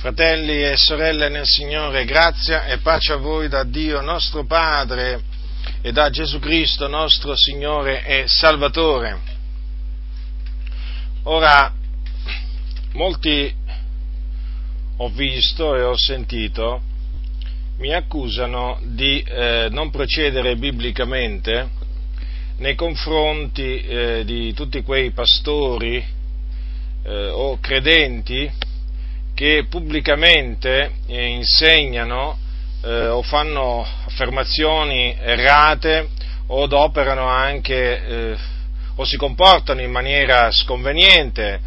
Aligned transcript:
Fratelli 0.00 0.62
e 0.64 0.78
sorelle 0.78 1.28
nel 1.28 1.44
Signore, 1.44 2.06
grazia 2.06 2.64
e 2.64 2.78
pace 2.78 3.12
a 3.12 3.16
voi 3.16 3.48
da 3.50 3.64
Dio 3.64 4.00
nostro 4.00 4.46
Padre 4.46 5.20
e 5.82 5.92
da 5.92 6.08
Gesù 6.08 6.38
Cristo 6.38 6.88
nostro 6.88 7.36
Signore 7.36 8.06
e 8.06 8.24
Salvatore. 8.26 9.18
Ora, 11.24 11.70
molti 12.94 13.54
ho 14.96 15.08
visto 15.10 15.76
e 15.76 15.82
ho 15.82 15.94
sentito 15.98 16.80
mi 17.76 17.92
accusano 17.92 18.80
di 18.82 19.20
eh, 19.20 19.68
non 19.70 19.90
procedere 19.90 20.56
biblicamente 20.56 21.68
nei 22.56 22.74
confronti 22.74 23.82
eh, 23.82 24.22
di 24.24 24.54
tutti 24.54 24.80
quei 24.80 25.10
pastori 25.10 26.02
eh, 27.02 27.28
o 27.28 27.58
credenti 27.60 28.68
che 29.40 29.64
pubblicamente 29.70 30.96
eh, 31.06 31.24
insegnano 31.28 32.36
eh, 32.84 33.06
o 33.06 33.22
fanno 33.22 33.86
affermazioni 34.04 35.16
errate 35.18 36.10
o 36.48 36.68
operano 36.70 37.26
anche 37.26 38.04
eh, 38.06 38.36
o 38.96 39.04
si 39.06 39.16
comportano 39.16 39.80
in 39.80 39.90
maniera 39.90 40.50
sconveniente, 40.50 41.58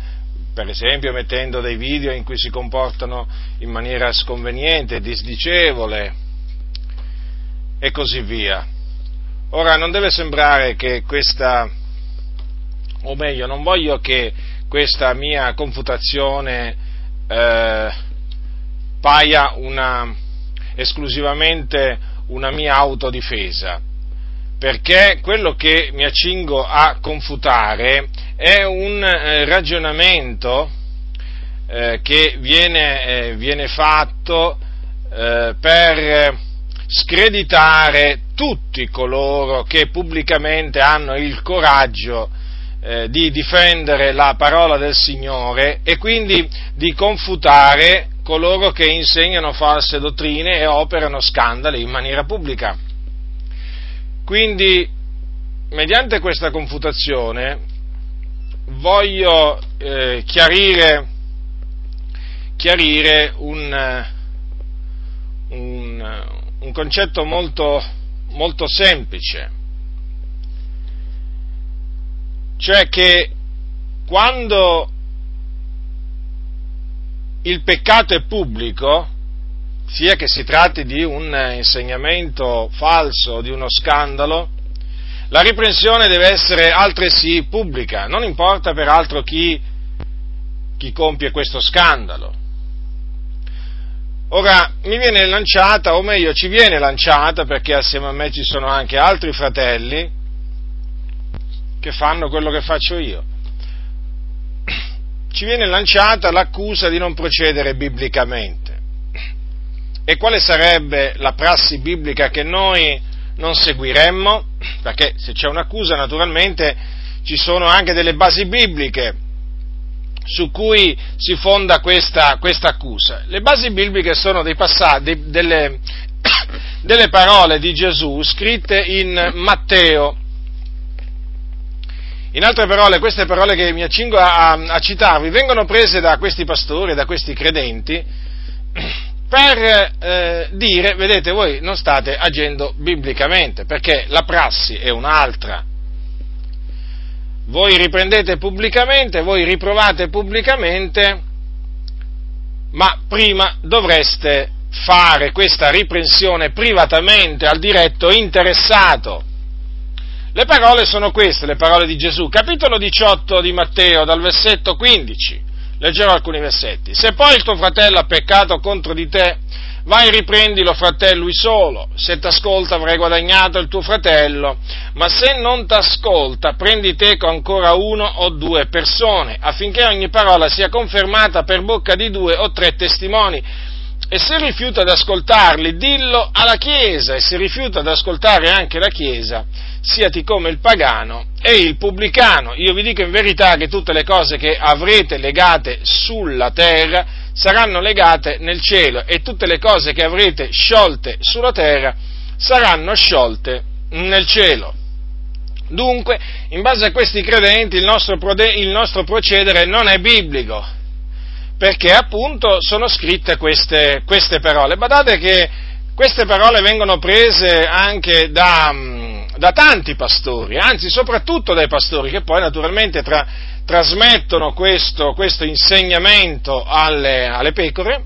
per 0.53 0.69
esempio 0.69 1.11
mettendo 1.13 1.61
dei 1.61 1.75
video 1.75 2.11
in 2.11 2.23
cui 2.23 2.37
si 2.37 2.51
comportano 2.51 3.27
in 3.57 3.71
maniera 3.71 4.13
sconveniente, 4.13 5.01
disdicevole 5.01 6.13
e 7.79 7.89
così 7.89 8.21
via. 8.21 8.67
Ora 9.49 9.77
non 9.77 9.89
deve 9.89 10.11
sembrare 10.11 10.75
che 10.75 11.01
questa, 11.01 11.67
o 13.01 13.15
meglio, 13.15 13.47
non 13.47 13.63
voglio 13.63 13.97
che 13.97 14.31
questa 14.67 15.11
mia 15.15 15.51
confutazione 15.55 16.91
eh, 17.27 17.91
paia 18.99 19.53
una, 19.55 20.13
esclusivamente 20.75 21.97
una 22.27 22.51
mia 22.51 22.75
autodifesa, 22.75 23.81
perché 24.57 25.19
quello 25.21 25.55
che 25.55 25.89
mi 25.93 26.05
accingo 26.05 26.63
a 26.63 26.97
confutare 27.01 28.07
è 28.35 28.63
un 28.63 29.03
eh, 29.03 29.45
ragionamento 29.45 30.69
eh, 31.67 31.99
che 32.01 32.37
viene, 32.39 33.05
eh, 33.05 33.35
viene 33.35 33.67
fatto 33.67 34.57
eh, 35.11 35.55
per 35.59 36.37
screditare 36.87 38.21
tutti 38.35 38.87
coloro 38.89 39.63
che 39.63 39.87
pubblicamente 39.87 40.79
hanno 40.79 41.15
il 41.15 41.41
coraggio 41.41 42.29
eh, 42.85 43.09
di 43.09 43.31
difendere 43.31 44.11
la 44.11 44.35
parola 44.37 44.75
del 44.77 44.93
Signore 44.93 45.79
e 45.83 45.97
quindi 45.97 46.45
di 46.75 46.93
confutare 46.93 48.09
coloro 48.23 48.71
che 48.71 48.85
insegnano 48.85 49.53
false 49.53 49.99
dottrine 49.99 50.59
e 50.59 50.65
operano 50.65 51.21
scandali 51.21 51.81
in 51.81 51.89
maniera 51.89 52.25
pubblica. 52.25 52.77
Quindi, 54.25 54.85
mediante 55.69 56.19
questa 56.19 56.51
confutazione, 56.51 57.59
voglio 58.65 59.61
eh, 59.77 60.23
chiarire, 60.25 61.07
chiarire 62.57 63.33
un, 63.37 64.05
un, 65.49 66.25
un, 66.59 66.71
concetto 66.73 67.23
molto, 67.23 67.81
molto 68.31 68.67
semplice 68.67 69.61
cioè 72.57 72.87
che 72.87 73.31
quando 74.05 74.89
il 77.43 77.61
peccato 77.63 78.13
è 78.13 78.23
pubblico, 78.23 79.07
sia 79.87 80.15
che 80.15 80.27
si 80.27 80.43
tratti 80.43 80.85
di 80.85 81.03
un 81.03 81.53
insegnamento 81.55 82.69
falso 82.73 83.41
di 83.41 83.49
uno 83.49 83.65
scandalo, 83.69 84.49
la 85.29 85.41
riprensione 85.41 86.07
deve 86.07 86.31
essere 86.31 86.69
altresì 86.71 87.47
pubblica, 87.49 88.07
non 88.07 88.23
importa 88.23 88.73
peraltro 88.73 89.23
chi, 89.23 89.59
chi 90.77 90.91
compie 90.91 91.31
questo 91.31 91.59
scandalo. 91.59 92.41
Ora 94.29 94.71
mi 94.83 94.97
viene 94.97 95.25
lanciata, 95.27 95.95
o 95.95 96.01
meglio 96.01 96.33
ci 96.33 96.47
viene 96.47 96.79
lanciata, 96.79 97.45
perché 97.45 97.73
assieme 97.73 98.07
a 98.07 98.11
me 98.11 98.31
ci 98.31 98.43
sono 98.43 98.67
anche 98.67 98.97
altri 98.97 99.31
fratelli, 99.31 100.09
che 101.83 101.91
fanno 101.91 102.29
quello 102.29 102.49
che 102.49 102.61
faccio 102.61 102.97
io. 102.97 103.21
Ci 105.29 105.43
viene 105.43 105.65
lanciata 105.65 106.31
l'accusa 106.31 106.87
di 106.87 106.97
non 106.97 107.13
procedere 107.13 107.75
biblicamente. 107.75 108.79
E 110.05 110.15
quale 110.15 110.39
sarebbe 110.39 111.13
la 111.17 111.33
prassi 111.33 111.79
biblica 111.79 112.29
che 112.29 112.43
noi 112.43 113.01
non 113.35 113.53
seguiremmo? 113.53 114.45
Perché 114.81 115.15
se 115.17 115.33
c'è 115.33 115.49
un'accusa 115.49 115.97
naturalmente 115.97 116.73
ci 117.23 117.35
sono 117.35 117.65
anche 117.65 117.91
delle 117.91 118.13
basi 118.13 118.45
bibliche 118.45 119.15
su 120.23 120.51
cui 120.51 120.97
si 121.17 121.35
fonda 121.35 121.81
questa, 121.81 122.37
questa 122.39 122.69
accusa. 122.69 123.23
Le 123.27 123.41
basi 123.41 123.71
bibliche 123.71 124.13
sono 124.13 124.41
dei 124.41 124.55
passati, 124.55 125.23
delle, 125.25 125.79
delle 126.81 127.09
parole 127.09 127.59
di 127.59 127.73
Gesù 127.73 128.23
scritte 128.23 128.81
in 128.81 129.31
Matteo 129.33 130.21
in 132.35 132.43
altre 132.43 132.65
parole, 132.65 132.97
queste 132.97 133.25
parole 133.25 133.55
che 133.55 133.71
mi 133.71 133.83
accingo 133.83 134.17
a, 134.17 134.53
a 134.53 134.79
citarvi 134.79 135.29
vengono 135.29 135.65
prese 135.65 136.01
da 136.01 136.17
questi 136.17 136.45
pastori, 136.45 136.95
da 136.95 137.05
questi 137.05 137.33
credenti, 137.33 138.03
per 139.29 139.91
eh, 139.99 140.49
dire, 140.53 140.95
vedete, 140.95 141.31
voi 141.31 141.59
non 141.61 141.75
state 141.75 142.15
agendo 142.15 142.73
biblicamente, 142.75 143.65
perché 143.65 144.05
la 144.07 144.23
prassi 144.23 144.75
è 144.75 144.89
un'altra. 144.89 145.63
Voi 147.45 147.77
riprendete 147.77 148.37
pubblicamente, 148.37 149.21
voi 149.21 149.43
riprovate 149.43 150.09
pubblicamente, 150.09 151.21
ma 152.71 152.99
prima 153.07 153.57
dovreste 153.61 154.49
fare 154.71 155.31
questa 155.31 155.69
riprensione 155.69 156.49
privatamente 156.49 157.45
al 157.45 157.59
diretto 157.59 158.09
interessato 158.11 159.23
le 160.35 160.45
parole 160.45 160.85
sono 160.85 161.11
queste, 161.11 161.45
le 161.45 161.55
parole 161.55 161.85
di 161.85 161.95
Gesù, 161.95 162.27
capitolo 162.27 162.79
18 162.79 163.39
di 163.39 163.53
Matteo, 163.53 164.03
dal 164.03 164.19
versetto 164.19 164.75
15. 164.75 165.51
Leggerò 165.77 166.11
alcuni 166.11 166.39
versetti. 166.39 166.95
Se 166.95 167.13
poi 167.13 167.35
il 167.35 167.43
tuo 167.43 167.55
fratello 167.55 167.99
ha 167.99 168.05
peccato 168.05 168.59
contro 168.59 168.95
di 168.95 169.07
te, 169.07 169.37
vai 169.85 170.07
e 170.07 170.11
riprendilo 170.11 170.73
fra 170.73 170.93
te 170.93 171.13
lui 171.13 171.33
solo. 171.33 171.89
Se 171.93 172.17
t'ascolta 172.17 172.75
avrai 172.75 172.97
guadagnato 172.97 173.59
il 173.59 173.67
tuo 173.67 173.81
fratello, 173.81 174.57
ma 174.93 175.07
se 175.07 175.37
non 175.37 175.67
t'ascolta, 175.67 176.53
prendi 176.53 176.95
teco 176.95 177.27
ancora 177.27 177.73
uno 177.73 178.05
o 178.05 178.29
due 178.29 178.65
persone, 178.67 179.37
affinché 179.39 179.85
ogni 179.85 180.09
parola 180.09 180.49
sia 180.49 180.69
confermata 180.69 181.43
per 181.43 181.61
bocca 181.61 181.93
di 181.93 182.09
due 182.09 182.35
o 182.37 182.51
tre 182.51 182.75
testimoni. 182.75 183.71
E 184.13 184.19
se 184.19 184.37
rifiuta 184.37 184.81
ad 184.81 184.89
ascoltarli, 184.89 185.75
dillo 185.75 186.29
alla 186.31 186.57
Chiesa, 186.57 187.15
e 187.15 187.19
se 187.19 187.35
rifiuta 187.35 187.79
ad 187.79 187.87
ascoltare 187.87 188.51
anche 188.51 188.77
la 188.77 188.89
Chiesa, 188.89 189.43
siati 189.81 190.23
come 190.23 190.51
il 190.51 190.59
pagano 190.59 191.29
e 191.41 191.53
il 191.53 191.77
pubblicano. 191.77 192.53
Io 192.53 192.75
vi 192.75 192.83
dico 192.83 193.01
in 193.01 193.09
verità 193.09 193.55
che 193.55 193.67
tutte 193.67 193.91
le 193.91 194.03
cose 194.03 194.37
che 194.37 194.55
avrete 194.55 195.17
legate 195.17 195.79
sulla 195.81 196.51
terra 196.51 197.07
saranno 197.33 197.81
legate 197.81 198.37
nel 198.39 198.61
cielo 198.61 199.03
e 199.07 199.23
tutte 199.23 199.47
le 199.47 199.57
cose 199.57 199.93
che 199.93 200.03
avrete 200.03 200.49
sciolte 200.51 201.17
sulla 201.19 201.51
terra 201.51 201.95
saranno 202.37 202.93
sciolte 202.93 203.63
nel 203.93 204.27
cielo. 204.27 204.75
Dunque, 205.69 206.19
in 206.49 206.61
base 206.61 206.85
a 206.85 206.91
questi 206.91 207.23
credenti, 207.23 207.77
il 207.77 207.83
nostro, 207.83 209.03
procedere 209.05 209.65
non 209.65 209.87
è 209.87 209.97
biblico, 209.97 210.63
perché 211.63 211.93
appunto 211.93 212.57
sono 212.59 212.89
scritte 212.89 213.37
queste, 213.37 214.01
queste 214.05 214.41
parole. 214.41 214.75
Badate 214.75 215.17
che 215.17 215.49
queste 215.95 216.25
parole 216.25 216.59
vengono 216.59 216.99
prese 216.99 217.65
anche 217.65 218.31
da, 218.31 218.75
da 219.37 219.53
tanti 219.53 219.95
pastori, 219.95 220.57
anzi 220.57 220.89
soprattutto 220.89 221.53
dai 221.53 221.69
pastori 221.69 222.09
che 222.09 222.19
poi 222.19 222.41
naturalmente 222.41 223.01
tra, 223.01 223.25
trasmettono 223.65 224.51
questo, 224.51 225.13
questo 225.13 225.45
insegnamento 225.45 226.65
alle, 226.65 227.27
alle, 227.27 227.53
pecore 227.53 228.03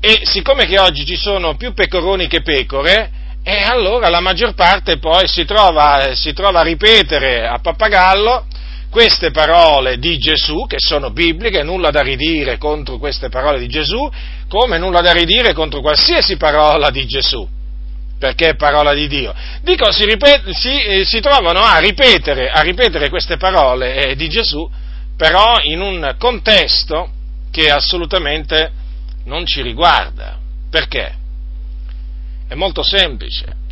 e 0.00 0.22
siccome 0.24 0.66
che 0.66 0.80
oggi 0.80 1.06
ci 1.06 1.14
sono 1.14 1.54
più 1.54 1.74
pecoroni 1.74 2.26
che 2.26 2.42
pecore, 2.42 3.08
e 3.44 3.62
allora 3.62 4.08
la 4.08 4.18
maggior 4.18 4.54
parte 4.54 4.98
poi 4.98 5.28
si 5.28 5.44
trova, 5.44 6.12
si 6.14 6.32
trova 6.32 6.58
a 6.58 6.64
ripetere 6.64 7.46
a 7.46 7.60
pappagallo 7.60 8.46
queste 8.94 9.32
parole 9.32 9.98
di 9.98 10.18
Gesù, 10.18 10.66
che 10.68 10.76
sono 10.78 11.10
bibliche, 11.10 11.64
nulla 11.64 11.90
da 11.90 12.00
ridire 12.00 12.58
contro 12.58 12.96
queste 12.98 13.28
parole 13.28 13.58
di 13.58 13.66
Gesù, 13.66 14.08
come 14.48 14.78
nulla 14.78 15.00
da 15.00 15.10
ridire 15.10 15.52
contro 15.52 15.80
qualsiasi 15.80 16.36
parola 16.36 16.90
di 16.90 17.04
Gesù 17.04 17.48
perché 18.16 18.50
è 18.50 18.54
parola 18.54 18.94
di 18.94 19.08
Dio. 19.08 19.34
Dico, 19.62 19.90
si, 19.90 20.04
ripet- 20.04 20.48
si, 20.50 20.80
eh, 20.80 21.04
si 21.04 21.18
trovano 21.18 21.60
a 21.60 21.78
ripetere, 21.78 22.48
a 22.48 22.60
ripetere, 22.60 23.08
queste 23.08 23.36
parole 23.36 24.10
eh, 24.10 24.14
di 24.14 24.28
Gesù, 24.28 24.70
però 25.16 25.56
in 25.60 25.80
un 25.80 26.14
contesto 26.16 27.10
che 27.50 27.70
assolutamente 27.70 28.70
non 29.24 29.44
ci 29.44 29.60
riguarda. 29.60 30.38
Perché? 30.70 31.14
È 32.46 32.54
molto 32.54 32.84
semplice. 32.84 33.63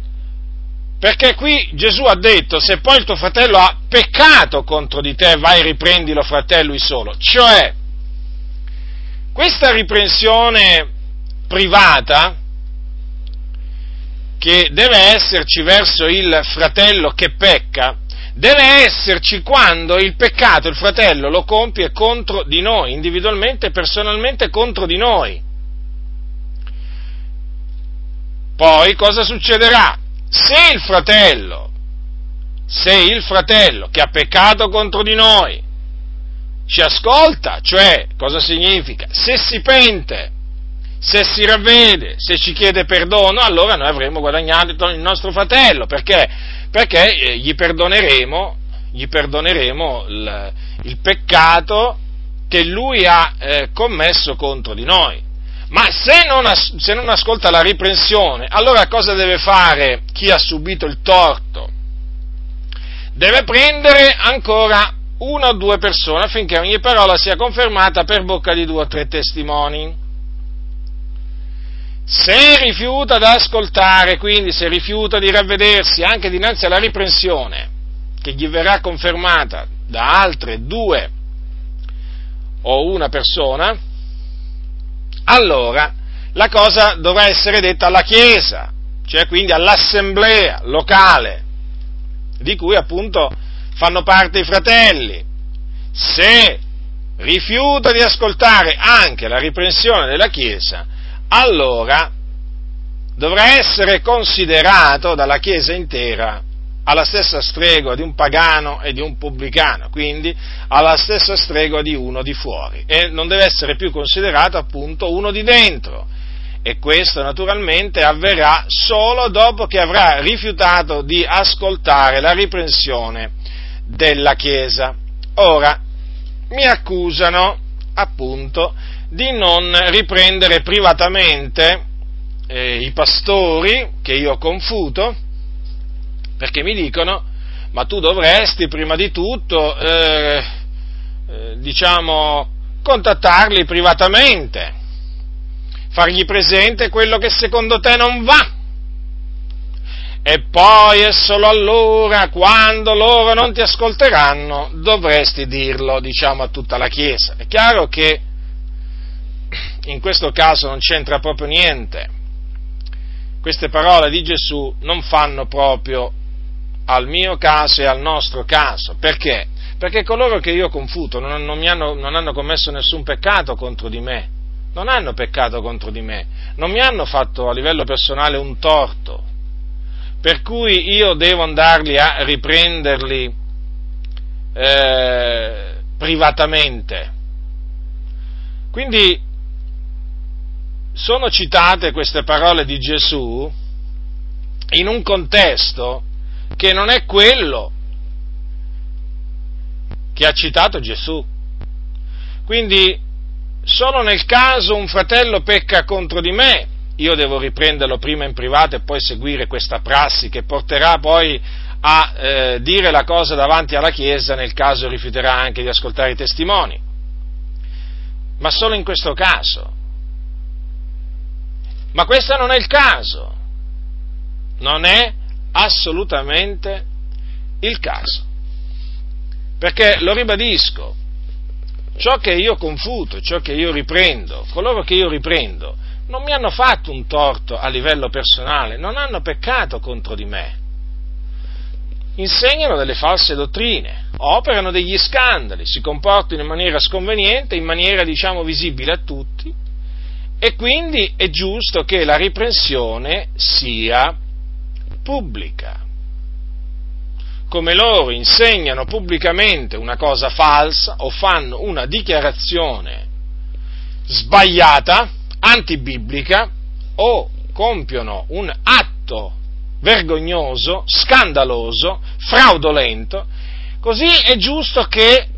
Perché 1.03 1.35
qui 1.35 1.69
Gesù 1.75 2.05
ha 2.05 2.15
detto, 2.15 2.61
se 2.61 2.79
poi 2.79 2.99
il 2.99 3.05
tuo 3.05 3.17
fratello 3.17 3.59
ha 3.59 3.77
peccato 3.89 4.63
contro 4.63 5.01
di 5.01 5.17
te, 5.17 5.35
vai 5.37 5.59
e 5.59 5.65
riprendilo 5.65 6.23
fratello 6.23 6.69
lui 6.69 6.79
solo. 6.79 7.17
Cioè, 7.19 7.75
questa 9.33 9.73
riprensione 9.73 10.89
privata, 11.49 12.37
che 14.39 14.69
deve 14.71 14.97
esserci 14.97 15.63
verso 15.63 16.07
il 16.07 16.41
fratello 16.45 17.11
che 17.11 17.35
pecca, 17.35 17.97
deve 18.35 18.63
esserci 18.63 19.43
quando 19.43 19.97
il 19.97 20.15
peccato 20.15 20.69
il 20.69 20.77
fratello 20.77 21.29
lo 21.31 21.43
compie 21.43 21.91
contro 21.91 22.45
di 22.45 22.61
noi, 22.61 22.93
individualmente 22.93 23.67
e 23.67 23.71
personalmente 23.73 24.51
contro 24.51 24.87
di 24.87 24.99
noi. 24.99 25.43
Poi 28.55 28.95
cosa 28.95 29.25
succederà? 29.25 29.99
Se 30.35 30.73
il 30.73 30.81
fratello, 30.81 31.71
se 32.67 32.95
il 32.95 33.23
fratello 33.23 33.89
che 33.91 34.01
ha 34.01 34.09
peccato 34.11 34.71
contro 34.71 35.03
di 35.03 35.15
noi 35.15 35.63
ci 36.65 36.81
ascolta, 36.81 37.59
cioè 37.61 38.07
cosa 38.17 38.41
significa? 38.41 39.09
Se 39.11 39.37
si 39.37 39.61
pente, 39.61 40.31
se 40.99 41.23
si 41.23 41.45
ravvede, 41.45 42.15
se 42.17 42.39
ci 42.39 42.55
chiede 42.55 42.87
perdono, 42.87 43.41
allora 43.41 43.75
noi 43.75 43.89
avremo 43.89 44.21
guadagnato 44.21 44.89
il 44.89 45.01
nostro 45.01 45.33
fratello, 45.33 45.85
perché? 45.85 46.27
Perché 46.71 47.15
eh, 47.15 47.37
gli 47.37 47.55
perdoneremo, 47.55 48.57
gli 48.91 49.07
perdoneremo 49.09 50.07
il, 50.09 50.53
il 50.85 50.97
peccato 50.97 51.99
che 52.49 52.65
lui 52.65 53.05
ha 53.05 53.35
eh, 53.39 53.69
commesso 53.75 54.35
contro 54.37 54.73
di 54.73 54.85
noi. 54.85 55.21
Ma 55.73 55.91
se 55.91 56.25
non, 56.27 56.45
as- 56.45 56.77
se 56.77 56.93
non 56.93 57.09
ascolta 57.09 57.51
la 57.51 57.63
riprensione, 57.63 58.47
allora 58.49 58.87
cosa 58.89 59.15
deve 59.15 59.39
fare 59.39 60.03
chi 60.13 60.31
ha 60.31 60.37
subito 60.37 60.85
il 60.85 61.01
torto? 61.03 61.71
Deve 63.15 63.43
prendere 63.45 64.15
ancora 64.19 64.93
una 65.19 65.49
o 65.49 65.53
due 65.55 65.79
persone 65.79 66.25
affinché 66.25 66.59
ogni 66.59 66.79
parola 66.79 67.17
sia 67.17 67.37
confermata 67.37 68.05
per 68.05 68.23
bocca 68.23 68.53
di 68.53 68.67
due 68.67 68.83
o 68.83 68.87
tre 68.87 69.07
testimoni. 69.07 69.97
Se 72.05 72.59
rifiuta 72.59 73.17
di 73.17 73.25
ascoltare, 73.25 74.19
quindi 74.19 74.53
se 74.53 74.69
rifiuta 74.69 75.19
di 75.19 75.31
ravvedersi 75.31 76.03
anche 76.03 76.29
dinanzi 76.29 76.67
alla 76.67 76.79
riprensione, 76.79 77.71
che 78.21 78.33
gli 78.33 78.47
verrà 78.47 78.81
confermata 78.81 79.67
da 79.87 80.21
altre 80.21 80.67
due 80.67 81.11
o 82.63 82.93
una 82.93 83.09
persona, 83.09 83.75
allora 85.25 85.93
la 86.35 86.49
cosa 86.49 86.95
dovrà 86.95 87.29
essere 87.29 87.61
detta 87.61 87.87
alla 87.87 88.03
Chiesa, 88.03 88.73
cioè 89.07 89.27
quindi 89.27 89.53
all'assemblea 89.53 90.61
locale, 90.65 91.43
di 92.39 92.57
cui 92.57 92.75
appunto 92.75 93.31
fanno 93.75 94.03
parte 94.03 94.41
i 94.41 94.45
fratelli. 94.45 95.23
Se 95.93 96.59
rifiuta 97.19 97.93
di 97.93 98.01
ascoltare 98.01 98.75
anche 98.79 99.29
la 99.29 99.39
riprensione 99.39 100.07
della 100.07 100.29
Chiesa, 100.29 100.87
allora 101.29 102.11
dovrà 103.15 103.59
essere 103.59 104.01
considerato 104.01 105.15
dalla 105.15 105.39
Chiesa 105.39 105.75
intera 105.75 106.43
alla 106.85 107.05
stessa 107.05 107.41
stregua 107.41 107.95
di 107.95 108.03
un 108.03 108.15
pagano 108.15 108.81
e 108.81 108.93
di 108.93 109.01
un 109.01 109.17
pubblicano, 109.17 109.89
quindi 109.91 110.35
alla 110.69 110.97
stessa 110.97 111.37
stregua 111.37 111.83
di 111.83 111.95
uno 111.95 112.23
di 112.23 112.35
fuori 112.35 112.83
e 112.87 113.09
non 113.09 113.29
deve 113.29 113.45
essere 113.45 113.77
più 113.77 113.91
considerato 113.91 114.57
appunto 114.57 115.13
uno 115.13 115.31
di 115.31 115.43
dentro. 115.43 116.07
E 116.65 116.79
questo 116.79 117.23
naturalmente 117.23 118.05
avverrà 118.05 118.65
solo 118.69 119.29
dopo 119.29 119.67
che 119.67 119.81
avrà 119.81 120.21
rifiutato 120.21 121.03
di 121.03 121.25
ascoltare 121.27 122.21
la 122.21 122.33
riprensione 122.33 123.33
della 123.85 124.35
Chiesa. 124.35 124.95
Ora, 125.35 125.81
mi 126.51 126.65
accusano 126.65 127.59
appunto 127.95 128.75
di 129.09 129.33
non 129.33 129.77
riprendere 129.91 130.63
privatamente 130.63 131.85
eh, 132.47 132.81
i 132.81 132.93
pastori 132.93 133.89
che 134.01 134.15
io 134.15 134.39
confuto, 134.39 135.15
perché 136.43 136.65
mi 136.65 136.75
dicono, 136.75 137.23
ma 137.71 137.85
tu 137.85 138.01
dovresti 138.01 138.67
prima 138.67 138.97
di 138.97 139.13
tutto, 139.13 139.79
eh, 139.79 140.45
eh, 141.29 141.57
diciamo, 141.59 142.49
contattarli 142.83 143.65
privatamente, 143.65 144.73
fargli 145.91 146.25
presente 146.25 146.89
quello 146.89 147.19
che 147.19 147.31
secondo 147.31 147.79
te 147.79 147.95
non 147.95 148.25
va. 148.25 148.51
E 150.25 150.47
poi 150.51 151.03
è 151.03 151.13
solo 151.13 151.47
allora, 151.47 152.29
quando 152.29 152.93
loro 152.93 153.35
non 153.35 153.53
ti 153.53 153.61
ascolteranno, 153.61 154.71
dovresti 154.73 155.47
dirlo, 155.47 156.01
diciamo, 156.01 156.43
a 156.43 156.49
tutta 156.49 156.77
la 156.77 156.89
Chiesa. 156.89 157.35
È 157.37 157.47
chiaro 157.47 157.87
che 157.87 158.21
in 159.85 160.01
questo 160.01 160.33
caso 160.33 160.67
non 160.67 160.81
c'entra 160.81 161.21
proprio 161.21 161.47
niente. 161.47 162.09
Queste 163.41 163.69
parole 163.69 164.11
di 164.11 164.25
Gesù 164.25 164.75
non 164.81 165.03
fanno 165.03 165.47
proprio 165.47 166.15
al 166.87 167.07
mio 167.07 167.37
caso 167.37 167.83
e 167.83 167.87
al 167.87 168.01
nostro 168.01 168.45
caso. 168.45 168.97
Perché? 168.99 169.47
Perché 169.79 170.05
coloro 170.05 170.39
che 170.39 170.51
io 170.51 170.69
confuto 170.69 171.19
non, 171.19 171.45
non, 171.45 171.61
hanno, 171.67 171.95
non 171.95 172.15
hanno 172.15 172.33
commesso 172.33 172.71
nessun 172.71 173.03
peccato 173.03 173.57
contro 173.57 173.89
di 173.89 174.01
me, 174.01 174.29
non 174.75 174.89
hanno 174.89 175.13
peccato 175.13 175.61
contro 175.61 175.91
di 175.91 176.01
me, 176.01 176.27
non 176.57 176.71
mi 176.71 176.81
hanno 176.81 177.05
fatto 177.05 177.49
a 177.49 177.53
livello 177.53 177.85
personale 177.85 178.37
un 178.37 178.59
torto, 178.59 179.25
per 180.21 180.43
cui 180.43 180.93
io 180.93 181.15
devo 181.15 181.43
andarli 181.43 181.99
a 181.99 182.23
riprenderli 182.23 183.35
eh, 184.55 185.75
privatamente. 185.99 187.11
Quindi 188.71 189.21
sono 190.93 191.29
citate 191.29 191.91
queste 191.91 192.23
parole 192.23 192.65
di 192.65 192.79
Gesù 192.79 193.51
in 194.71 194.87
un 194.87 195.03
contesto 195.03 196.05
che 196.57 196.73
non 196.73 196.89
è 196.89 197.05
quello 197.05 197.71
che 200.13 200.27
ha 200.27 200.33
citato 200.33 200.81
Gesù. 200.81 201.25
Quindi, 202.45 202.99
solo 203.65 204.03
nel 204.03 204.25
caso 204.25 204.75
un 204.75 204.87
fratello 204.87 205.43
pecca 205.43 205.85
contro 205.85 206.21
di 206.21 206.33
me, 206.33 206.67
io 206.97 207.15
devo 207.15 207.39
riprenderlo 207.39 207.99
prima 207.99 208.25
in 208.25 208.35
privato 208.35 208.77
e 208.77 208.81
poi 208.81 209.01
seguire 209.01 209.47
questa 209.47 209.81
prassi 209.81 210.29
che 210.29 210.43
porterà 210.43 210.99
poi 210.99 211.41
a 211.85 212.13
eh, 212.17 212.63
dire 212.63 212.91
la 212.91 213.05
cosa 213.05 213.35
davanti 213.35 213.75
alla 213.75 213.91
Chiesa 213.91 214.35
nel 214.35 214.53
caso 214.53 214.89
rifiuterà 214.89 215.35
anche 215.35 215.63
di 215.63 215.69
ascoltare 215.69 216.13
i 216.13 216.17
testimoni. 216.17 216.79
Ma 218.39 218.51
solo 218.51 218.75
in 218.75 218.85
questo 218.85 219.15
caso. 219.15 219.81
Ma 221.93 222.05
questo 222.05 222.37
non 222.37 222.51
è 222.51 222.57
il 222.57 222.67
caso. 222.67 223.35
Non 224.59 224.85
è 224.85 225.13
assolutamente 225.53 226.85
il 227.61 227.79
caso. 227.79 228.25
Perché, 229.59 229.99
lo 230.01 230.13
ribadisco, 230.13 230.95
ciò 231.97 232.17
che 232.17 232.33
io 232.33 232.57
confuto, 232.57 233.21
ciò 233.21 233.39
che 233.41 233.53
io 233.53 233.71
riprendo, 233.71 234.47
coloro 234.53 234.83
che 234.83 234.95
io 234.95 235.09
riprendo, 235.09 235.77
non 236.09 236.23
mi 236.25 236.33
hanno 236.33 236.51
fatto 236.51 236.91
un 236.91 237.07
torto 237.07 237.57
a 237.59 237.69
livello 237.69 238.09
personale, 238.09 238.77
non 238.77 238.97
hanno 238.97 239.21
peccato 239.21 239.79
contro 239.79 240.15
di 240.15 240.25
me. 240.25 240.59
Insegnano 242.17 242.77
delle 242.77 242.95
false 242.95 243.35
dottrine, 243.35 244.09
operano 244.17 244.71
degli 244.71 244.99
scandali, 244.99 245.65
si 245.65 245.81
comportano 245.81 246.43
in 246.43 246.49
maniera 246.49 246.79
sconveniente, 246.79 247.55
in 247.55 247.65
maniera 247.65 248.05
diciamo 248.05 248.43
visibile 248.43 248.93
a 248.93 249.01
tutti, 249.03 249.55
e 250.39 250.55
quindi 250.57 251.15
è 251.17 251.31
giusto 251.31 251.85
che 251.85 252.05
la 252.05 252.17
riprensione 252.17 253.29
sia 253.37 254.15
pubblica. 255.03 255.81
Come 257.49 257.75
loro 257.75 258.11
insegnano 258.11 258.85
pubblicamente 258.85 259.77
una 259.77 259.97
cosa 259.97 260.31
falsa 260.31 260.97
o 260.99 261.11
fanno 261.11 261.61
una 261.63 261.87
dichiarazione 261.87 263.07
sbagliata, 264.07 265.11
antibiblica, 265.41 266.51
o 266.95 267.31
compiono 267.53 268.25
un 268.29 268.51
atto 268.63 269.33
vergognoso, 269.81 270.85
scandaloso, 270.87 272.01
fraudolento, 272.19 273.27
così 273.81 274.07
è 274.07 274.37
giusto 274.37 274.85
che 274.85 275.29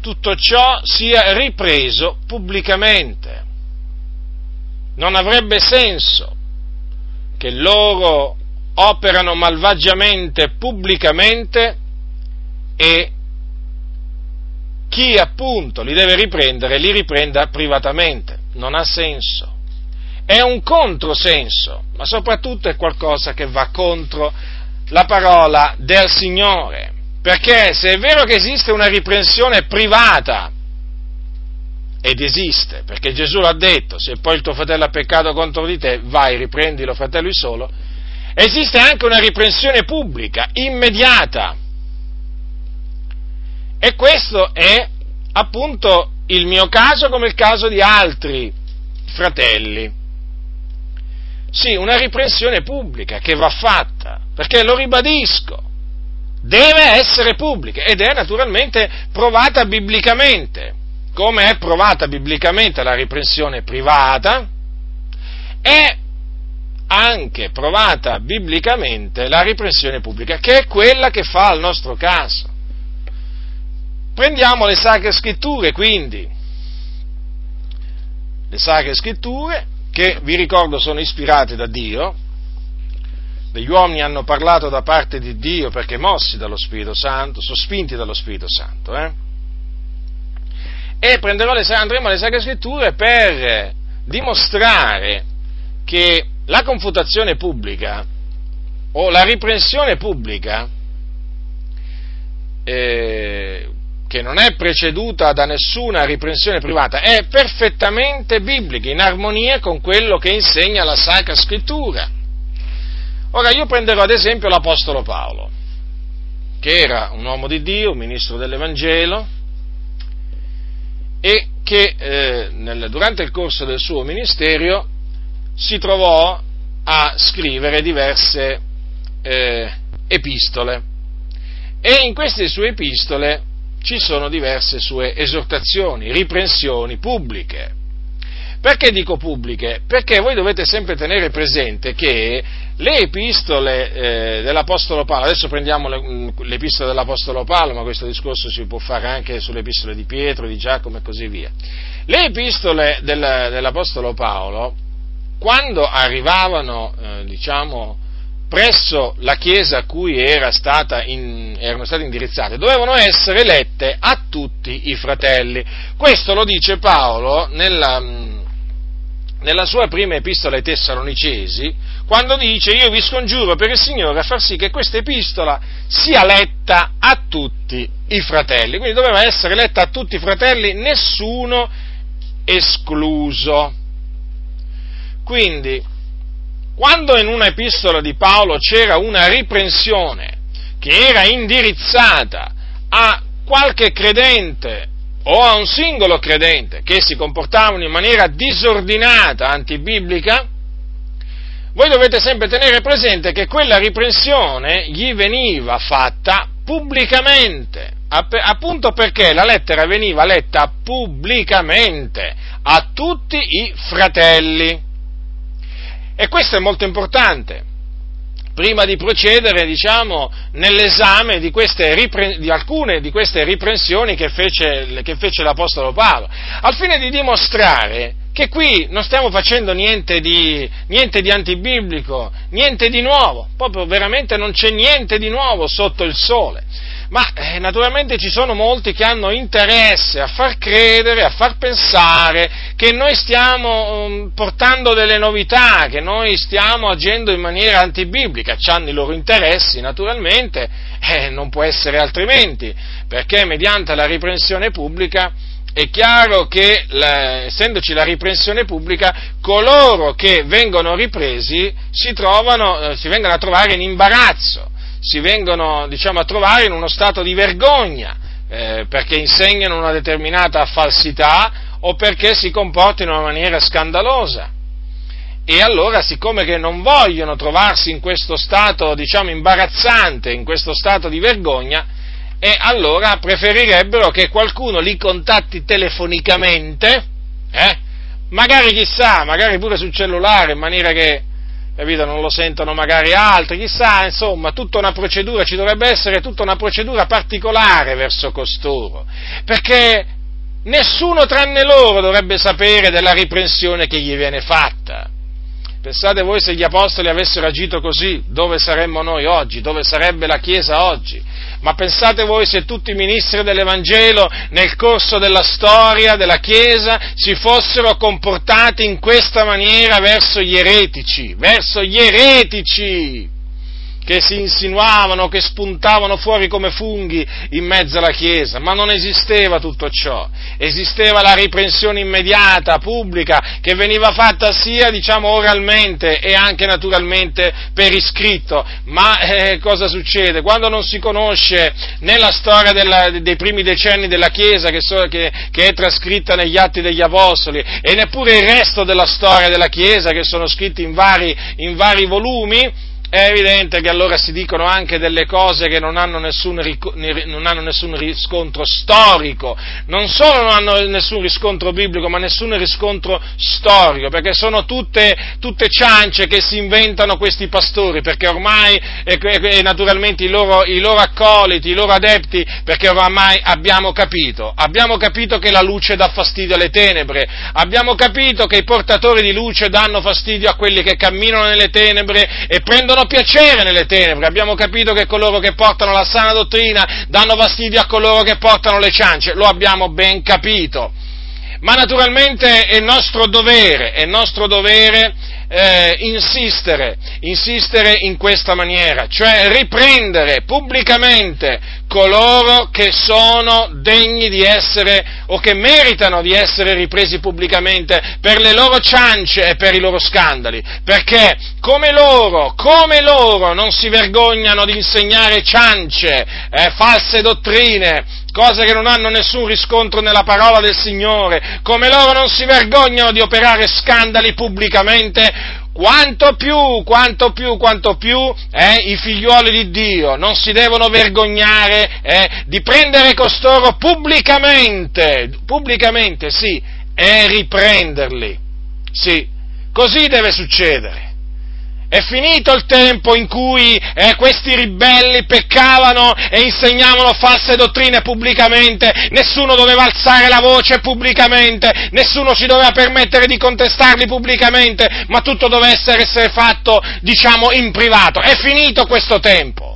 tutto 0.00 0.34
ciò 0.34 0.80
sia 0.82 1.32
ripreso 1.32 2.18
pubblicamente. 2.26 3.44
Non 4.96 5.14
avrebbe 5.14 5.60
senso 5.60 6.34
che 7.38 7.50
loro 7.50 8.36
operano 8.74 9.34
malvagiamente 9.34 10.54
pubblicamente 10.58 11.76
e 12.76 13.10
chi 14.88 15.16
appunto 15.16 15.82
li 15.82 15.94
deve 15.94 16.14
riprendere 16.16 16.78
li 16.78 16.92
riprenda 16.92 17.46
privatamente. 17.46 18.38
Non 18.54 18.74
ha 18.74 18.84
senso. 18.84 19.60
è 20.24 20.40
un 20.40 20.62
controsenso, 20.62 21.84
ma 21.96 22.04
soprattutto 22.04 22.68
è 22.68 22.76
qualcosa 22.76 23.34
che 23.34 23.46
va 23.46 23.68
contro 23.72 24.32
la 24.88 25.04
parola 25.04 25.74
del 25.78 26.08
Signore. 26.08 26.92
Perché 27.20 27.72
se 27.74 27.94
è 27.94 27.98
vero 27.98 28.24
che 28.24 28.36
esiste 28.36 28.72
una 28.72 28.86
riprensione 28.86 29.64
privata, 29.64 30.50
ed 32.00 32.20
esiste, 32.20 32.82
perché 32.84 33.12
Gesù 33.12 33.38
l'ha 33.38 33.52
detto, 33.52 33.98
se 33.98 34.16
poi 34.20 34.34
il 34.34 34.42
tuo 34.42 34.54
fratello 34.54 34.84
ha 34.84 34.88
peccato 34.88 35.32
contro 35.32 35.64
di 35.64 35.78
te, 35.78 36.00
vai, 36.02 36.36
riprendilo 36.36 36.94
fratello 36.94 37.28
solo, 37.32 37.70
esiste 38.34 38.78
anche 38.78 39.04
una 39.04 39.18
riprensione 39.18 39.84
pubblica, 39.84 40.48
immediata. 40.52 41.56
E 43.78 43.94
questo 43.94 44.52
è 44.54 44.88
appunto 45.32 46.12
il 46.26 46.46
mio 46.46 46.68
caso 46.68 47.08
come 47.08 47.26
il 47.26 47.34
caso 47.34 47.68
di 47.68 47.80
altri 47.80 48.52
fratelli. 49.06 50.00
Sì, 51.50 51.74
una 51.74 51.96
riprensione 51.96 52.62
pubblica 52.62 53.18
che 53.18 53.34
va 53.34 53.50
fatta, 53.50 54.20
perché 54.34 54.62
lo 54.62 54.74
ribadisco, 54.74 55.62
deve 56.40 56.98
essere 56.98 57.34
pubblica 57.34 57.84
ed 57.84 58.00
è 58.00 58.14
naturalmente 58.14 58.88
provata 59.12 59.64
biblicamente, 59.66 60.74
come 61.12 61.50
è 61.50 61.58
provata 61.58 62.08
biblicamente 62.08 62.82
la 62.82 62.94
riprensione 62.94 63.62
privata, 63.62 64.48
è 65.60 65.96
anche 66.92 67.50
provata 67.50 68.20
biblicamente 68.20 69.28
la 69.28 69.40
riprensione 69.40 70.00
pubblica, 70.00 70.36
che 70.38 70.58
è 70.58 70.66
quella 70.66 71.10
che 71.10 71.22
fa 71.22 71.48
al 71.48 71.58
nostro 71.58 71.94
caso. 71.94 72.48
Prendiamo 74.14 74.66
le 74.66 74.74
sacre 74.74 75.10
scritture, 75.10 75.72
quindi, 75.72 76.28
le 78.50 78.58
sacre 78.58 78.94
scritture, 78.94 79.66
che 79.90 80.20
vi 80.22 80.36
ricordo 80.36 80.78
sono 80.78 81.00
ispirate 81.00 81.56
da 81.56 81.66
Dio, 81.66 82.14
degli 83.52 83.68
uomini 83.68 84.02
hanno 84.02 84.24
parlato 84.24 84.68
da 84.68 84.82
parte 84.82 85.18
di 85.18 85.36
Dio 85.36 85.70
perché 85.70 85.98
mossi 85.98 86.38
dallo 86.38 86.56
Spirito 86.56 86.94
Santo, 86.94 87.40
sospinti 87.40 87.96
dallo 87.96 88.14
Spirito 88.14 88.46
Santo. 88.48 88.96
Eh? 88.96 89.12
E 90.98 91.18
le, 91.18 91.64
andremo 91.74 92.08
alle 92.08 92.16
Sacre 92.16 92.40
Scritture 92.40 92.92
per 92.92 93.74
dimostrare 94.04 95.24
che 95.84 96.26
la 96.46 96.62
confutazione 96.62 97.36
pubblica 97.36 98.04
o 98.92 99.10
la 99.10 99.22
riprensione 99.22 99.96
pubblica, 99.96 100.68
eh, 102.64 103.68
che 104.06 104.22
non 104.22 104.38
è 104.38 104.54
preceduta 104.54 105.32
da 105.32 105.46
nessuna 105.46 106.04
riprensione 106.04 106.60
privata, 106.60 107.00
è 107.00 107.24
perfettamente 107.24 108.40
biblica, 108.40 108.90
in 108.90 109.00
armonia 109.00 109.58
con 109.58 109.80
quello 109.80 110.18
che 110.18 110.30
insegna 110.30 110.84
la 110.84 110.96
Sacra 110.96 111.34
Scrittura. 111.34 112.08
Ora 113.30 113.50
io 113.50 113.64
prenderò 113.64 114.02
ad 114.02 114.10
esempio 114.10 114.48
l'Apostolo 114.48 115.02
Paolo, 115.02 115.48
che 116.60 116.80
era 116.80 117.10
un 117.14 117.24
uomo 117.24 117.46
di 117.46 117.62
Dio, 117.62 117.92
un 117.92 117.98
ministro 117.98 118.36
dell'Evangelo, 118.36 119.26
e 121.20 121.46
che 121.62 121.94
eh, 121.96 122.48
nel, 122.52 122.90
durante 122.90 123.22
il 123.22 123.30
corso 123.30 123.64
del 123.64 123.78
suo 123.78 124.02
ministero 124.02 124.88
si 125.54 125.78
trovò 125.78 126.40
a 126.84 127.14
scrivere 127.16 127.82
diverse 127.82 128.60
eh, 129.22 129.70
epistole. 130.08 130.82
E 131.80 132.06
in 132.06 132.14
queste 132.14 132.48
sue 132.48 132.68
epistole 132.68 133.42
ci 133.82 133.98
sono 133.98 134.28
diverse 134.28 134.78
sue 134.78 135.14
esortazioni, 135.16 136.12
riprensioni 136.12 136.98
pubbliche. 136.98 137.80
Perché 138.60 138.92
dico 138.92 139.16
pubbliche? 139.16 139.80
Perché 139.88 140.20
voi 140.20 140.36
dovete 140.36 140.64
sempre 140.64 140.94
tenere 140.94 141.30
presente 141.30 141.94
che 141.94 142.44
le 142.76 142.98
epistole 142.98 143.92
eh, 143.92 144.42
dell'Apostolo 144.42 145.04
Paolo, 145.04 145.24
adesso 145.24 145.48
prendiamo 145.48 145.88
le, 145.88 146.00
mm, 146.00 146.28
l'epistola 146.42 146.90
dell'Apostolo 146.90 147.42
Paolo, 147.42 147.74
ma 147.74 147.82
questo 147.82 148.06
discorso 148.06 148.48
si 148.48 148.64
può 148.66 148.78
fare 148.78 149.08
anche 149.08 149.40
sulle 149.40 149.60
epistole 149.60 149.96
di 149.96 150.04
Pietro, 150.04 150.46
di 150.46 150.56
Giacomo 150.56 150.98
e 150.98 151.02
così 151.02 151.26
via. 151.26 151.50
Le 152.06 152.24
epistole 152.26 153.00
del, 153.02 153.18
dell'Apostolo 153.50 154.14
Paolo, 154.14 154.76
quando 155.42 155.84
arrivavano, 155.84 156.94
eh, 157.02 157.24
diciamo, 157.24 157.98
presso 158.48 159.16
la 159.18 159.34
chiesa 159.34 159.78
a 159.78 159.84
cui 159.86 160.16
era 160.20 160.52
in, 161.04 161.56
erano 161.58 161.84
state 161.84 162.04
indirizzate, 162.04 162.58
dovevano 162.58 162.94
essere 162.94 163.42
lette 163.42 163.96
a 163.98 164.20
tutti 164.30 164.90
i 164.90 164.94
fratelli. 164.94 165.64
Questo 165.96 166.32
lo 166.32 166.44
dice 166.44 166.78
Paolo 166.78 167.48
nella, 167.50 167.98
mm, 167.98 168.40
nella 169.40 169.64
sua 169.64 169.88
prima 169.88 170.14
epistola 170.14 170.54
ai 170.54 170.62
Tessalonicesi, 170.62 171.74
quando 172.06 172.36
dice 172.36 172.70
io 172.70 172.88
vi 172.88 173.00
scongiuro 173.00 173.56
per 173.56 173.70
il 173.70 173.78
Signore 173.78 174.20
a 174.20 174.22
far 174.22 174.40
sì 174.40 174.54
che 174.54 174.70
questa 174.70 174.98
epistola 174.98 175.60
sia 175.88 176.24
letta 176.24 176.92
a 177.00 177.20
tutti 177.28 177.88
i 178.08 178.20
fratelli. 178.20 178.78
Quindi 178.78 178.94
doveva 178.94 179.24
essere 179.24 179.56
letta 179.56 179.82
a 179.82 179.86
tutti 179.86 180.14
i 180.14 180.20
fratelli, 180.20 180.72
nessuno 180.74 181.68
escluso. 182.44 183.80
Quindi, 185.24 185.82
quando 186.74 187.18
in 187.18 187.28
una 187.28 187.46
epistola 187.46 188.00
di 188.00 188.14
Paolo 188.14 188.58
c'era 188.58 188.96
una 188.96 189.28
riprensione 189.28 190.40
che 190.78 191.08
era 191.08 191.24
indirizzata 191.24 192.52
a 192.88 193.22
qualche 193.44 193.92
credente 193.92 194.88
o 195.24 195.42
a 195.42 195.54
un 195.54 195.66
singolo 195.66 196.18
credente 196.18 196.82
che 196.82 197.00
si 197.00 197.14
comportavano 197.14 197.84
in 197.84 197.90
maniera 197.90 198.26
disordinata, 198.26 199.48
antibiblica, 199.48 200.46
voi 201.74 201.88
dovete 201.88 202.20
sempre 202.20 202.48
tenere 202.48 202.80
presente 202.80 203.32
che 203.32 203.46
quella 203.46 203.78
riprensione 203.78 204.90
gli 204.90 205.14
veniva 205.14 205.78
fatta 205.78 206.48
pubblicamente, 206.64 207.90
appunto 208.08 208.92
perché 208.92 209.32
la 209.32 209.44
lettera 209.44 209.86
veniva 209.86 210.24
letta 210.24 210.70
pubblicamente 210.82 212.34
a 212.62 212.88
tutti 212.92 213.38
i 213.38 213.72
fratelli. 213.74 214.90
E 216.22 216.28
questo 216.28 216.54
è 216.54 216.60
molto 216.60 216.84
importante, 216.84 217.64
prima 218.54 218.84
di 218.84 218.96
procedere, 218.96 219.66
diciamo, 219.66 220.30
nell'esame 220.52 221.40
di, 221.40 221.50
ripre- 221.52 222.38
di, 222.38 222.48
alcune 222.48 223.00
di 223.00 223.10
queste 223.10 223.42
riprensioni 223.42 224.14
che 224.14 224.28
fece, 224.28 225.00
che 225.02 225.16
fece 225.16 225.42
l'Apostolo 225.42 225.92
Paolo, 225.92 226.28
al 226.60 226.76
fine 226.76 227.00
di 227.00 227.10
dimostrare 227.10 228.14
che 228.32 228.48
qui 228.48 228.86
non 228.88 229.02
stiamo 229.02 229.32
facendo 229.32 229.72
niente 229.72 230.20
di, 230.20 230.70
niente 230.86 231.22
di 231.22 231.30
antibiblico, 231.30 232.30
niente 232.50 232.88
di 232.88 233.00
nuovo, 233.00 233.48
proprio 233.56 233.84
veramente 233.84 234.36
non 234.36 234.52
c'è 234.52 234.70
niente 234.70 235.18
di 235.18 235.28
nuovo 235.28 235.66
sotto 235.66 236.04
il 236.04 236.14
sole. 236.14 236.62
Ma 237.12 237.30
eh, 237.34 237.58
naturalmente 237.58 238.16
ci 238.16 238.30
sono 238.30 238.54
molti 238.54 238.94
che 238.94 239.04
hanno 239.04 239.30
interesse 239.30 240.18
a 240.18 240.26
far 240.28 240.56
credere, 240.56 241.22
a 241.22 241.28
far 241.28 241.58
pensare 241.58 242.50
che 242.74 242.92
noi 242.92 243.14
stiamo 243.14 244.04
um, 244.04 244.32
portando 244.34 244.94
delle 244.94 245.18
novità, 245.18 245.88
che 245.90 246.00
noi 246.00 246.38
stiamo 246.38 246.88
agendo 246.88 247.30
in 247.30 247.40
maniera 247.40 247.80
antibiblica, 247.80 248.56
hanno 248.64 248.88
i 248.88 248.94
loro 248.94 249.12
interessi 249.12 249.82
naturalmente, 249.82 250.66
eh, 251.00 251.28
non 251.28 251.50
può 251.50 251.62
essere 251.62 251.98
altrimenti, 251.98 252.74
perché 253.06 253.44
mediante 253.44 253.94
la 253.94 254.06
riprensione 254.06 254.70
pubblica 254.70 255.34
è 255.74 255.90
chiaro 255.90 256.46
che, 256.46 256.86
la, 256.88 257.42
essendoci 257.42 257.92
la 257.92 258.04
riprensione 258.04 258.64
pubblica, 258.64 259.14
coloro 259.42 260.14
che 260.14 260.44
vengono 260.46 260.94
ripresi 260.94 261.74
si, 261.90 262.14
trovano, 262.14 262.80
eh, 262.80 262.96
si 262.96 263.08
vengono 263.08 263.34
a 263.34 263.38
trovare 263.38 263.74
in 263.74 263.82
imbarazzo, 263.82 264.70
si 265.02 265.18
vengono 265.18 265.88
diciamo, 265.88 266.20
a 266.20 266.24
trovare 266.24 266.66
in 266.66 266.72
uno 266.72 266.86
stato 266.86 267.22
di 267.22 267.34
vergogna, 267.34 268.16
eh, 268.48 268.86
perché 268.88 269.16
insegnano 269.16 269.76
una 269.76 269.90
determinata 269.90 270.64
falsità 270.64 271.52
o 271.80 271.96
perché 271.96 272.34
si 272.34 272.52
comportano 272.52 273.10
in 273.10 273.16
una 273.16 273.26
maniera 273.26 273.58
scandalosa. 273.58 274.50
E 275.44 275.60
allora, 275.60 276.02
siccome 276.02 276.44
che 276.44 276.56
non 276.56 276.82
vogliono 276.82 277.34
trovarsi 277.34 277.90
in 277.90 277.98
questo 277.98 278.36
stato, 278.36 278.94
diciamo, 278.94 279.30
imbarazzante, 279.30 280.30
in 280.30 280.44
questo 280.44 280.72
stato 280.72 281.08
di 281.08 281.18
vergogna, 281.18 281.84
e 282.38 282.56
allora 282.56 283.16
preferirebbero 283.16 284.10
che 284.10 284.28
qualcuno 284.28 284.78
li 284.78 284.96
contatti 284.96 285.64
telefonicamente, 285.64 287.04
eh? 287.50 287.78
magari 288.30 288.72
chissà, 288.72 289.24
magari 289.24 289.58
pure 289.58 289.76
sul 289.76 289.92
cellulare, 289.92 290.52
in 290.52 290.58
maniera 290.58 290.92
che 290.92 291.22
capito, 291.74 292.04
non 292.04 292.20
lo 292.20 292.28
sentono 292.28 292.74
magari 292.74 293.12
altri, 293.14 293.58
chissà, 293.58 294.04
insomma, 294.04 294.52
tutta 294.52 294.78
una 294.78 294.92
procedura, 294.92 295.44
ci 295.44 295.56
dovrebbe 295.56 295.88
essere 295.88 296.20
tutta 296.20 296.42
una 296.42 296.56
procedura 296.56 297.06
particolare 297.06 297.94
verso 297.94 298.30
costoro, 298.32 299.06
perché 299.44 300.06
nessuno 300.64 301.26
tranne 301.26 301.64
loro 301.64 302.00
dovrebbe 302.00 302.38
sapere 302.38 302.90
della 302.90 303.12
riprensione 303.12 303.86
che 303.86 303.98
gli 303.98 304.16
viene 304.16 304.40
fatta. 304.40 305.08
Pensate 305.82 306.22
voi 306.22 306.40
se 306.40 306.54
gli 306.54 306.62
apostoli 306.62 307.08
avessero 307.08 307.48
agito 307.48 307.80
così, 307.80 308.22
dove 308.28 308.56
saremmo 308.60 309.02
noi 309.02 309.24
oggi, 309.24 309.60
dove 309.60 309.82
sarebbe 309.82 310.28
la 310.28 310.38
Chiesa 310.38 310.84
oggi? 310.84 311.20
Ma 311.62 311.74
pensate 311.74 312.22
voi 312.22 312.46
se 312.46 312.64
tutti 312.64 312.92
i 312.92 312.94
ministri 312.94 313.42
dell'Evangelo 313.42 314.30
nel 314.50 314.76
corso 314.76 315.18
della 315.18 315.42
storia 315.42 316.14
della 316.14 316.38
Chiesa 316.38 317.00
si 317.16 317.34
fossero 317.34 317.96
comportati 317.96 318.84
in 318.84 319.00
questa 319.00 319.44
maniera 319.44 319.98
verso 319.98 320.40
gli 320.40 320.56
eretici, 320.56 321.34
verso 321.36 321.82
gli 321.82 321.98
eretici! 321.98 323.28
Che 324.04 324.20
si 324.20 324.40
insinuavano, 324.40 325.28
che 325.28 325.40
spuntavano 325.40 326.16
fuori 326.16 326.48
come 326.48 326.70
funghi 326.70 327.26
in 327.50 327.64
mezzo 327.64 327.98
alla 327.98 328.10
Chiesa, 328.10 328.58
ma 328.58 328.72
non 328.72 328.90
esisteva 328.90 329.60
tutto 329.60 329.88
ciò, 329.90 330.28
esisteva 330.58 331.22
la 331.22 331.34
riprensione 331.34 332.00
immediata, 332.00 332.78
pubblica, 332.78 333.58
che 333.60 333.74
veniva 333.74 334.10
fatta 334.12 334.52
sia, 334.52 334.90
diciamo, 334.90 335.28
oralmente 335.28 336.18
e 336.18 336.34
anche 336.34 336.66
naturalmente 336.66 337.52
per 337.74 337.92
iscritto, 337.92 338.64
ma 338.84 339.20
eh, 339.20 339.58
cosa 339.58 339.86
succede? 339.88 340.42
Quando 340.42 340.68
non 340.68 340.82
si 340.82 340.98
conosce 340.98 341.72
né 342.00 342.18
la 342.18 342.32
storia 342.32 342.72
della, 342.72 343.10
dei 343.10 343.36
primi 343.36 343.62
decenni 343.62 344.08
della 344.08 344.28
Chiesa, 344.28 344.70
che, 344.70 344.80
so, 344.80 345.06
che, 345.08 345.30
che 345.50 345.68
è 345.68 345.72
trascritta 345.72 346.34
negli 346.34 346.56
atti 346.56 346.80
degli 346.80 347.00
Apostoli, 347.00 347.62
e 347.80 347.94
neppure 347.94 348.38
il 348.38 348.48
resto 348.48 348.84
della 348.84 349.06
storia 349.06 349.48
della 349.48 349.68
Chiesa, 349.68 350.10
che 350.10 350.24
sono 350.24 350.46
scritti 350.46 350.82
in 350.82 350.92
vari, 350.92 351.36
in 351.56 351.76
vari 351.76 352.06
volumi, 352.06 352.90
è 353.12 353.28
evidente 353.28 353.82
che 353.82 353.90
allora 353.90 354.16
si 354.16 354.32
dicono 354.32 354.64
anche 354.64 354.98
delle 354.98 355.26
cose 355.26 355.68
che 355.68 355.78
non 355.78 355.98
hanno 355.98 356.18
nessun, 356.18 356.54
non 357.26 357.44
hanno 357.44 357.60
nessun 357.60 357.94
riscontro 357.94 358.62
storico, 358.64 359.54
non 359.88 360.08
solo 360.08 360.40
non 360.40 360.52
hanno 360.52 360.88
nessun 360.88 361.20
riscontro 361.20 361.74
biblico, 361.74 362.08
ma 362.08 362.16
nessun 362.16 362.56
riscontro 362.56 363.20
storico, 363.36 364.08
perché 364.08 364.32
sono 364.32 364.64
tutte, 364.64 365.14
tutte 365.40 365.68
ciance 365.68 366.26
che 366.26 366.40
si 366.40 366.56
inventano 366.56 367.18
questi 367.18 367.48
pastori, 367.48 368.00
perché 368.00 368.28
ormai, 368.28 368.80
e, 369.04 369.18
e 369.20 369.60
naturalmente 369.60 370.24
i 370.24 370.30
loro, 370.30 370.64
i 370.64 370.80
loro 370.80 371.00
accoliti, 371.00 371.68
i 371.68 371.74
loro 371.74 371.92
adepti, 371.92 372.46
perché 372.64 372.88
ormai 372.88 373.38
abbiamo 373.42 373.92
capito, 373.92 374.54
abbiamo 374.56 374.96
capito 374.96 375.38
che 375.38 375.50
la 375.50 375.60
luce 375.60 375.96
dà 375.96 376.08
fastidio 376.08 376.54
alle 376.54 376.70
tenebre, 376.70 377.28
abbiamo 377.52 377.94
capito 377.94 378.46
che 378.46 378.56
i 378.56 378.64
portatori 378.64 379.20
di 379.20 379.34
luce 379.34 379.68
danno 379.68 380.00
fastidio 380.00 380.48
a 380.48 380.54
quelli 380.54 380.82
che 380.82 380.96
camminano 380.96 381.44
nelle 381.44 381.68
tenebre 381.68 382.46
e 382.48 382.62
prendono 382.62 383.00
prendono 383.02 383.06
piacere 383.06 383.62
nelle 383.62 383.86
tenebre, 383.86 384.26
abbiamo 384.26 384.54
capito 384.54 384.92
che 384.92 385.06
coloro 385.06 385.38
che 385.38 385.54
portano 385.54 385.92
la 385.92 386.04
sana 386.04 386.32
dottrina 386.32 387.06
danno 387.08 387.36
fastidio 387.36 387.80
a 387.80 387.86
coloro 387.86 388.22
che 388.22 388.36
portano 388.36 388.78
le 388.78 388.90
ciance, 388.90 389.34
lo 389.34 389.46
abbiamo 389.46 389.90
ben 389.90 390.22
capito. 390.22 390.92
Ma 391.60 391.74
naturalmente 391.74 392.62
è 392.62 392.80
nostro 392.80 393.26
dovere, 393.26 393.92
è 393.92 394.04
nostro 394.04 394.48
dovere 394.48 395.14
eh, 395.54 395.96
insistere, 395.98 396.96
insistere 397.20 397.98
in 398.00 398.16
questa 398.16 398.54
maniera, 398.54 399.06
cioè 399.06 399.48
riprendere 399.52 400.44
pubblicamente 400.46 401.60
coloro 401.86 402.70
che 402.72 402.90
sono 402.90 403.68
degni 403.82 404.30
di 404.30 404.40
essere 404.40 405.04
o 405.26 405.38
che 405.40 405.52
meritano 405.52 406.22
di 406.22 406.32
essere 406.32 406.72
ripresi 406.72 407.18
pubblicamente 407.18 408.16
per 408.18 408.40
le 408.40 408.54
loro 408.54 408.78
ciance 408.78 409.46
e 409.50 409.56
per 409.56 409.74
i 409.74 409.78
loro 409.78 409.98
scandali, 409.98 410.64
perché 410.84 411.36
come 411.60 411.92
loro, 411.92 412.54
come 412.56 413.02
loro 413.02 413.52
non 413.52 413.72
si 413.72 413.90
vergognano 413.90 414.64
di 414.64 414.74
insegnare 414.74 415.42
ciance, 415.42 416.26
eh, 416.50 416.72
false 416.74 417.20
dottrine, 417.20 418.21
cose 418.32 418.64
che 418.64 418.72
non 418.72 418.86
hanno 418.86 419.10
nessun 419.10 419.46
riscontro 419.46 420.00
nella 420.00 420.22
parola 420.22 420.58
del 420.60 420.74
Signore, 420.74 421.60
come 421.62 421.88
loro 421.88 422.12
non 422.12 422.28
si 422.28 422.44
vergognano 422.44 423.12
di 423.12 423.20
operare 423.20 423.66
scandali 423.68 424.32
pubblicamente, 424.32 425.60
quanto 425.72 426.34
più, 426.36 426.82
quanto 426.84 427.32
più, 427.32 427.56
quanto 427.56 427.96
più 427.96 428.18
eh, 428.50 428.90
i 428.90 428.96
figliuoli 428.96 429.50
di 429.50 429.70
Dio 429.70 430.16
non 430.16 430.34
si 430.34 430.52
devono 430.52 430.88
vergognare 430.88 432.00
eh, 432.02 432.28
di 432.46 432.60
prendere 432.62 433.14
costoro 433.14 433.76
pubblicamente, 433.76 435.30
pubblicamente 435.46 436.30
sì, 436.30 436.62
e 436.94 437.26
riprenderli. 437.26 438.38
Sì, 438.92 439.26
così 439.72 440.08
deve 440.08 440.30
succedere. 440.32 441.11
È 441.92 442.00
finito 442.04 442.54
il 442.54 442.64
tempo 442.64 443.14
in 443.14 443.28
cui 443.28 443.76
eh, 443.76 444.14
questi 444.16 444.56
ribelli 444.56 445.26
peccavano 445.26 446.14
e 446.30 446.40
insegnavano 446.40 447.12
false 447.12 447.54
dottrine 447.54 448.00
pubblicamente, 448.00 448.90
nessuno 449.10 449.54
doveva 449.54 449.82
alzare 449.82 450.28
la 450.28 450.40
voce 450.40 450.80
pubblicamente, 450.80 451.90
nessuno 451.90 452.34
si 452.34 452.46
doveva 452.46 452.70
permettere 452.70 453.26
di 453.26 453.36
contestarli 453.36 454.06
pubblicamente, 454.06 455.04
ma 455.08 455.20
tutto 455.20 455.48
doveva 455.48 455.70
essere 455.70 456.30
fatto, 456.30 456.82
diciamo, 457.02 457.52
in 457.52 457.70
privato. 457.72 458.22
È 458.22 458.38
finito 458.38 458.86
questo 458.86 459.20
tempo 459.20 459.71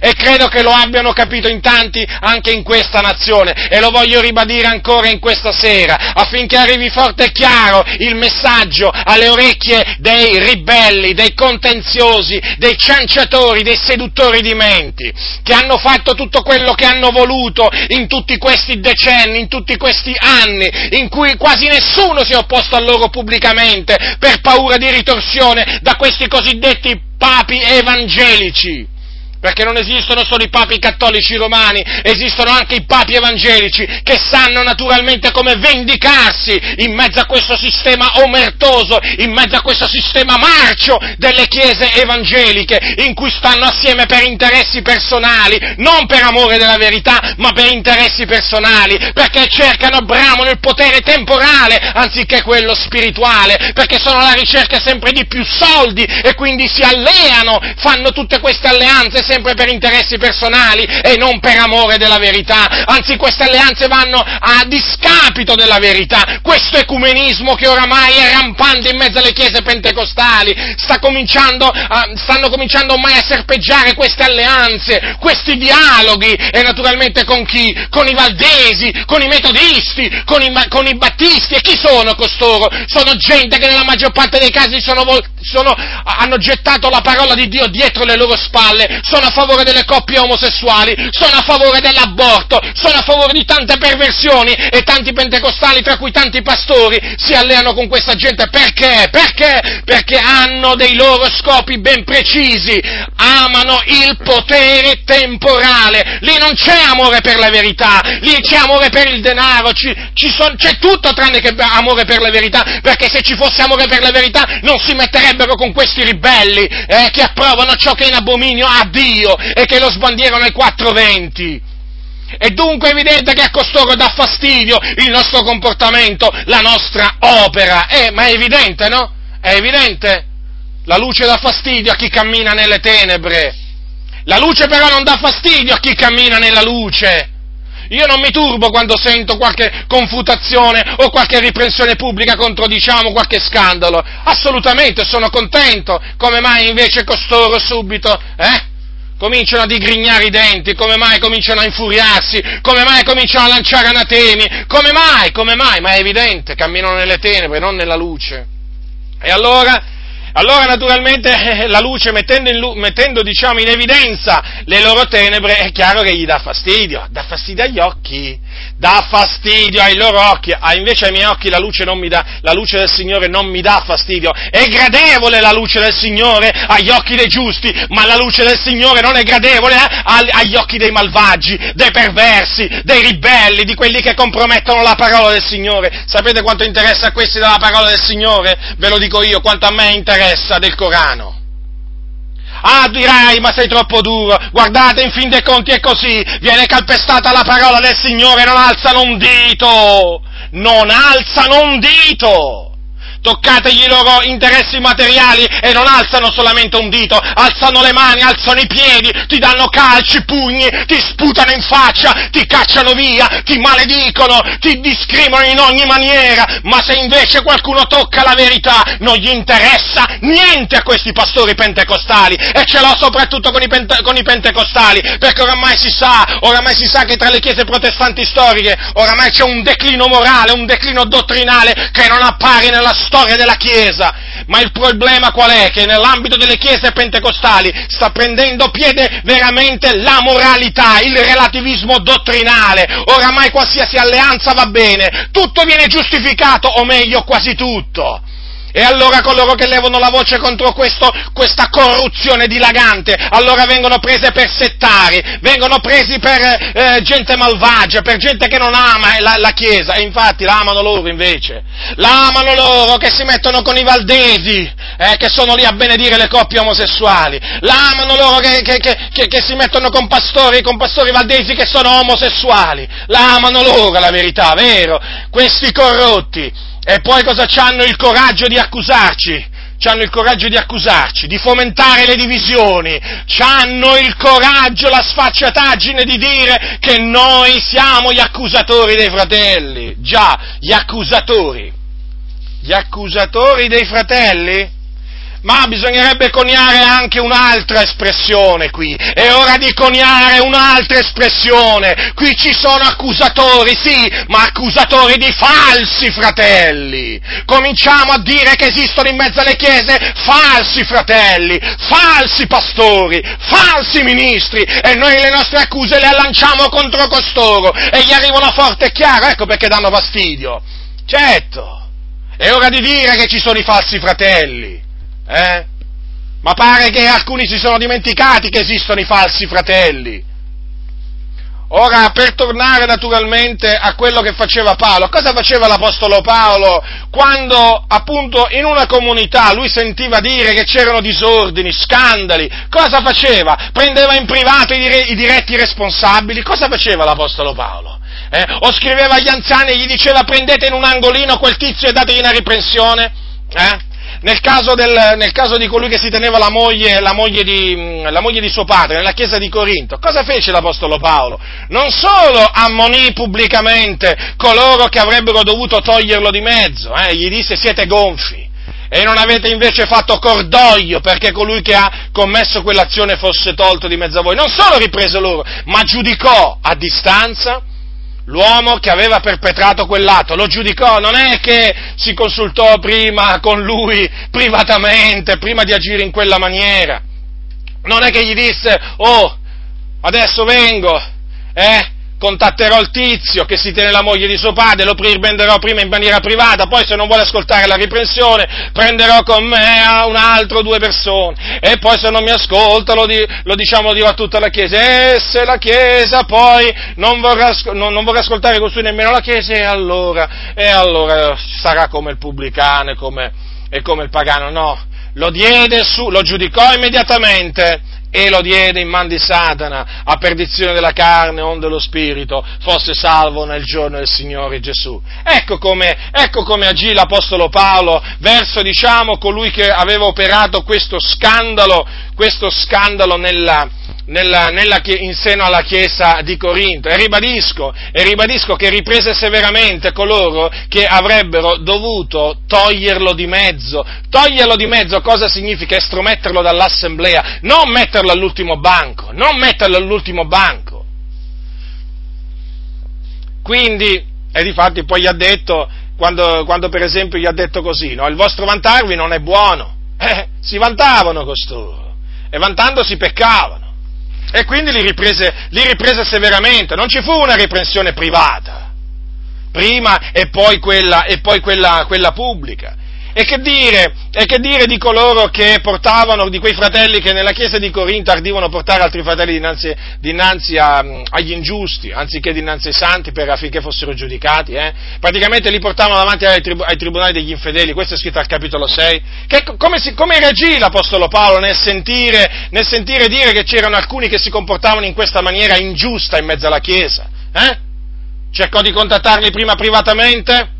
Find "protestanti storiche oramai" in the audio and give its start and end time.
227.64-229.30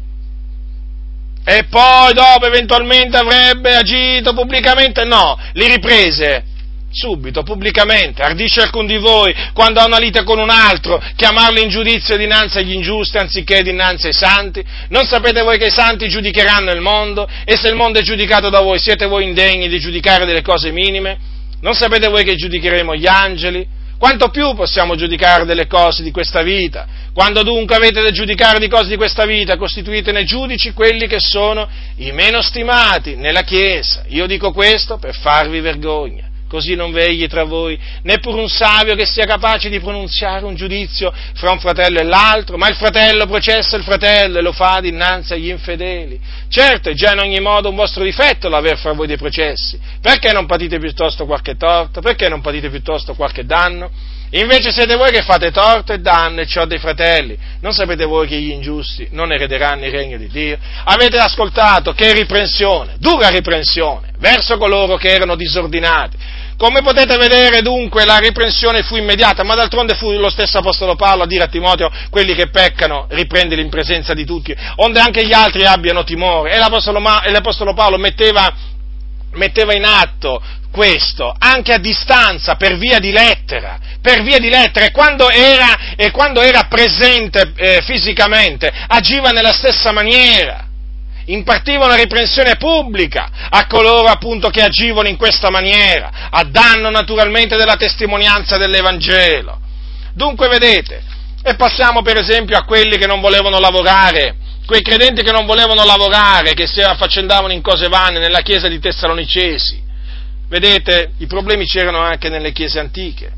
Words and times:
E 1.44 1.64
poi 1.64 2.12
dopo 2.12 2.46
eventualmente 2.46 3.16
avrebbe 3.16 3.74
agito 3.74 4.34
pubblicamente? 4.34 5.04
No, 5.04 5.38
li 5.54 5.66
riprese 5.66 6.44
subito, 6.90 7.42
pubblicamente. 7.42 8.22
Ardisce 8.22 8.60
alcun 8.60 8.86
di 8.86 8.98
voi, 8.98 9.34
quando 9.54 9.80
ha 9.80 9.86
una 9.86 9.98
lite 9.98 10.22
con 10.24 10.38
un 10.38 10.50
altro, 10.50 11.02
chiamarlo 11.16 11.60
in 11.60 11.68
giudizio 11.68 12.16
dinanzi 12.16 12.58
agli 12.58 12.72
ingiusti 12.72 13.16
anziché 13.16 13.62
dinanzi 13.62 14.08
ai 14.08 14.12
santi? 14.12 14.62
Non 14.88 15.06
sapete 15.06 15.42
voi 15.42 15.58
che 15.58 15.66
i 15.66 15.70
santi 15.70 16.08
giudicheranno 16.08 16.72
il 16.72 16.80
mondo? 16.80 17.28
E 17.44 17.56
se 17.56 17.68
il 17.68 17.74
mondo 17.74 18.00
è 18.00 18.02
giudicato 18.02 18.50
da 18.50 18.60
voi, 18.60 18.78
siete 18.78 19.06
voi 19.06 19.24
indegni 19.24 19.68
di 19.68 19.78
giudicare 19.78 20.26
delle 20.26 20.42
cose 20.42 20.70
minime? 20.70 21.18
Non 21.60 21.74
sapete 21.74 22.08
voi 22.08 22.24
che 22.24 22.36
giudicheremo 22.36 22.94
gli 22.94 23.06
angeli? 23.06 23.66
Quanto 24.00 24.30
più 24.30 24.54
possiamo 24.54 24.94
giudicare 24.94 25.44
delle 25.44 25.66
cose 25.66 26.02
di 26.02 26.10
questa 26.10 26.40
vita? 26.40 26.86
Quando 27.12 27.42
dunque 27.42 27.76
avete 27.76 28.00
da 28.00 28.10
giudicare 28.10 28.58
di 28.58 28.66
cose 28.66 28.88
di 28.88 28.96
questa 28.96 29.26
vita, 29.26 29.58
costituitene 29.58 30.24
giudici 30.24 30.72
quelli 30.72 31.06
che 31.06 31.18
sono 31.20 31.68
i 31.96 32.10
meno 32.10 32.40
stimati 32.40 33.16
nella 33.16 33.42
Chiesa. 33.42 34.04
Io 34.08 34.26
dico 34.26 34.52
questo 34.52 34.96
per 34.96 35.14
farvi 35.14 35.60
vergogna 35.60 36.29
così 36.50 36.74
non 36.74 36.90
vegli 36.90 37.28
tra 37.28 37.44
voi 37.44 37.78
neppure 38.02 38.40
un 38.40 38.48
savio 38.48 38.96
che 38.96 39.06
sia 39.06 39.24
capace 39.24 39.68
di 39.68 39.78
pronunziare 39.78 40.44
un 40.44 40.56
giudizio 40.56 41.12
fra 41.34 41.52
un 41.52 41.60
fratello 41.60 42.00
e 42.00 42.02
l'altro, 42.02 42.56
ma 42.56 42.66
il 42.66 42.74
fratello 42.74 43.26
processa 43.26 43.76
il 43.76 43.84
fratello 43.84 44.40
e 44.40 44.42
lo 44.42 44.50
fa 44.50 44.80
dinanzi 44.80 45.32
agli 45.32 45.48
infedeli. 45.48 46.20
Certo, 46.48 46.90
è 46.90 46.94
già 46.94 47.12
in 47.12 47.20
ogni 47.20 47.38
modo 47.38 47.68
un 47.68 47.76
vostro 47.76 48.02
difetto 48.02 48.48
l'aver 48.48 48.78
fra 48.78 48.92
voi 48.92 49.06
dei 49.06 49.16
processi. 49.16 49.78
Perché 50.00 50.32
non 50.32 50.46
patite 50.46 50.80
piuttosto 50.80 51.24
qualche 51.24 51.56
torto? 51.56 52.00
Perché 52.00 52.28
non 52.28 52.40
patite 52.40 52.68
piuttosto 52.68 53.14
qualche 53.14 53.44
danno? 53.44 53.88
Invece 54.32 54.70
siete 54.70 54.94
voi 54.94 55.10
che 55.10 55.22
fate 55.22 55.50
torto 55.50 55.92
e 55.92 55.98
danno 55.98 56.40
e 56.40 56.46
ciò 56.46 56.64
dei 56.64 56.78
fratelli. 56.78 57.36
Non 57.60 57.72
sapete 57.72 58.04
voi 58.04 58.28
che 58.28 58.36
gli 58.36 58.50
ingiusti 58.50 59.08
non 59.10 59.32
erederanno 59.32 59.84
il 59.84 59.90
regno 59.90 60.16
di 60.16 60.28
Dio? 60.28 60.56
Avete 60.84 61.18
ascoltato 61.18 61.92
che 61.92 62.12
riprensione, 62.12 62.94
dura 62.98 63.28
riprensione, 63.28 64.12
verso 64.18 64.56
coloro 64.56 64.96
che 64.96 65.08
erano 65.08 65.34
disordinati. 65.34 66.16
Come 66.60 66.82
potete 66.82 67.16
vedere 67.16 67.62
dunque 67.62 68.04
la 68.04 68.18
riprensione 68.18 68.82
fu 68.82 68.96
immediata, 68.96 69.42
ma 69.44 69.54
d'altronde 69.54 69.94
fu 69.94 70.10
lo 70.10 70.28
stesso 70.28 70.58
Apostolo 70.58 70.94
Paolo 70.94 71.22
a 71.22 71.26
dire 71.26 71.44
a 71.44 71.46
Timoteo, 71.46 71.90
quelli 72.10 72.34
che 72.34 72.50
peccano, 72.50 73.06
riprendili 73.08 73.62
in 73.62 73.70
presenza 73.70 74.12
di 74.12 74.26
tutti, 74.26 74.54
onde 74.76 75.00
anche 75.00 75.26
gli 75.26 75.32
altri 75.32 75.64
abbiano 75.64 76.04
timore. 76.04 76.52
E 76.52 76.58
l'Apostolo, 76.58 77.00
e 77.22 77.30
l'Apostolo 77.30 77.72
Paolo 77.72 77.96
metteva, 77.96 78.52
metteva 79.32 79.74
in 79.74 79.86
atto 79.86 80.42
questo 80.70 81.34
anche 81.38 81.72
a 81.72 81.78
distanza 81.78 82.56
per 82.56 82.76
via 82.76 82.98
di 82.98 83.10
lettera, 83.10 83.78
per 84.02 84.22
via 84.22 84.38
di 84.38 84.50
lettera 84.50 84.84
e 84.84 84.90
quando 84.90 85.30
era, 85.30 85.94
e 85.96 86.10
quando 86.10 86.42
era 86.42 86.64
presente 86.64 87.54
eh, 87.56 87.80
fisicamente 87.80 88.70
agiva 88.86 89.30
nella 89.30 89.54
stessa 89.54 89.92
maniera, 89.92 90.68
impartiva 91.32 91.84
una 91.84 91.94
riprensione 91.94 92.56
pubblica 92.56 93.30
a 93.50 93.66
coloro 93.66 94.08
appunto 94.08 94.48
che 94.50 94.62
agivano 94.62 95.08
in 95.08 95.16
questa 95.16 95.50
maniera, 95.50 96.28
a 96.30 96.44
danno 96.44 96.90
naturalmente 96.90 97.56
della 97.56 97.76
testimonianza 97.76 98.56
dell'Evangelo. 98.56 99.60
Dunque 100.12 100.48
vedete, 100.48 101.02
e 101.42 101.54
passiamo 101.54 102.02
per 102.02 102.18
esempio 102.18 102.56
a 102.56 102.64
quelli 102.64 102.96
che 102.98 103.06
non 103.06 103.20
volevano 103.20 103.58
lavorare, 103.58 104.36
quei 104.66 104.82
credenti 104.82 105.22
che 105.22 105.32
non 105.32 105.46
volevano 105.46 105.84
lavorare, 105.84 106.54
che 106.54 106.66
si 106.66 106.80
affaccendavano 106.80 107.52
in 107.52 107.62
cose 107.62 107.88
vane 107.88 108.18
nella 108.18 108.40
chiesa 108.40 108.68
di 108.68 108.78
Tessalonicesi 108.78 109.88
Vedete, 110.50 111.12
i 111.18 111.26
problemi 111.28 111.64
c'erano 111.64 112.00
anche 112.00 112.28
nelle 112.28 112.50
chiese 112.50 112.80
antiche 112.80 113.32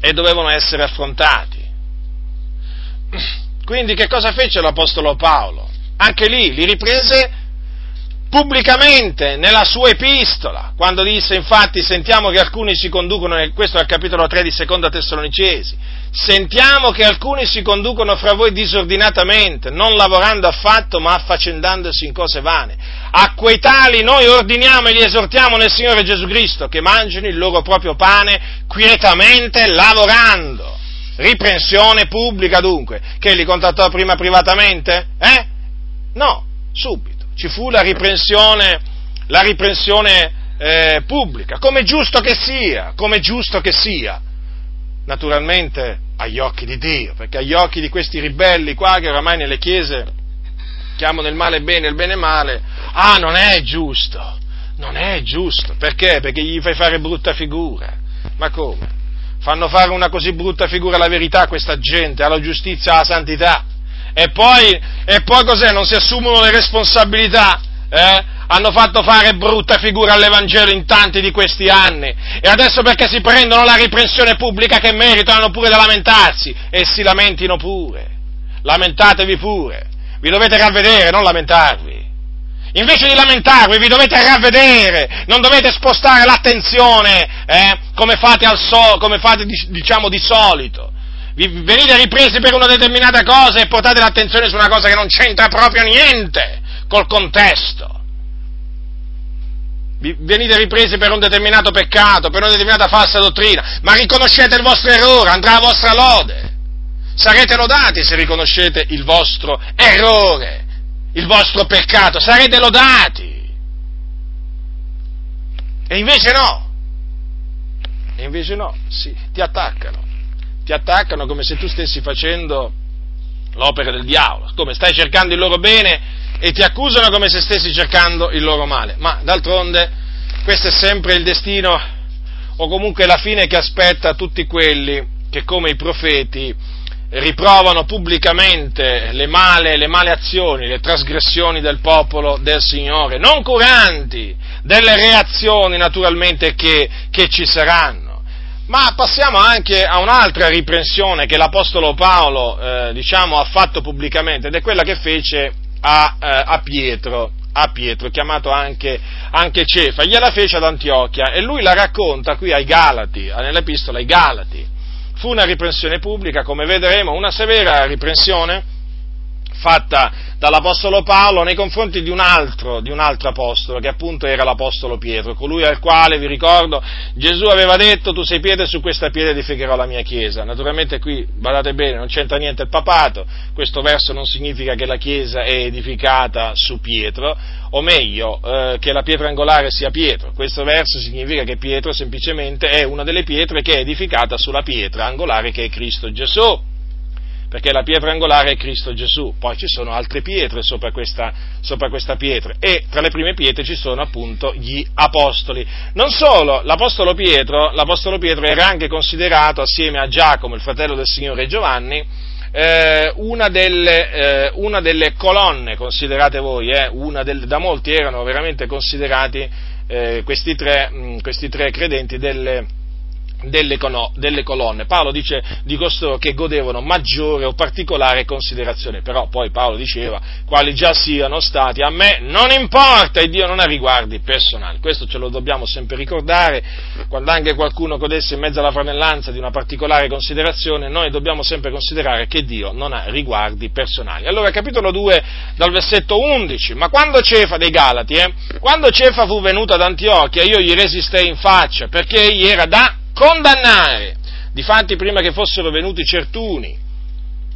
e 0.00 0.12
dovevano 0.12 0.50
essere 0.50 0.82
affrontati. 0.82 1.64
Quindi 3.64 3.94
che 3.94 4.08
cosa 4.08 4.32
fece 4.32 4.60
l'Apostolo 4.60 5.14
Paolo? 5.14 5.70
Anche 6.02 6.26
lì 6.26 6.52
li 6.52 6.64
riprese 6.64 7.30
pubblicamente 8.28 9.36
nella 9.36 9.62
sua 9.62 9.90
epistola, 9.90 10.72
quando 10.76 11.04
disse 11.04 11.36
infatti 11.36 11.80
sentiamo 11.80 12.30
che 12.30 12.40
alcuni 12.40 12.74
si 12.74 12.88
conducono, 12.88 13.36
questo 13.54 13.78
è 13.78 13.82
il 13.82 13.86
capitolo 13.86 14.26
3 14.26 14.42
di 14.42 14.50
seconda 14.50 14.88
Tessalonicesi, 14.88 15.76
sentiamo 16.10 16.90
che 16.90 17.04
alcuni 17.04 17.46
si 17.46 17.62
conducono 17.62 18.16
fra 18.16 18.32
voi 18.32 18.50
disordinatamente, 18.52 19.70
non 19.70 19.92
lavorando 19.92 20.48
affatto 20.48 20.98
ma 20.98 21.14
affaccendandosi 21.14 22.04
in 22.04 22.12
cose 22.12 22.40
vane. 22.40 22.76
A 23.12 23.34
quei 23.36 23.60
tali 23.60 24.02
noi 24.02 24.26
ordiniamo 24.26 24.88
e 24.88 24.92
li 24.94 25.04
esortiamo 25.04 25.56
nel 25.56 25.70
Signore 25.70 26.02
Gesù 26.02 26.26
Cristo 26.26 26.66
che 26.66 26.80
mangino 26.80 27.28
il 27.28 27.38
loro 27.38 27.62
proprio 27.62 27.94
pane 27.94 28.64
quietamente 28.66 29.68
lavorando. 29.68 30.78
Riprensione 31.14 32.06
pubblica 32.06 32.58
dunque, 32.58 33.00
che 33.20 33.34
li 33.34 33.44
contattò 33.44 33.88
prima 33.88 34.16
privatamente? 34.16 35.06
Eh? 35.20 35.50
No, 36.14 36.44
subito. 36.72 37.26
Ci 37.34 37.48
fu 37.48 37.70
la 37.70 37.80
riprensione, 37.80 38.80
la 39.28 39.40
riprensione 39.40 40.32
eh, 40.58 41.02
pubblica, 41.06 41.58
come 41.58 41.82
giusto 41.82 42.20
che 42.20 42.34
sia, 42.34 42.92
come 42.94 43.20
giusto 43.20 43.60
che 43.60 43.72
sia, 43.72 44.20
naturalmente 45.06 45.98
agli 46.16 46.38
occhi 46.38 46.66
di 46.66 46.78
Dio, 46.78 47.14
perché 47.16 47.38
agli 47.38 47.52
occhi 47.52 47.80
di 47.80 47.88
questi 47.88 48.20
ribelli 48.20 48.74
qua 48.74 48.98
che 49.00 49.08
oramai 49.08 49.36
nelle 49.36 49.58
chiese 49.58 50.20
chiamano 50.96 51.26
il 51.26 51.34
male 51.34 51.62
bene 51.62 51.86
e 51.86 51.90
il 51.90 51.96
bene 51.96 52.14
male, 52.14 52.62
ah 52.92 53.16
non 53.18 53.34
è 53.34 53.60
giusto, 53.62 54.38
non 54.76 54.96
è 54.96 55.22
giusto, 55.22 55.74
perché? 55.78 56.20
Perché 56.20 56.42
gli 56.42 56.60
fai 56.60 56.74
fare 56.74 57.00
brutta 57.00 57.32
figura, 57.32 57.92
ma 58.36 58.50
come? 58.50 59.00
Fanno 59.40 59.68
fare 59.68 59.90
una 59.90 60.08
così 60.08 60.32
brutta 60.32 60.68
figura 60.68 60.94
alla 60.94 61.08
verità 61.08 61.48
questa 61.48 61.78
gente, 61.80 62.22
alla 62.22 62.40
giustizia, 62.40 62.92
alla 62.92 63.04
santità, 63.04 63.64
e 64.14 64.30
poi, 64.30 64.80
e 65.04 65.22
poi 65.22 65.44
cos'è? 65.44 65.72
Non 65.72 65.84
si 65.84 65.94
assumono 65.94 66.40
le 66.40 66.50
responsabilità? 66.50 67.60
Eh? 67.88 68.24
Hanno 68.46 68.70
fatto 68.70 69.02
fare 69.02 69.32
brutta 69.34 69.78
figura 69.78 70.12
all'Evangelo 70.12 70.70
in 70.72 70.84
tanti 70.84 71.20
di 71.22 71.30
questi 71.30 71.68
anni 71.68 72.14
e 72.40 72.48
adesso 72.48 72.82
perché 72.82 73.08
si 73.08 73.22
prendono 73.22 73.64
la 73.64 73.76
riprensione 73.76 74.36
pubblica 74.36 74.78
che 74.78 74.92
meritano 74.92 75.50
pure 75.50 75.70
da 75.70 75.78
lamentarsi 75.78 76.54
e 76.68 76.84
si 76.84 77.02
lamentino 77.02 77.56
pure. 77.56 78.10
Lamentatevi 78.62 79.38
pure. 79.38 79.86
Vi 80.20 80.28
dovete 80.28 80.58
ravvedere, 80.58 81.10
non 81.10 81.22
lamentarvi. 81.22 82.10
Invece 82.74 83.08
di 83.08 83.14
lamentarvi, 83.14 83.78
vi 83.78 83.88
dovete 83.88 84.22
ravvedere, 84.22 85.24
non 85.26 85.40
dovete 85.40 85.70
spostare 85.70 86.24
l'attenzione 86.24 87.44
eh, 87.46 87.78
come 87.94 88.16
fate, 88.16 88.46
so, 88.56 88.96
come 88.98 89.18
fate 89.18 89.44
diciamo 89.44 90.08
di 90.08 90.18
solito 90.18 90.91
vi 91.34 91.48
venite 91.62 91.96
ripresi 91.96 92.40
per 92.40 92.52
una 92.52 92.66
determinata 92.66 93.22
cosa 93.22 93.60
e 93.60 93.66
portate 93.66 94.00
l'attenzione 94.00 94.48
su 94.48 94.54
una 94.54 94.68
cosa 94.68 94.88
che 94.88 94.94
non 94.94 95.06
c'entra 95.06 95.48
proprio 95.48 95.82
niente 95.84 96.60
col 96.88 97.06
contesto. 97.06 98.00
Vi 99.98 100.16
venite 100.20 100.58
ripresi 100.58 100.98
per 100.98 101.12
un 101.12 101.20
determinato 101.20 101.70
peccato, 101.70 102.28
per 102.28 102.42
una 102.42 102.50
determinata 102.50 102.88
falsa 102.88 103.20
dottrina, 103.20 103.78
ma 103.82 103.94
riconoscete 103.94 104.56
il 104.56 104.62
vostro 104.62 104.90
errore, 104.90 105.30
andrà 105.30 105.52
la 105.52 105.60
vostra 105.60 105.92
lode. 105.94 106.50
Sarete 107.14 107.56
lodati 107.56 108.02
se 108.02 108.16
riconoscete 108.16 108.86
il 108.88 109.04
vostro 109.04 109.60
errore, 109.76 110.64
il 111.12 111.26
vostro 111.26 111.66
peccato, 111.66 112.18
sarete 112.18 112.58
lodati. 112.58 113.30
E 115.86 115.98
invece 115.98 116.32
no. 116.32 116.70
E 118.16 118.24
invece 118.24 118.54
no, 118.54 118.74
sì, 118.88 119.14
ti 119.32 119.40
attaccano. 119.40 120.11
Ti 120.64 120.72
attaccano 120.72 121.26
come 121.26 121.42
se 121.42 121.56
tu 121.56 121.66
stessi 121.66 122.00
facendo 122.00 122.72
l'opera 123.54 123.90
del 123.90 124.04
diavolo, 124.04 124.52
come 124.54 124.74
stai 124.74 124.92
cercando 124.92 125.34
il 125.34 125.40
loro 125.40 125.58
bene 125.58 126.00
e 126.38 126.52
ti 126.52 126.62
accusano 126.62 127.10
come 127.10 127.28
se 127.28 127.40
stessi 127.40 127.72
cercando 127.72 128.30
il 128.30 128.42
loro 128.42 128.66
male. 128.66 128.94
Ma 128.98 129.20
d'altronde 129.22 129.90
questo 130.44 130.68
è 130.68 130.72
sempre 130.72 131.14
il 131.14 131.22
destino 131.22 131.80
o 132.56 132.68
comunque 132.68 133.06
la 133.06 133.16
fine 133.16 133.46
che 133.46 133.56
aspetta 133.56 134.14
tutti 134.14 134.46
quelli 134.46 135.20
che 135.30 135.44
come 135.44 135.70
i 135.70 135.76
profeti 135.76 136.54
riprovano 137.10 137.84
pubblicamente 137.84 139.10
le 139.12 139.26
male, 139.26 139.76
le 139.76 139.86
male 139.86 140.10
azioni, 140.10 140.66
le 140.66 140.80
trasgressioni 140.80 141.60
del 141.60 141.78
popolo 141.78 142.38
del 142.38 142.60
Signore, 142.60 143.18
non 143.18 143.42
curanti 143.42 144.34
delle 144.62 144.96
reazioni 144.96 145.76
naturalmente 145.76 146.54
che, 146.54 146.88
che 147.10 147.28
ci 147.28 147.44
saranno. 147.44 148.01
Ma 148.66 148.92
passiamo 148.96 149.38
anche 149.38 149.84
a 149.84 149.98
un'altra 149.98 150.48
riprensione 150.48 151.26
che 151.26 151.36
l'Apostolo 151.36 151.94
Paolo 151.94 152.58
eh, 152.58 152.92
diciamo, 152.92 153.38
ha 153.38 153.44
fatto 153.44 153.80
pubblicamente 153.80 154.46
ed 154.46 154.54
è 154.54 154.62
quella 154.62 154.82
che 154.82 154.96
fece 154.96 155.52
a, 155.80 156.16
eh, 156.18 156.42
a 156.46 156.60
Pietro, 156.62 157.32
a 157.52 157.70
Pietro, 157.72 158.08
chiamato 158.08 158.50
anche, 158.50 158.98
anche, 159.32 159.64
Cefa, 159.66 160.04
gliela 160.04 160.30
fece 160.30 160.56
ad 160.56 160.64
Antiochia 160.64 161.32
e 161.32 161.40
lui 161.40 161.60
la 161.60 161.74
racconta 161.74 162.36
qui 162.36 162.52
ai 162.52 162.64
Galati, 162.64 163.32
nell'epistola 163.36 163.98
ai 163.98 164.04
Galati. 164.04 164.64
Fu 165.16 165.28
una 165.28 165.44
riprensione 165.44 165.98
pubblica, 165.98 166.42
come 166.42 166.64
vedremo, 166.64 167.12
una 167.12 167.30
severa 167.30 167.84
riprensione 167.84 168.71
fatta 169.54 170.12
dall'Apostolo 170.38 171.02
Paolo 171.02 171.44
nei 171.44 171.54
confronti 171.54 172.02
di 172.02 172.10
un 172.10 172.18
altro, 172.18 172.80
di 172.80 172.90
un 172.90 172.98
altro 172.98 173.28
apostolo, 173.28 173.78
che 173.78 173.88
appunto 173.88 174.26
era 174.26 174.42
l'Apostolo 174.42 174.98
Pietro, 174.98 175.34
colui 175.34 175.64
al 175.64 175.78
quale, 175.78 176.18
vi 176.18 176.26
ricordo, 176.26 176.82
Gesù 177.14 177.44
aveva 177.44 177.76
detto 177.76 178.12
tu 178.12 178.22
sei 178.22 178.40
Pietro 178.40 178.64
e 178.64 178.66
su 178.66 178.80
questa 178.80 179.10
pietra 179.10 179.30
edificherò 179.30 179.76
la 179.76 179.86
mia 179.86 180.02
chiesa. 180.02 180.42
Naturalmente 180.42 180.98
qui, 180.98 181.24
badate 181.32 181.74
bene, 181.74 181.96
non 181.96 182.08
c'entra 182.08 182.38
niente 182.38 182.62
il 182.62 182.68
papato, 182.68 183.24
questo 183.54 183.82
verso 183.82 184.12
non 184.12 184.24
significa 184.24 184.74
che 184.74 184.86
la 184.86 184.96
chiesa 184.96 185.42
è 185.42 185.54
edificata 185.54 186.52
su 186.54 186.80
Pietro, 186.80 187.36
o 187.70 187.80
meglio, 187.80 188.40
eh, 188.44 188.78
che 188.80 188.92
la 188.92 189.02
pietra 189.02 189.28
angolare 189.28 189.70
sia 189.70 189.90
Pietro, 189.90 190.32
questo 190.34 190.64
verso 190.64 190.98
significa 190.98 191.44
che 191.44 191.56
Pietro 191.56 191.92
semplicemente 191.92 192.68
è 192.68 192.82
una 192.82 193.04
delle 193.04 193.22
pietre 193.22 193.62
che 193.62 193.74
è 193.74 193.78
edificata 193.78 194.36
sulla 194.36 194.62
pietra 194.62 195.06
angolare 195.06 195.52
che 195.52 195.64
è 195.64 195.68
Cristo 195.68 196.10
Gesù 196.10 196.70
perché 197.52 197.70
la 197.70 197.82
pietra 197.82 198.10
angolare 198.10 198.52
è 198.52 198.56
Cristo 198.56 198.94
Gesù, 198.94 199.34
poi 199.38 199.58
ci 199.58 199.66
sono 199.66 199.92
altre 199.92 200.22
pietre 200.22 200.62
sopra 200.62 200.90
questa, 200.90 201.34
sopra 201.60 201.90
questa 201.90 202.16
pietra 202.16 202.54
e 202.58 202.84
tra 202.88 203.02
le 203.02 203.10
prime 203.10 203.34
pietre 203.34 203.62
ci 203.62 203.74
sono 203.74 204.00
appunto 204.00 204.54
gli 204.54 204.82
apostoli. 204.94 205.62
Non 205.92 206.08
solo, 206.08 206.62
l'apostolo 206.64 207.12
Pietro, 207.12 207.70
l'apostolo 207.72 208.16
Pietro 208.16 208.46
era 208.46 208.66
anche 208.66 208.88
considerato 208.88 209.60
assieme 209.60 209.98
a 209.98 210.08
Giacomo, 210.08 210.54
il 210.54 210.62
fratello 210.62 210.94
del 210.94 211.04
Signore 211.04 211.46
Giovanni, 211.46 212.02
eh, 212.52 213.12
una, 213.16 213.48
delle, 213.48 214.10
eh, 214.10 214.50
una, 214.54 214.80
delle, 214.80 215.12
colonne, 215.12 215.76
considerate 215.76 216.38
voi, 216.38 216.70
eh, 216.70 216.90
del, 217.22 217.40
da 217.46 217.58
molti 217.58 217.92
erano 217.92 218.22
veramente 218.22 218.64
considerati 218.64 219.46
eh, 219.88 220.22
questi 220.24 220.54
tre, 220.54 220.88
mh, 220.88 221.20
questi, 221.20 221.50
tre, 221.50 221.70
credenti 221.70 222.16
delle, 222.16 222.64
delle, 223.44 224.42
colonne. 224.42 224.86
Paolo 224.86 225.10
dice 225.10 225.42
di 225.64 225.76
costoro 225.76 226.18
che 226.18 226.34
godevano 226.34 226.80
maggiore 226.80 227.44
o 227.44 227.52
particolare 227.52 228.24
considerazione, 228.24 229.02
però 229.02 229.28
poi 229.28 229.50
Paolo 229.50 229.76
diceva 229.76 230.20
quali 230.46 230.74
già 230.74 230.92
siano 230.92 231.40
stati, 231.40 231.82
a 231.82 231.90
me 231.90 232.18
non 232.20 232.50
importa 232.50 233.20
e 233.20 233.28
Dio 233.28 233.46
non 233.46 233.60
ha 233.60 233.64
riguardi 233.64 234.20
personali. 234.20 234.78
Questo 234.78 235.06
ce 235.06 235.18
lo 235.18 235.28
dobbiamo 235.28 235.66
sempre 235.66 235.96
ricordare, 235.96 236.62
quando 237.08 237.30
anche 237.30 237.54
qualcuno 237.54 237.98
godesse 237.98 238.34
in 238.34 238.40
mezzo 238.40 238.60
alla 238.60 238.72
franellanza 238.72 239.30
di 239.30 239.38
una 239.38 239.50
particolare 239.50 240.08
considerazione, 240.08 240.88
noi 240.88 241.10
dobbiamo 241.10 241.42
sempre 241.42 241.70
considerare 241.70 242.26
che 242.26 242.44
Dio 242.44 242.72
non 242.72 242.92
ha 242.92 243.04
riguardi 243.06 243.70
personali. 243.70 244.26
Allora, 244.26 244.50
capitolo 244.50 244.90
2, 244.90 245.22
dal 245.56 245.70
versetto 245.70 246.18
11, 246.18 246.74
ma 246.74 246.88
quando 246.88 247.20
Cefa 247.20 247.56
dei 247.56 247.70
Galati, 247.70 248.14
eh, 248.14 248.32
quando 248.60 248.90
Cefa 248.90 249.26
fu 249.26 249.40
venuto 249.40 249.72
ad 249.72 249.80
Antiochia, 249.80 250.42
io 250.42 250.58
gli 250.58 250.72
resistei 250.72 251.28
in 251.28 251.36
faccia, 251.36 251.88
perché 251.88 252.22
egli 252.22 252.46
era 252.46 252.66
da 252.66 252.96
condannare. 253.12 254.16
Difatti, 254.52 254.96
prima 254.96 255.20
che 255.20 255.32
fossero 255.32 255.70
venuti 255.70 256.04
certuni 256.04 256.80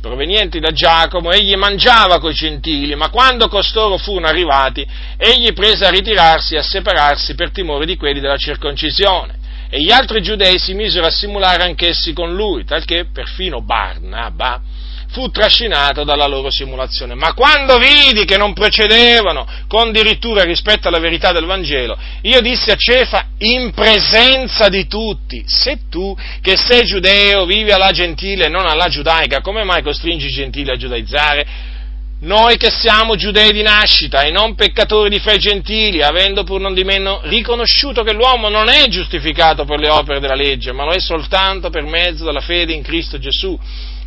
provenienti 0.07 0.61
da 0.61 0.71
Giacomo, 0.71 1.33
egli 1.33 1.55
mangiava 1.57 2.21
coi 2.21 2.33
gentili, 2.33 2.95
ma 2.95 3.11
quando 3.11 3.49
costoro 3.49 3.97
furono 3.99 4.27
arrivati, 4.27 4.87
egli 5.16 5.53
prese 5.53 5.85
a 5.85 5.90
ritirarsi 5.90 6.55
e 6.55 6.59
a 6.59 6.62
separarsi 6.62 7.35
per 7.35 7.51
timore 7.51 7.87
di 7.87 7.97
quelli 7.97 8.21
della 8.21 8.37
circoncisione. 8.37 9.35
E 9.69 9.81
gli 9.81 9.90
altri 9.90 10.23
giudei 10.23 10.61
si 10.61 10.75
misero 10.75 11.07
a 11.07 11.11
simulare 11.11 11.64
anch'essi 11.64 12.12
con 12.12 12.35
lui, 12.35 12.64
talché 12.64 13.07
perfino 13.12 13.62
Barnaba 13.62 14.62
fu 15.11 15.31
trascinato 15.31 16.05
dalla 16.05 16.27
loro 16.27 16.51
simulazione. 16.51 17.14
Ma 17.14 17.33
quando 17.33 17.79
vidi 17.79 18.25
che 18.25 18.37
non 18.37 18.53
procedevano 18.53 19.47
con 19.69 19.92
dirittura 19.92 20.42
rispetto 20.42 20.88
alla 20.88 20.99
verità 20.99 21.33
del 21.33 21.45
Vangelo, 21.45 21.97
io 22.23 22.40
dissi 22.40 22.71
a 22.71 22.77
Cefa 22.77 23.27
in 23.38 23.73
presenza 23.73 24.69
di 24.69 24.87
tutti, 24.87 25.45
se 25.47 25.81
tu 25.90 26.16
che 26.40 26.57
sei 26.57 26.85
giudeo 26.85 27.45
vivi 27.45 27.71
alla 27.71 27.92
gentile 27.92 28.47
e 28.47 28.49
non 28.49 28.66
alla 28.66 28.88
giudaica, 28.88 29.40
come 29.40 29.64
mai 29.64 29.83
costringi 29.83 30.27
i 30.27 30.33
gentili 30.33 30.71
a 30.71 30.77
giudaizzare? 30.77 31.75
Noi 32.19 32.57
che 32.57 32.71
siamo 32.71 33.14
giudei 33.14 33.53
di 33.53 33.61
nascita 33.61 34.23
e 34.23 34.31
non 34.31 34.55
peccatori 34.55 35.11
di 35.11 35.19
fai 35.19 35.38
gentili, 35.38 36.03
avendo 36.03 36.45
pur 36.45 36.61
non 36.61 36.73
di 36.73 36.83
meno 36.83 37.21
riconosciuto 37.25 38.03
che 38.03 38.14
l'uomo 38.14 38.49
non 38.49 38.71
è 38.71 38.88
giustificato 38.88 39.66
per 39.66 39.79
le 39.79 39.90
opere 39.90 40.19
della 40.19 40.35
legge, 40.35 40.73
ma 40.73 40.85
lo 40.85 40.92
è 40.92 40.99
soltanto 40.99 41.69
per 41.69 41.83
mezzo 41.83 42.25
della 42.25 42.40
fede 42.40 42.73
in 42.73 42.83
Cristo 42.83 43.19
Gesù. 43.19 43.59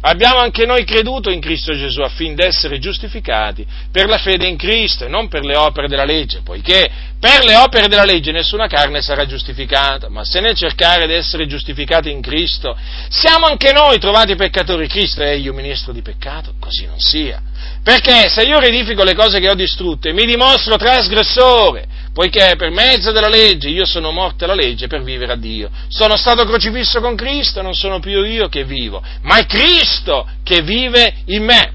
Abbiamo 0.01 0.39
anche 0.39 0.65
noi 0.65 0.85
creduto 0.85 1.29
in 1.29 1.41
Cristo 1.41 1.73
Gesù 1.73 1.99
affin 2.01 2.33
d'essere 2.33 2.79
giustificati 2.79 3.65
per 3.91 4.07
la 4.07 4.17
fede 4.17 4.47
in 4.47 4.55
Cristo 4.55 5.03
e 5.03 5.09
non 5.09 5.27
per 5.27 5.43
le 5.43 5.57
opere 5.57 5.89
della 5.89 6.05
legge, 6.05 6.39
poiché 6.41 6.89
per 7.19 7.43
le 7.43 7.57
opere 7.57 7.89
della 7.89 8.05
legge 8.05 8.31
nessuna 8.31 8.67
carne 8.67 9.01
sarà 9.01 9.25
giustificata, 9.25 10.07
ma 10.07 10.23
se 10.23 10.39
nel 10.39 10.55
cercare 10.55 11.05
di 11.05 11.13
essere 11.13 11.47
giustificati 11.47 12.09
in 12.09 12.21
Cristo 12.21 12.77
siamo 13.09 13.45
anche 13.47 13.73
noi 13.73 13.99
trovati 13.99 14.35
peccatori, 14.35 14.87
Cristo 14.87 15.21
è 15.21 15.31
egli 15.31 15.49
un 15.49 15.55
ministro 15.55 15.91
di 15.91 16.01
peccato, 16.01 16.53
così 16.57 16.85
non 16.85 16.99
sia. 16.99 17.41
Perché 17.83 18.29
se 18.29 18.43
io 18.43 18.57
riedifico 18.57 19.03
le 19.03 19.15
cose 19.15 19.41
che 19.41 19.49
ho 19.49 19.55
distrutte 19.55 20.13
mi 20.13 20.25
dimostro 20.25 20.77
trasgressore, 20.77 21.87
poiché 22.19 22.55
per 22.57 22.69
mezzo 22.69 23.13
della 23.13 23.29
legge 23.29 23.69
io 23.69 23.85
sono 23.85 24.11
morto 24.11 24.43
alla 24.43 24.53
legge 24.53 24.87
per 24.87 25.01
vivere 25.03 25.31
a 25.31 25.35
Dio. 25.37 25.69
Sono 25.87 26.17
stato 26.17 26.43
crocifisso 26.43 26.99
con 26.99 27.15
Cristo, 27.15 27.61
non 27.61 27.73
sono 27.73 28.01
più 28.01 28.21
io 28.25 28.49
che 28.49 28.65
vivo, 28.65 29.01
ma 29.21 29.37
è 29.37 29.45
Cristo 29.45 30.27
che 30.43 30.61
vive 30.61 31.13
in 31.27 31.45
me. 31.45 31.71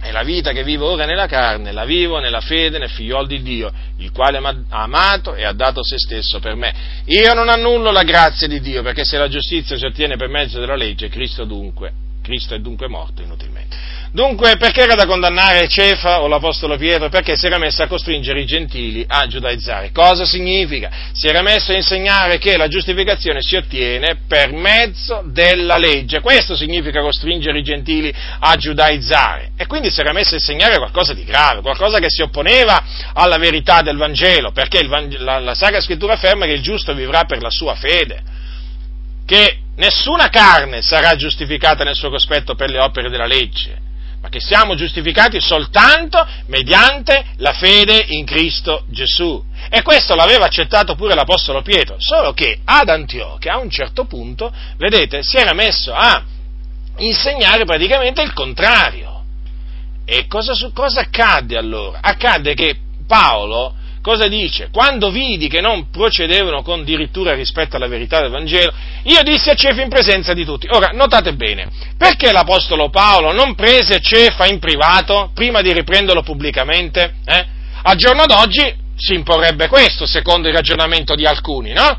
E 0.00 0.12
la 0.12 0.22
vita 0.22 0.52
che 0.52 0.62
vivo 0.62 0.88
ora 0.88 1.04
nella 1.04 1.26
carne, 1.26 1.72
la 1.72 1.84
vivo 1.84 2.20
nella 2.20 2.40
fede 2.40 2.78
nel 2.78 2.90
figliol 2.90 3.26
di 3.26 3.42
Dio, 3.42 3.72
il 3.96 4.12
quale 4.12 4.38
mi 4.38 4.46
ha 4.46 4.82
amato 4.82 5.34
e 5.34 5.42
ha 5.42 5.52
dato 5.52 5.82
se 5.82 5.98
stesso 5.98 6.38
per 6.38 6.54
me. 6.54 6.72
Io 7.06 7.34
non 7.34 7.48
annullo 7.48 7.90
la 7.90 8.04
grazia 8.04 8.46
di 8.46 8.60
Dio, 8.60 8.82
perché 8.82 9.04
se 9.04 9.18
la 9.18 9.26
giustizia 9.26 9.76
si 9.76 9.84
ottiene 9.84 10.14
per 10.14 10.28
mezzo 10.28 10.60
della 10.60 10.76
legge, 10.76 11.08
Cristo 11.08 11.44
dunque, 11.44 11.90
Cristo 12.22 12.54
è 12.54 12.60
dunque 12.60 12.86
morto 12.86 13.20
inutilmente. 13.20 13.76
Dunque, 14.16 14.56
perché 14.56 14.80
era 14.80 14.94
da 14.94 15.04
condannare 15.04 15.68
Cefa 15.68 16.22
o 16.22 16.26
l'Apostolo 16.26 16.78
Pietro? 16.78 17.10
Perché 17.10 17.36
si 17.36 17.44
era 17.44 17.58
messo 17.58 17.82
a 17.82 17.86
costringere 17.86 18.40
i 18.40 18.46
gentili 18.46 19.04
a 19.06 19.26
giudaizzare. 19.26 19.90
Cosa 19.92 20.24
significa? 20.24 20.90
Si 21.12 21.26
era 21.26 21.42
messo 21.42 21.72
a 21.72 21.74
insegnare 21.74 22.38
che 22.38 22.56
la 22.56 22.66
giustificazione 22.66 23.42
si 23.42 23.56
ottiene 23.56 24.20
per 24.26 24.52
mezzo 24.54 25.22
della 25.26 25.76
legge. 25.76 26.22
Questo 26.22 26.56
significa 26.56 27.02
costringere 27.02 27.58
i 27.58 27.62
gentili 27.62 28.10
a 28.38 28.56
giudaizzare. 28.56 29.50
E 29.54 29.66
quindi 29.66 29.90
si 29.90 30.00
era 30.00 30.14
messo 30.14 30.30
a 30.30 30.38
insegnare 30.38 30.78
qualcosa 30.78 31.12
di 31.12 31.24
grave, 31.24 31.60
qualcosa 31.60 31.98
che 31.98 32.08
si 32.08 32.22
opponeva 32.22 32.82
alla 33.12 33.36
verità 33.36 33.82
del 33.82 33.98
Vangelo, 33.98 34.50
perché 34.50 34.78
il, 34.78 34.88
la, 35.18 35.40
la 35.40 35.54
Sacra 35.54 35.82
Scrittura 35.82 36.14
afferma 36.14 36.46
che 36.46 36.52
il 36.52 36.62
giusto 36.62 36.94
vivrà 36.94 37.24
per 37.24 37.42
la 37.42 37.50
sua 37.50 37.74
fede. 37.74 38.22
Che 39.26 39.58
nessuna 39.76 40.30
carne 40.30 40.80
sarà 40.80 41.16
giustificata 41.16 41.84
nel 41.84 41.94
suo 41.94 42.08
cospetto 42.08 42.54
per 42.54 42.70
le 42.70 42.80
opere 42.80 43.10
della 43.10 43.26
legge 43.26 43.84
ma 44.26 44.28
che 44.28 44.40
siamo 44.40 44.74
giustificati 44.74 45.40
soltanto 45.40 46.26
mediante 46.46 47.24
la 47.36 47.52
fede 47.52 48.04
in 48.08 48.24
Cristo 48.24 48.84
Gesù. 48.88 49.42
E 49.70 49.82
questo 49.82 50.16
l'aveva 50.16 50.46
accettato 50.46 50.96
pure 50.96 51.14
l'Apostolo 51.14 51.62
Pietro, 51.62 51.96
solo 51.98 52.32
che 52.32 52.58
ad 52.64 52.88
Antiochia 52.88 53.54
a 53.54 53.58
un 53.58 53.70
certo 53.70 54.04
punto, 54.04 54.52
vedete, 54.76 55.22
si 55.22 55.36
era 55.36 55.52
messo 55.52 55.94
a 55.94 56.22
insegnare 56.98 57.64
praticamente 57.64 58.22
il 58.22 58.32
contrario. 58.32 59.22
E 60.04 60.26
cosa, 60.26 60.52
cosa 60.72 61.00
accadde 61.02 61.56
allora? 61.56 62.00
Accadde 62.02 62.54
che 62.54 62.76
Paolo 63.06 63.74
cosa 64.06 64.28
dice? 64.28 64.68
Quando 64.70 65.10
vidi 65.10 65.48
che 65.48 65.60
non 65.60 65.90
procedevano 65.90 66.62
con 66.62 66.84
dirittura 66.84 67.34
rispetto 67.34 67.74
alla 67.74 67.88
verità 67.88 68.20
del 68.20 68.30
Vangelo, 68.30 68.72
io 69.02 69.20
dissi 69.24 69.50
a 69.50 69.54
Cefa 69.54 69.82
in 69.82 69.88
presenza 69.88 70.32
di 70.32 70.44
tutti. 70.44 70.68
Ora, 70.70 70.90
notate 70.92 71.34
bene, 71.34 71.66
perché 71.98 72.30
l'Apostolo 72.30 72.88
Paolo 72.88 73.32
non 73.32 73.56
prese 73.56 73.98
Cefa 73.98 74.46
in 74.46 74.60
privato 74.60 75.32
prima 75.34 75.60
di 75.60 75.72
riprenderlo 75.72 76.22
pubblicamente? 76.22 77.16
Eh? 77.24 77.46
A 77.82 77.96
giorno 77.96 78.26
d'oggi 78.26 78.72
si 78.96 79.14
imporrebbe 79.14 79.66
questo, 79.66 80.06
secondo 80.06 80.46
il 80.46 80.54
ragionamento 80.54 81.16
di 81.16 81.26
alcuni, 81.26 81.72
no? 81.72 81.98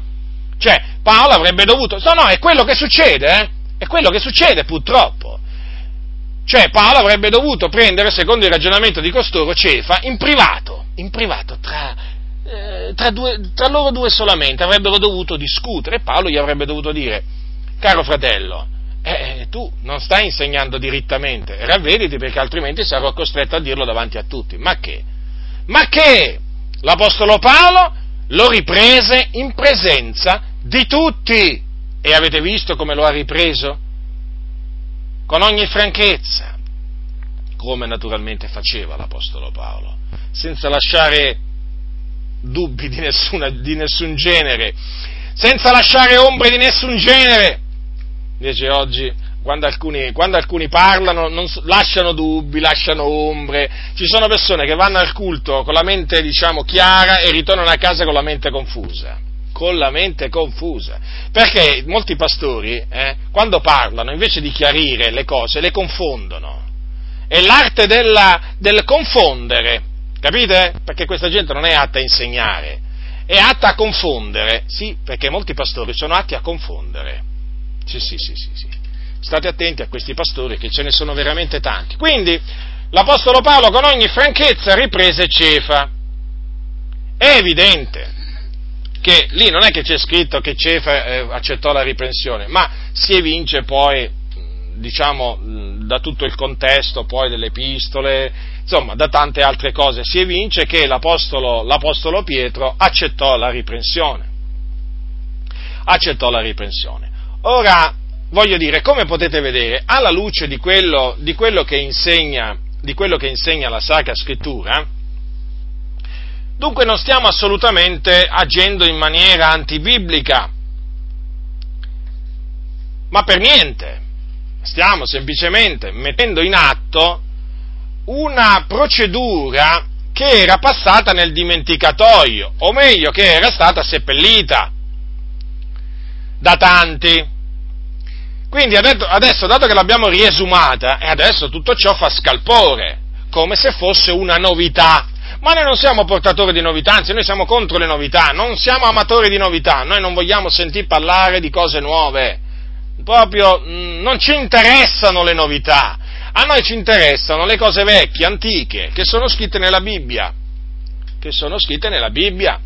Cioè, 0.58 0.82
Paolo 1.04 1.34
avrebbe 1.34 1.66
dovuto, 1.66 2.00
no, 2.02 2.14
no, 2.14 2.28
è 2.28 2.40
quello 2.40 2.64
che 2.64 2.74
succede, 2.74 3.28
eh? 3.28 3.50
è 3.80 3.86
quello 3.86 4.10
che 4.12 4.20
succede 4.20 4.64
purtroppo. 4.64 5.40
Cioè 6.46 6.70
Paolo 6.70 7.00
avrebbe 7.00 7.30
dovuto 7.30 7.68
prendere, 7.68 8.12
secondo 8.12 8.46
il 8.46 8.52
ragionamento 8.52 9.02
di 9.02 9.12
costoro, 9.12 9.54
Cefa 9.54 10.00
in 10.04 10.16
privato, 10.16 10.86
in 10.98 11.10
privato, 11.10 11.58
tra, 11.60 11.96
eh, 12.44 12.94
tra, 12.96 13.10
due, 13.10 13.52
tra 13.56 13.68
loro 13.68 13.92
due 13.92 14.10
solamente, 14.10 14.64
avrebbero 14.64 14.98
dovuto 14.98 15.36
discutere 15.36 15.98
e 15.98 16.02
Paolo 16.02 16.30
gli 16.30 16.38
avrebbe 16.38 16.66
dovuto 16.66 16.92
dire, 16.92 17.24
caro 17.80 18.04
fratello, 18.04 18.68
eh, 19.02 19.48
tu 19.50 19.72
non 19.82 20.00
stai 20.00 20.26
insegnando 20.26 20.78
direttamente, 20.78 21.66
ravvediti 21.66 22.18
perché 22.18 22.40
altrimenti 22.40 22.84
sarò 22.84 23.14
costretto 23.14 23.56
a 23.56 23.60
dirlo 23.60 23.86
davanti 23.86 24.18
a 24.18 24.24
tutti. 24.24 24.58
Ma 24.58 24.80
che? 24.80 25.04
Ma 25.68 25.88
che? 25.90 26.40
L'Apostolo 26.82 27.40
Paolo 27.40 27.94
lo 28.28 28.50
riprese 28.50 29.30
in 29.32 29.54
presenza 29.54 30.42
di 30.62 30.86
tutti. 30.86 31.66
E 32.00 32.14
avete 32.14 32.40
visto 32.42 32.76
come 32.76 32.94
lo 32.94 33.04
ha 33.04 33.10
ripreso? 33.10 33.80
con 35.28 35.42
ogni 35.42 35.68
franchezza, 35.68 36.58
come 37.58 37.86
naturalmente 37.86 38.48
faceva 38.48 38.96
l'Apostolo 38.96 39.52
Paolo, 39.52 39.98
senza 40.38 40.70
lasciare 40.70 41.38
dubbi 42.42 42.90
di, 42.90 43.00
nessuna, 43.00 43.50
di 43.50 43.76
nessun 43.76 44.16
genere, 44.16 44.74
senza 45.34 45.72
lasciare 45.72 46.18
ombre 46.18 46.50
di 46.50 46.58
nessun 46.58 46.96
genere. 46.98 47.60
Invece 48.40 48.70
oggi 48.70 49.12
quando 49.42 49.66
alcuni, 49.66 50.12
quando 50.12 50.38
alcuni, 50.38 50.68
parlano 50.68 51.28
non, 51.30 51.48
lasciano 51.64 52.12
dubbi, 52.12 52.60
lasciano 52.60 53.04
ombre. 53.04 53.70
Ci 53.96 54.06
sono 54.06 54.28
persone 54.28 54.66
che 54.66 54.76
vanno 54.76 55.00
al 55.00 55.14
culto 55.14 55.64
con 55.64 55.74
la 55.74 55.84
mente, 55.84 56.22
diciamo, 56.22 56.64
chiara 56.64 57.20
e 57.20 57.32
ritornano 57.32 57.70
a 57.70 57.78
casa 57.78 58.04
con 58.04 58.14
la 58.14 58.22
mente 58.22 58.50
confusa 58.52 59.26
con 59.58 59.76
la 59.76 59.90
mente 59.90 60.30
confusa. 60.30 61.00
Perché 61.32 61.84
molti 61.88 62.16
pastori, 62.16 62.76
eh, 62.88 63.16
quando 63.32 63.60
parlano, 63.60 64.12
invece 64.12 64.40
di 64.40 64.52
chiarire 64.52 65.10
le 65.10 65.24
cose, 65.24 65.62
le 65.62 65.72
confondono. 65.72 66.62
È 67.28 67.40
l'arte 67.42 67.88
della, 67.88 68.54
del 68.60 68.84
confondere, 68.84 69.82
capite? 70.20 70.74
Perché 70.84 71.06
questa 71.06 71.30
gente 71.30 71.54
non 71.54 71.66
è 71.66 71.74
atta 71.74 72.00
a 72.00 72.02
insegnare, 72.02 72.80
è 73.26 73.38
atta 73.38 73.70
a 73.70 73.76
confondere. 73.76 74.64
Sì, 74.68 74.96
perché 75.04 75.30
molti 75.30 75.54
pastori 75.54 75.94
sono 75.94 76.14
atti 76.14 76.34
a 76.34 76.42
confondere. 76.42 77.24
Sì, 77.86 78.00
sì, 78.00 78.18
sì, 78.18 78.34
sì, 78.36 78.50
sì. 78.54 78.68
State 79.20 79.48
attenti 79.48 79.82
a 79.82 79.88
questi 79.88 80.14
pastori, 80.14 80.58
che 80.58 80.70
ce 80.70 80.84
ne 80.84 80.92
sono 80.92 81.14
veramente 81.14 81.60
tanti. 81.60 81.96
Quindi, 81.96 82.40
l'Apostolo 82.92 83.42
Paolo 83.42 83.70
con 83.70 83.84
ogni 83.84 84.08
franchezza 84.08 84.74
riprese 84.76 85.28
Cefa. 85.28 85.90
È 87.18 87.36
evidente 87.38 88.16
che 89.02 89.28
lì 89.32 89.50
non 89.50 89.64
è 89.64 89.72
che 89.72 89.82
c'è 89.82 89.98
scritto 89.98 90.40
che 90.40 90.56
Cefa 90.56 91.06
eh, 91.06 91.28
accettò 91.32 91.72
la 91.72 91.82
riprensione, 91.82 92.48
ma 92.48 92.70
si 92.92 93.14
evince 93.14 93.64
poi, 93.64 94.10
diciamo, 94.76 95.40
da 95.86 96.00
tutto 96.00 96.26
il 96.26 96.36
contesto 96.36 97.06
poi 97.06 97.30
delle 97.30 97.48
epistole, 97.48 98.32
insomma, 98.68 98.96
da 98.96 99.08
tante 99.08 99.42
altre 99.42 99.72
cose, 99.72 100.02
si 100.04 100.20
evince 100.20 100.66
che 100.66 100.86
l'Apostolo, 100.86 101.64
l'Apostolo 101.64 102.24
Pietro 102.24 102.76
accettò 102.76 103.38
la 103.38 103.50
riprensione. 103.50 104.26
Accettò 105.86 106.30
la 106.30 106.42
riprensione. 106.42 107.10
Ora, 107.44 107.94
voglio 108.32 108.58
dire, 108.58 108.82
come 108.82 109.06
potete 109.06 109.40
vedere, 109.40 109.84
alla 109.86 110.12
luce 110.12 110.50
di 110.50 110.58
quello, 110.58 111.16
di 111.20 111.34
quello, 111.34 111.64
che, 111.64 111.78
insegna, 111.78 112.58
di 112.82 112.94
quello 112.94 113.16
che 113.16 113.28
insegna 113.28 113.70
la 113.70 113.80
Sacra 113.80 114.14
Scrittura, 114.14 114.86
Dunque 116.58 116.86
non 116.86 116.98
stiamo 116.98 117.28
assolutamente 117.28 118.28
agendo 118.28 118.84
in 118.84 118.98
maniera 118.98 119.52
antibiblica, 119.52 120.50
ma 123.10 123.24
per 123.24 123.38
niente. 123.38 124.02
Stiamo 124.64 125.06
semplicemente 125.06 125.92
mettendo 125.92 126.42
in 126.42 126.56
atto 126.56 127.22
una 128.08 128.66
procedura 128.68 129.86
che 130.14 130.42
era 130.42 130.58
passata 130.58 131.12
nel 131.12 131.32
dimenticatoio, 131.32 132.54
o 132.60 132.72
meglio 132.72 133.12
che 133.12 133.34
era 133.34 133.52
stata 133.52 133.84
seppellita 133.84 134.72
da 136.40 136.56
tanti. 136.56 137.36
Quindi 138.50 138.76
adesso, 138.76 139.46
dato 139.46 139.68
che 139.68 139.74
l'abbiamo 139.74 140.08
riesumata, 140.08 140.98
adesso 141.00 141.50
tutto 141.50 141.76
ciò 141.76 141.94
fa 141.94 142.10
scalpore, 142.10 143.00
come 143.30 143.56
se 143.56 143.72
fosse 143.72 144.12
una 144.12 144.38
novità. 144.38 145.08
Ma 145.42 145.54
noi 145.54 145.66
non 145.66 145.76
siamo 145.76 146.06
portatori 146.06 146.52
di 146.54 146.62
novità, 146.62 146.94
anzi 146.94 147.14
noi 147.14 147.24
siamo 147.24 147.46
contro 147.46 147.78
le 147.78 147.86
novità, 147.86 148.32
non 148.34 148.58
siamo 148.58 148.86
amatori 148.86 149.30
di 149.30 149.38
novità, 149.38 149.84
noi 149.84 150.00
non 150.02 150.14
vogliamo 150.16 150.50
sentir 150.50 150.88
parlare 150.88 151.40
di 151.40 151.52
cose 151.52 151.80
nuove, 151.80 152.40
proprio 153.04 153.60
mh, 153.60 153.72
mm, 153.72 154.02
non 154.02 154.18
ci 154.18 154.34
interessano 154.34 155.24
le 155.24 155.34
novità, 155.34 155.98
a 156.40 156.44
noi 156.44 156.62
ci 156.62 156.76
interessano 156.76 157.46
le 157.46 157.58
cose 157.58 157.84
vecchie, 157.84 158.28
antiche, 158.28 158.92
che 158.94 159.04
sono 159.06 159.28
scritte 159.28 159.58
nella 159.58 159.82
Bibbia, 159.82 160.32
che 161.20 161.32
sono 161.32 161.58
scritte 161.58 161.90
nella 161.90 162.12
Bibbia. 162.12 162.60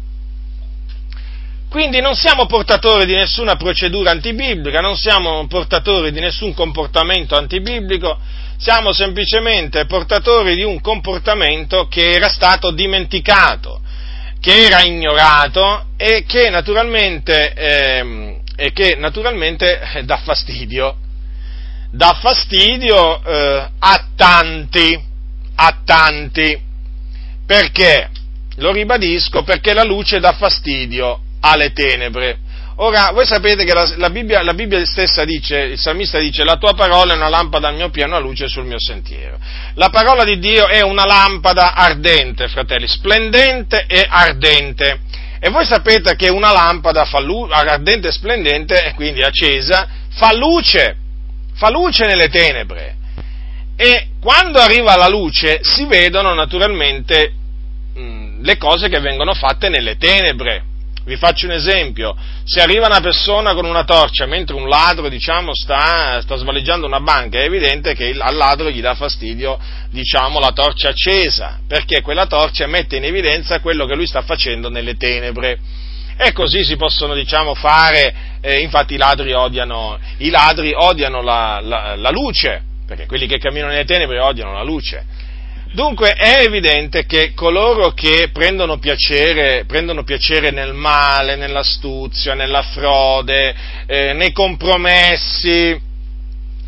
Quindi 1.70 2.02
non 2.02 2.14
siamo 2.16 2.48
portatori 2.48 3.06
di 3.06 3.14
nessuna 3.14 3.56
procedura 3.56 4.12
antibiblica, 4.12 4.82
non 4.82 4.98
siamo 4.98 5.48
portatori 5.48 6.12
di 6.12 6.20
nessun 6.20 6.54
comportamento 6.54 7.38
antibiblico, 7.38 8.20
siamo 8.58 8.92
semplicemente 8.92 9.86
portatori 9.86 10.56
di 10.56 10.64
un 10.64 10.82
comportamento 10.82 11.88
che 11.88 12.12
era 12.12 12.28
stato 12.28 12.72
dimenticato, 12.72 13.80
che 14.42 14.66
era 14.66 14.84
ignorato 14.84 15.92
e 15.96 16.26
che 16.28 16.50
naturalmente, 16.50 17.54
eh, 17.54 18.42
e 18.54 18.74
che 18.74 18.98
naturalmente 18.98 19.80
eh, 19.94 20.04
dà 20.04 20.18
fastidio. 20.18 20.98
Dà 21.92 22.18
fastidio 22.22 23.22
eh, 23.24 23.70
a 23.80 24.08
tanti, 24.16 25.04
a 25.56 25.78
tanti. 25.84 26.60
Perché? 27.46 28.10
Lo 28.58 28.72
ribadisco, 28.72 29.44
perché 29.44 29.74
la 29.74 29.84
luce 29.84 30.20
dà 30.20 30.32
fastidio 30.34 31.20
alle 31.42 31.74
tenebre. 31.74 32.40
Ora, 32.78 33.12
voi 33.12 33.26
sapete 33.26 33.64
che 33.64 33.74
la, 33.74 33.92
la, 33.98 34.10
Bibbia, 34.10 34.42
la, 34.42 34.54
Bibbia, 34.54 34.84
stessa 34.86 35.24
dice, 35.24 35.60
il 35.60 35.80
salmista 35.80 36.18
dice, 36.18 36.44
la 36.44 36.56
tua 36.56 36.74
parola 36.74 37.14
è 37.14 37.16
una 37.16 37.30
lampada 37.30 37.68
al 37.68 37.76
mio 37.76 37.90
piano, 37.90 38.16
una 38.16 38.26
luce 38.26 38.48
sul 38.48 38.66
mio 38.66 38.80
sentiero. 38.80 39.38
La 39.76 39.90
parola 39.90 40.24
di 40.24 40.40
Dio 40.40 40.68
è 40.68 40.82
una 40.82 41.06
lampada 41.06 41.74
ardente, 41.74 42.48
fratelli, 42.48 42.88
splendente 42.88 43.86
e 43.88 44.06
ardente. 44.10 45.02
E 45.40 45.50
voi 45.50 45.66
sapete 45.66 46.16
che 46.16 46.30
una 46.30 46.52
lampada 46.52 47.06
lu- 47.20 47.50
ardente 47.52 48.08
e 48.08 48.12
splendente, 48.12 48.84
e 48.84 48.94
quindi 48.94 49.22
accesa, 49.22 49.88
fa 50.10 50.34
luce, 50.34 50.96
fa 51.62 51.70
luce 51.70 52.08
nelle 52.08 52.28
tenebre. 52.28 52.96
E 53.76 54.08
quando 54.20 54.60
arriva 54.60 54.96
la 54.96 55.08
luce 55.08 55.60
si 55.62 55.86
vedono 55.86 56.34
naturalmente 56.34 57.34
mh, 57.94 58.42
le 58.42 58.58
cose 58.58 58.90
che 58.90 59.00
vengono 59.00 59.36
fatte 59.36 59.70
nelle 59.70 59.98
tenebre 59.98 60.70
vi 61.04 61.16
faccio 61.16 61.48
un 61.48 61.54
esempio, 61.54 62.16
se 62.44 62.62
arriva 62.62 62.86
una 62.86 63.02
persona 63.02 63.56
con 63.56 63.66
una 63.66 63.84
torcia 63.84 64.28
mentre 64.28 64.56
un 64.56 64.70
ladro 64.70 65.10
diciamo, 65.10 65.50
sta, 65.52 66.22
sta 66.22 66.36
svaliggiando 66.36 66.86
una 66.86 67.00
banca, 67.00 67.40
è 67.40 67.46
evidente 67.46 67.96
che 67.96 68.06
il, 68.06 68.22
al 68.22 68.36
ladro 68.36 68.70
gli 68.70 68.82
dà 68.82 68.94
fastidio 68.94 69.60
diciamo, 69.90 70.40
la 70.40 70.52
torcia 70.52 70.90
accesa, 70.90 71.60
perché 71.68 72.02
quella 72.02 72.28
torcia 72.28 72.68
mette 72.68 72.98
in 72.98 73.06
evidenza 73.06 73.60
quello 73.62 73.86
che 73.86 73.96
lui 73.96 74.06
sta 74.06 74.22
facendo 74.22 74.70
nelle 74.70 74.96
tenebre. 74.96 75.60
E 76.24 76.34
così 76.34 76.64
si 76.64 76.76
possono 76.76 77.16
diciamo, 77.16 77.56
fare, 77.56 78.14
eh, 78.42 78.60
infatti 78.60 78.94
i 78.94 78.98
ladri 78.98 79.34
odiano, 79.34 79.98
i 80.18 80.30
ladri 80.30 80.72
odiano 80.72 81.24
la, 81.24 81.60
la, 81.64 81.96
la 81.96 82.10
luce, 82.12 82.62
perché 82.86 83.08
quelli 83.08 83.26
che 83.26 83.40
camminano 83.40 83.72
nelle 83.72 83.86
tenebre 83.86 84.20
odiano 84.20 84.54
la 84.54 84.62
luce. 84.62 85.04
Dunque 85.74 86.12
è 86.12 86.44
evidente 86.44 87.08
che 87.08 87.34
coloro 87.34 87.94
che 87.94 88.30
prendono 88.32 88.78
piacere, 88.78 89.64
prendono 89.66 90.04
piacere 90.04 90.52
nel 90.52 90.76
male, 90.76 91.38
nell'astuzia, 91.38 92.36
nella 92.36 92.62
frode, 92.62 93.56
eh, 93.88 94.14
nei 94.14 94.32
compromessi, 94.32 95.76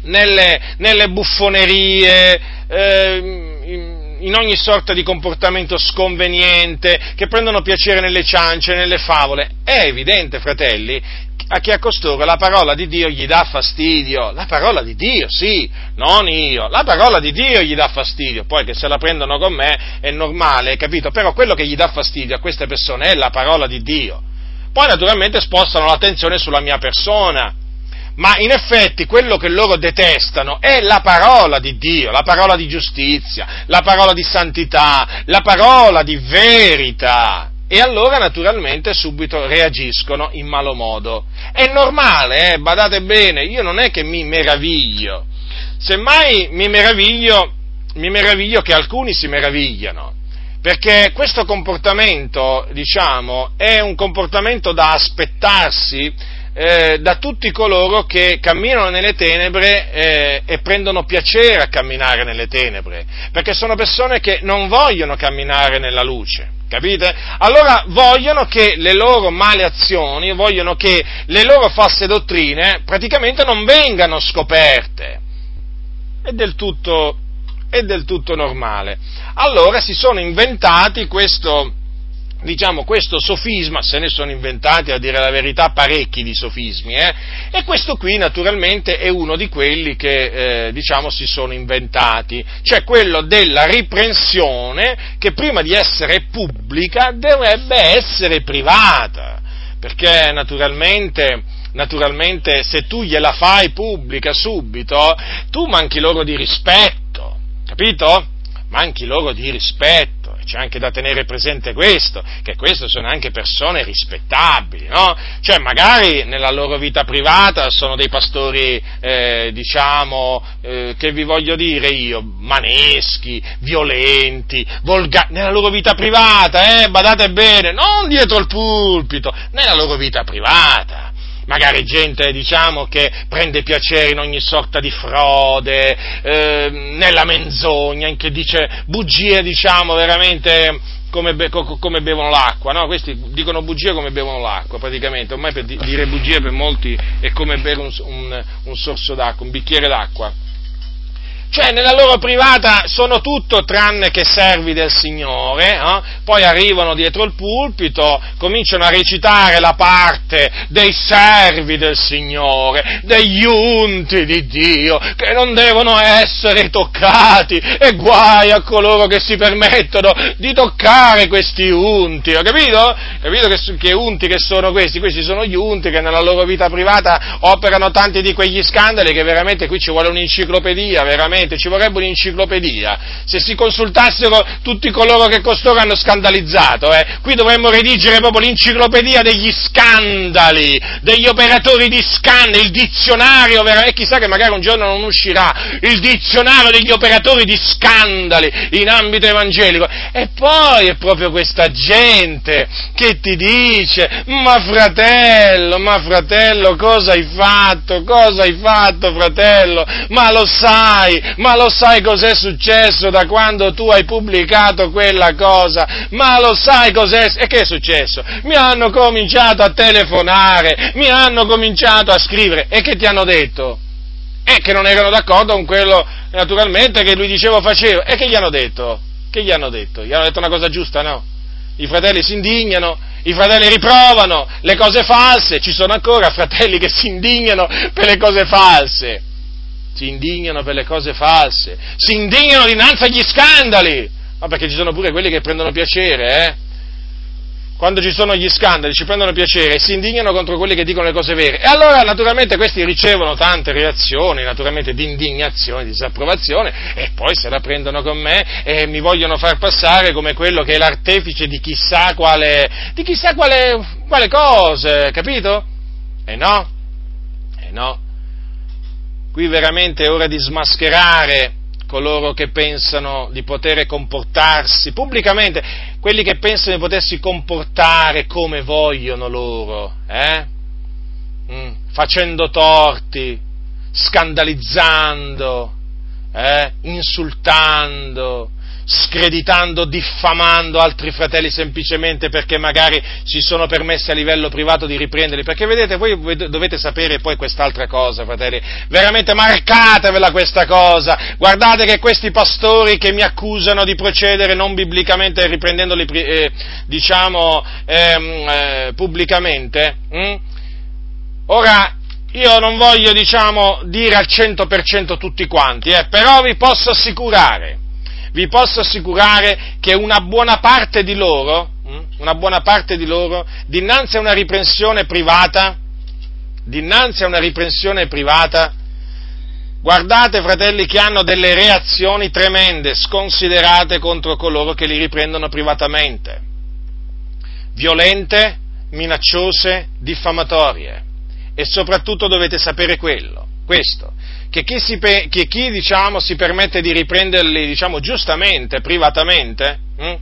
nelle, 0.04 0.62
nelle 0.78 1.10
buffonerie, 1.10 2.42
eh, 2.68 4.02
in, 4.26 4.36
ogni 4.36 4.56
sorta 4.56 4.94
di 4.94 5.04
comportamento 5.04 5.78
sconveniente, 5.78 7.14
che 7.16 7.28
prendono 7.28 7.62
piacere 7.62 8.00
nelle 8.00 8.24
ciance, 8.24 8.74
nelle 8.76 8.98
favole, 8.98 9.50
è 9.64 9.86
evidente, 9.86 10.40
fratelli, 10.40 11.02
a 11.48 11.60
chi 11.60 11.72
a 11.72 11.80
costoro 11.80 12.24
la 12.24 12.38
parola 12.38 12.74
di 12.74 12.88
Dio 12.88 13.10
gli 13.10 13.28
dà 13.28 13.44
fastidio. 13.44 14.32
La 14.32 14.46
parola 14.46 14.82
di 14.82 14.96
Dio, 14.96 15.28
sì, 15.30 15.70
non 15.96 16.28
io. 16.28 16.68
La 16.68 16.84
parola 16.84 17.20
di 17.20 17.32
Dio 17.32 17.62
gli 17.62 17.76
dà 17.76 17.90
fastidio. 17.90 18.46
Poi 18.46 18.66
che 18.66 18.74
se 18.74 18.88
la 18.88 18.98
prendono 18.98 19.38
con 19.38 19.54
me 19.54 20.00
è 20.00 20.10
normale, 20.12 20.78
capito? 20.78 21.12
Però 21.12 21.34
quello 21.34 21.54
che 21.54 21.68
gli 21.68 21.76
dà 21.76 21.90
fastidio 21.90 22.36
a 22.36 22.40
queste 22.40 22.66
persone 22.66 23.12
è 23.12 23.16
la 23.16 23.30
parola 23.30 23.68
di 23.68 23.82
Dio. 23.82 24.22
Poi 24.72 24.88
naturalmente 24.88 25.40
spostano 25.42 25.86
l'attenzione 25.86 26.40
sulla 26.40 26.60
mia 26.60 26.78
persona. 26.80 27.54
Ma 28.16 28.36
in 28.38 28.52
effetti 28.52 29.06
quello 29.06 29.38
che 29.38 29.50
loro 29.50 29.76
detestano 29.76 30.60
è 30.60 30.82
la 30.82 31.02
parola 31.02 31.60
di 31.60 31.78
Dio, 31.78 32.12
la 32.12 32.22
parola 32.22 32.56
di 32.56 32.68
giustizia, 32.68 33.64
la 33.66 33.82
parola 33.82 34.14
di 34.14 34.24
santità, 34.24 35.24
la 35.26 35.42
parola 35.42 36.04
di 36.04 36.18
verità 36.18 37.50
e 37.68 37.80
allora 37.80 38.20
naturalmente 38.20 38.94
subito 38.94 39.48
reagiscono 39.48 40.30
in 40.34 40.46
malo 40.46 40.76
modo. 40.76 41.26
È 41.52 41.72
normale, 41.74 42.54
eh? 42.54 42.60
badate 42.60 43.02
bene, 43.02 43.46
io 43.46 43.64
non 43.64 43.80
è 43.80 43.90
che 43.90 44.04
mi 44.04 44.24
meraviglio, 44.24 45.26
semmai 45.80 46.50
mi 46.52 46.68
meraviglio, 46.68 47.52
mi 47.96 48.12
meraviglio 48.12 48.62
che 48.62 48.74
alcuni 48.74 49.12
si 49.12 49.28
meravigliano, 49.28 50.14
perché 50.62 51.12
questo 51.16 51.46
comportamento, 51.46 52.68
diciamo, 52.74 53.54
è 53.58 53.80
un 53.80 53.96
comportamento 53.96 54.72
da 54.72 54.92
aspettarsi 54.92 56.14
eh, 56.54 57.00
da 57.00 57.16
tutti 57.16 57.52
coloro 57.52 58.06
che 58.06 58.38
camminano 58.40 58.90
nelle 58.90 59.16
tenebre 59.16 59.92
eh, 59.92 60.42
e 60.46 60.60
prendono 60.60 61.04
piacere 61.04 61.64
a 61.64 61.68
camminare 61.68 62.24
nelle 62.24 62.48
tenebre, 62.48 63.06
perché 63.32 63.54
sono 63.54 63.76
persone 63.76 64.20
che 64.20 64.40
non 64.44 64.68
vogliono 64.68 65.16
camminare 65.16 65.80
nella 65.80 66.04
luce. 66.04 66.62
Capite? 66.70 67.14
Allora 67.38 67.84
vogliono 67.88 68.46
che 68.46 68.74
le 68.78 68.94
loro 68.94 69.30
male 69.30 69.64
azioni, 69.64 70.34
vogliono 70.34 70.76
che 70.76 71.06
le 71.28 71.44
loro 71.44 71.70
false 71.70 72.08
dottrine 72.08 72.82
praticamente 72.84 73.44
non 73.44 73.64
vengano 73.64 74.20
scoperte. 74.20 75.20
È 76.24 76.32
del 76.32 76.56
tutto, 76.56 77.18
è 77.70 77.84
del 77.84 78.06
tutto 78.06 78.34
normale. 78.34 78.98
Allora 79.36 79.82
si 79.82 79.94
sono 79.94 80.20
inventati 80.20 81.06
questo, 81.06 81.74
diciamo, 82.44 82.84
questo 82.84 83.20
sofisma, 83.20 83.82
se 83.82 84.00
ne 84.00 84.10
sono 84.10 84.32
inventati 84.32 84.92
a 84.92 84.98
dire 84.98 85.20
la 85.20 85.32
verità 85.32 85.70
parecchi 85.70 86.24
di 86.24 86.36
sofismi, 86.36 86.94
eh? 86.94 87.14
e 87.52 87.64
questo 87.64 87.96
qui 87.96 88.18
naturalmente 88.18 88.98
è 88.98 89.10
uno 89.10 89.36
di 89.36 89.50
quelli 89.50 89.96
che 89.96 90.68
eh, 90.68 90.74
diciamo 90.74 91.10
si 91.10 91.26
sono 91.26 91.54
inventati, 91.54 92.44
cioè 92.62 92.84
quello 92.84 93.22
della 93.22 93.66
riprensione 93.66 95.16
che 95.18 95.32
prima 95.32 95.62
di 95.62 95.74
essere 95.74 96.26
pubblica 96.32 97.12
dovrebbe 97.16 97.76
essere 97.76 98.42
privata, 98.42 99.42
perché 99.80 100.32
naturalmente 100.32 101.62
naturalmente 101.74 102.62
se 102.62 102.86
tu 102.86 103.02
gliela 103.02 103.32
fai 103.32 103.72
pubblica 103.72 104.32
subito, 104.32 105.16
tu 105.50 105.66
manchi 105.66 106.00
loro 106.00 106.24
di 106.24 106.36
rispetto, 106.36 107.38
capito? 107.66 108.28
Manchi 108.70 109.06
loro 109.06 109.34
di 109.34 109.50
rispetto 109.50 110.24
c'è 110.44 110.58
anche 110.58 110.80
da 110.80 110.92
tenere 110.92 111.26
presente 111.26 111.74
questo, 111.74 112.24
che 112.42 112.56
queste 112.56 112.88
sono 112.88 113.08
anche 113.08 113.32
persone 113.32 113.84
rispettabili, 113.84 114.88
no? 114.88 115.16
Cioè 115.42 115.60
magari 115.60 116.24
nella 116.26 116.52
loro 116.52 116.78
vita 116.78 117.04
privata 117.04 117.70
sono 117.70 117.96
dei 117.96 118.10
pastori, 118.10 118.82
eh, 119.00 119.52
diciamo, 119.54 120.44
eh, 120.62 120.96
che 120.98 121.12
vi 121.12 121.24
voglio 121.24 121.56
dire 121.56 121.88
io, 121.88 122.22
maneschi, 122.22 123.42
violenti, 123.60 124.66
volgari, 124.84 125.34
nella 125.34 125.52
loro 125.52 125.70
vita 125.70 125.94
privata, 125.94 126.84
eh, 126.84 126.90
badate 126.90 127.32
bene, 127.32 127.72
non 127.72 128.08
dietro 128.08 128.38
il 128.38 128.48
pulpito, 128.48 129.34
nella 129.52 129.76
loro 129.76 129.96
vita 129.96 130.24
privata 130.24 131.13
magari 131.46 131.84
gente 131.84 132.32
diciamo, 132.32 132.88
che 132.88 133.12
prende 133.28 133.64
piacere 133.64 134.12
in 134.12 134.20
ogni 134.20 134.40
sorta 134.40 134.80
di 134.80 134.92
frode, 134.92 135.98
eh, 136.22 136.70
nella 136.70 137.26
menzogna, 137.26 138.08
in 138.08 138.18
che 138.18 138.32
dice 138.32 138.84
bugie 138.86 139.42
diciamo 139.42 139.94
veramente 139.96 140.80
come, 141.10 141.36
be- 141.36 141.50
come 141.50 142.02
bevono 142.02 142.30
l'acqua, 142.30 142.74
no? 142.74 142.88
questi 142.88 143.16
dicono 143.28 143.62
bugie 143.62 143.94
come 143.94 144.12
bevono 144.12 144.40
l'acqua 144.40 144.80
praticamente, 144.80 145.34
ormai 145.34 145.54
per 145.54 145.66
dire 145.66 146.08
bugie 146.08 146.42
per 146.42 146.52
molti 146.52 146.98
è 147.20 147.32
come 147.32 147.58
bere 147.60 147.80
un, 147.80 147.92
un, 148.06 148.44
un 148.64 148.76
sorso 148.76 149.14
d'acqua, 149.14 149.46
un 149.46 149.52
bicchiere 149.52 149.88
d'acqua 149.88 150.34
cioè 151.54 151.72
nella 151.72 151.94
loro 151.94 152.18
privata 152.18 152.86
sono 152.88 153.22
tutto 153.22 153.64
tranne 153.64 154.10
che 154.10 154.24
servi 154.26 154.74
del 154.74 154.90
Signore, 154.90 155.76
eh? 155.76 156.02
poi 156.26 156.44
arrivano 156.44 156.96
dietro 156.96 157.24
il 157.24 157.36
pulpito, 157.36 158.20
cominciano 158.40 158.86
a 158.86 158.90
recitare 158.90 159.60
la 159.60 159.76
parte 159.76 160.52
dei 160.70 160.92
servi 160.92 161.78
del 161.78 161.96
Signore, 161.96 163.02
degli 163.04 163.46
unti 163.46 164.26
di 164.26 164.48
Dio, 164.48 164.98
che 165.16 165.32
non 165.34 165.54
devono 165.54 166.00
essere 166.00 166.72
toccati, 166.72 167.58
e 167.58 167.94
guai 167.98 168.50
a 168.50 168.64
coloro 168.64 169.06
che 169.06 169.20
si 169.20 169.38
permettono 169.38 170.12
di 170.38 170.54
toccare 170.54 171.28
questi 171.28 171.70
unti, 171.70 172.34
ho 172.34 172.42
capito? 172.42 172.98
Capito 173.22 173.48
che, 173.48 173.78
che 173.78 173.94
unti 173.94 174.26
che 174.26 174.40
sono 174.40 174.72
questi? 174.72 174.98
Questi 174.98 175.22
sono 175.22 175.46
gli 175.46 175.56
unti 175.56 175.92
che 175.92 176.02
nella 176.02 176.22
loro 176.22 176.46
vita 176.46 176.68
privata 176.68 177.38
operano 177.42 177.92
tanti 177.92 178.24
di 178.24 178.34
quegli 178.34 178.64
scandali 178.64 179.14
che 179.14 179.22
veramente 179.22 179.68
qui 179.68 179.78
ci 179.78 179.92
vuole 179.92 180.10
un'enciclopedia, 180.10 181.04
veramente 181.04 181.42
veramente 181.44 181.58
ci 181.58 181.68
vorrebbe 181.68 182.00
un'enciclopedia. 182.00 183.00
Se 183.26 183.40
si 183.40 183.56
consultassero 183.56 184.46
tutti 184.62 184.90
coloro 184.92 185.28
che 185.28 185.42
costoro 185.42 185.80
hanno 185.80 185.96
scandalizzato, 185.96 186.92
eh, 186.94 187.20
qui 187.22 187.36
dovremmo 187.36 187.70
redigere 187.70 188.18
proprio 188.18 188.48
l'enciclopedia 188.48 189.22
degli 189.22 189.52
scandali, 189.52 190.80
degli 191.02 191.28
operatori 191.28 191.90
di 191.90 192.02
scandali, 192.02 192.66
il 192.66 192.72
dizionario, 192.72 193.64
e 193.64 193.94
chissà 193.94 194.18
che 194.20 194.28
magari 194.28 194.54
un 194.54 194.62
giorno 194.62 194.86
non 194.86 195.04
uscirà, 195.04 195.78
il 195.82 196.00
dizionario 196.00 196.72
degli 196.72 196.92
operatori 196.92 197.44
di 197.46 197.58
scandali 197.58 198.52
in 198.72 198.90
ambito 198.90 199.28
evangelico. 199.28 199.88
E 200.12 200.30
poi 200.36 200.88
è 200.88 200.96
proprio 200.96 201.32
questa 201.32 201.72
gente 201.72 202.68
che 202.94 203.20
ti 203.20 203.36
dice, 203.36 204.24
ma 204.28 204.60
fratello, 204.62 205.78
ma 205.80 206.02
fratello, 206.02 206.76
cosa 206.76 207.14
hai 207.14 207.28
fatto? 207.36 208.04
Cosa 208.04 208.44
hai 208.44 208.58
fatto, 208.62 209.14
fratello? 209.14 209.86
Ma 210.10 210.32
lo 210.32 210.46
sai, 210.46 211.33
ma 211.38 211.56
lo 211.56 211.70
sai 211.70 212.02
cos'è 212.02 212.36
successo 212.36 213.10
da 213.10 213.26
quando 213.26 213.74
tu 213.74 213.90
hai 213.90 214.04
pubblicato 214.06 214.92
quella 214.92 215.34
cosa? 215.36 216.08
Ma 216.12 216.40
lo 216.40 216.54
sai 216.56 216.92
cos'è? 216.92 217.32
E 217.38 217.48
che 217.48 217.62
è 217.62 217.66
successo? 217.66 218.24
Mi 218.44 218.56
hanno 218.56 218.90
cominciato 218.90 219.64
a 219.64 219.72
telefonare, 219.72 220.92
mi 220.96 221.10
hanno 221.10 221.46
cominciato 221.46 222.12
a 222.12 222.20
scrivere 222.20 222.68
e 222.70 222.82
che 222.82 222.96
ti 222.96 223.06
hanno 223.06 223.24
detto? 223.24 223.80
E 224.46 224.58
che 224.62 224.74
non 224.74 224.86
erano 224.86 225.10
d'accordo 225.10 225.54
con 225.54 225.66
quello, 225.66 226.06
naturalmente, 226.32 227.04
che 227.04 227.16
lui 227.16 227.28
diceva 227.28 227.62
faceva. 227.62 228.04
E 228.04 228.16
che 228.16 228.28
gli 228.28 228.36
hanno 228.36 228.50
detto? 228.50 229.00
Che 229.32 229.42
gli 229.42 229.52
hanno 229.52 229.70
detto? 229.70 230.04
Gli 230.04 230.12
hanno 230.12 230.26
detto 230.26 230.40
una 230.40 230.50
cosa 230.50 230.68
giusta, 230.70 231.02
no? 231.02 231.24
I 231.78 231.88
fratelli 231.88 232.22
si 232.22 232.34
indignano, 232.34 232.98
i 233.24 233.34
fratelli 233.34 233.70
riprovano 233.70 234.48
le 234.62 234.76
cose 234.76 235.04
false, 235.04 235.60
ci 235.60 235.72
sono 235.72 235.94
ancora 235.94 236.30
fratelli 236.30 236.78
che 236.78 236.90
si 236.90 237.08
indignano 237.08 237.68
per 237.94 238.06
le 238.06 238.18
cose 238.18 238.46
false 238.46 239.32
si 239.94 240.08
indignano 240.08 240.64
per 240.64 240.76
le 240.76 240.86
cose 240.86 241.14
false, 241.14 241.78
si 241.98 242.14
indignano 242.14 242.66
dinanzi 242.66 243.04
agli 243.04 243.22
scandali, 243.22 244.10
ma 244.40 244.48
perché 244.48 244.70
ci 244.70 244.76
sono 244.76 244.92
pure 244.92 245.12
quelli 245.12 245.30
che 245.30 245.42
prendono 245.42 245.72
piacere, 245.72 246.46
eh? 246.46 246.56
Quando 247.78 248.02
ci 248.02 248.14
sono 248.14 248.34
gli 248.36 248.48
scandali 248.48 248.94
ci 248.94 249.04
prendono 249.04 249.34
piacere 249.34 249.74
e 249.74 249.80
si 249.80 249.94
indignano 249.94 250.32
contro 250.32 250.58
quelli 250.58 250.74
che 250.74 250.86
dicono 250.86 251.06
le 251.06 251.12
cose 251.12 251.34
vere. 251.34 251.60
E 251.60 251.66
allora 251.66 252.00
naturalmente 252.02 252.56
questi 252.56 252.86
ricevono 252.86 253.36
tante 253.36 253.74
reazioni, 253.74 254.44
naturalmente 254.44 254.94
di 254.94 255.04
indignazione, 255.04 255.84
di 255.84 255.90
disapprovazione, 255.90 256.94
e 256.96 257.10
poi 257.14 257.36
se 257.36 257.50
la 257.50 257.60
prendono 257.60 258.02
con 258.02 258.18
me 258.18 258.64
e 258.64 258.88
mi 258.88 259.02
vogliono 259.02 259.38
far 259.38 259.58
passare 259.58 260.14
come 260.14 260.34
quello 260.34 260.64
che 260.64 260.76
è 260.76 260.78
l'artefice 260.78 261.48
di 261.48 261.60
chissà 261.60 262.14
quale, 262.16 262.70
di 262.94 263.04
chissà 263.04 263.34
quale, 263.34 263.86
quale 264.08 264.30
cose, 264.30 265.10
capito? 265.12 265.66
E 266.26 266.36
no, 266.38 266.70
e 267.60 267.72
no, 267.72 268.00
Qui 269.34 269.48
veramente 269.48 270.04
è 270.04 270.12
ora 270.12 270.28
di 270.28 270.38
smascherare 270.38 271.54
coloro 271.88 272.34
che 272.34 272.50
pensano 272.50 273.30
di 273.32 273.42
poter 273.42 273.84
comportarsi 273.88 274.92
pubblicamente, 274.94 275.64
quelli 276.00 276.22
che 276.22 276.38
pensano 276.38 276.76
di 276.76 276.82
potersi 276.82 277.20
comportare 277.20 278.28
come 278.28 278.62
vogliono 278.62 279.28
loro, 279.28 279.94
eh? 280.06 280.46
mm, 281.52 281.72
facendo 281.94 282.52
torti, 282.52 283.40
scandalizzando, 283.92 285.74
eh? 286.32 286.72
insultando, 286.82 288.52
screditando, 288.86 289.86
diffamando 289.86 290.80
altri 290.80 291.12
fratelli 291.12 291.50
semplicemente 291.50 292.30
perché 292.30 292.58
magari 292.58 293.02
si 293.24 293.42
sono 293.42 293.68
permessi 293.68 294.12
a 294.12 294.14
livello 294.14 294.50
privato 294.50 294.86
di 294.86 294.98
riprenderli. 294.98 295.44
Perché 295.44 295.66
vedete, 295.66 295.96
voi 295.96 296.18
dovete 296.50 296.78
sapere 296.78 297.20
poi 297.20 297.36
quest'altra 297.36 297.88
cosa, 297.88 298.26
fratelli, 298.26 298.62
veramente 298.90 299.34
marcatevela 299.34 300.32
questa 300.32 300.66
cosa. 300.66 301.36
Guardate 301.38 301.86
che 301.86 302.00
questi 302.00 302.32
pastori 302.32 302.98
che 302.98 303.14
mi 303.14 303.22
accusano 303.22 303.84
di 303.84 303.96
procedere 303.96 304.54
non 304.54 304.74
biblicamente 304.74 305.46
riprendendoli, 305.48 306.06
eh, 306.06 306.52
diciamo, 306.86 307.64
ehm, 307.86 308.48
eh, 308.50 308.92
pubblicamente, 308.96 309.96
hm? 310.10 310.36
ora 311.48 311.96
io 312.34 312.58
non 312.60 312.78
voglio, 312.78 313.14
diciamo, 313.14 313.82
dire 313.86 314.16
al 314.16 314.26
100% 314.28 315.18
tutti 315.18 315.46
quanti, 315.46 315.90
eh, 315.90 316.08
però 316.10 316.42
vi 316.42 316.56
posso 316.56 316.90
assicurare 316.90 317.82
vi 318.34 318.48
posso 318.48 318.82
assicurare 318.82 319.76
che 319.80 319.94
una 319.94 320.20
buona 320.20 320.58
parte 320.58 321.04
di 321.04 321.14
loro, 321.14 321.70
hm, 321.86 322.06
una 322.18 322.34
buona 322.36 322.62
parte 322.62 322.98
di 322.98 323.06
loro, 323.06 323.46
dinanzi 323.68 324.18
a 324.18 324.20
una 324.20 324.34
riprensione 324.34 325.06
privata, 325.06 325.78
dinanzi 326.64 327.24
a 327.24 327.28
una 327.28 327.40
riprensione 327.40 328.08
privata, 328.08 328.74
guardate 329.82 330.42
fratelli 330.42 330.86
che 330.88 330.98
hanno 330.98 331.24
delle 331.24 331.54
reazioni 331.54 332.32
tremende, 332.32 332.96
sconsiderate 332.96 334.00
contro 334.00 334.36
coloro 334.36 334.74
che 334.74 334.88
li 334.88 334.98
riprendono 334.98 335.48
privatamente. 335.50 336.42
violente, 337.76 338.60
minacciose, 338.92 339.88
diffamatorie. 339.98 341.04
E 341.56 341.66
soprattutto 341.66 342.28
dovete 342.28 342.60
sapere 342.60 342.98
quello, 342.98 343.48
questo, 343.66 344.14
che 344.54 344.64
chi, 344.64 344.80
si, 344.80 345.00
che 345.00 345.48
chi 345.48 345.72
diciamo, 345.72 346.20
si 346.20 346.36
permette 346.36 346.80
di 346.80 346.94
riprenderli 346.94 347.66
diciamo, 347.66 348.00
giustamente, 348.00 348.82
privatamente, 348.82 349.80
hm? 349.98 350.14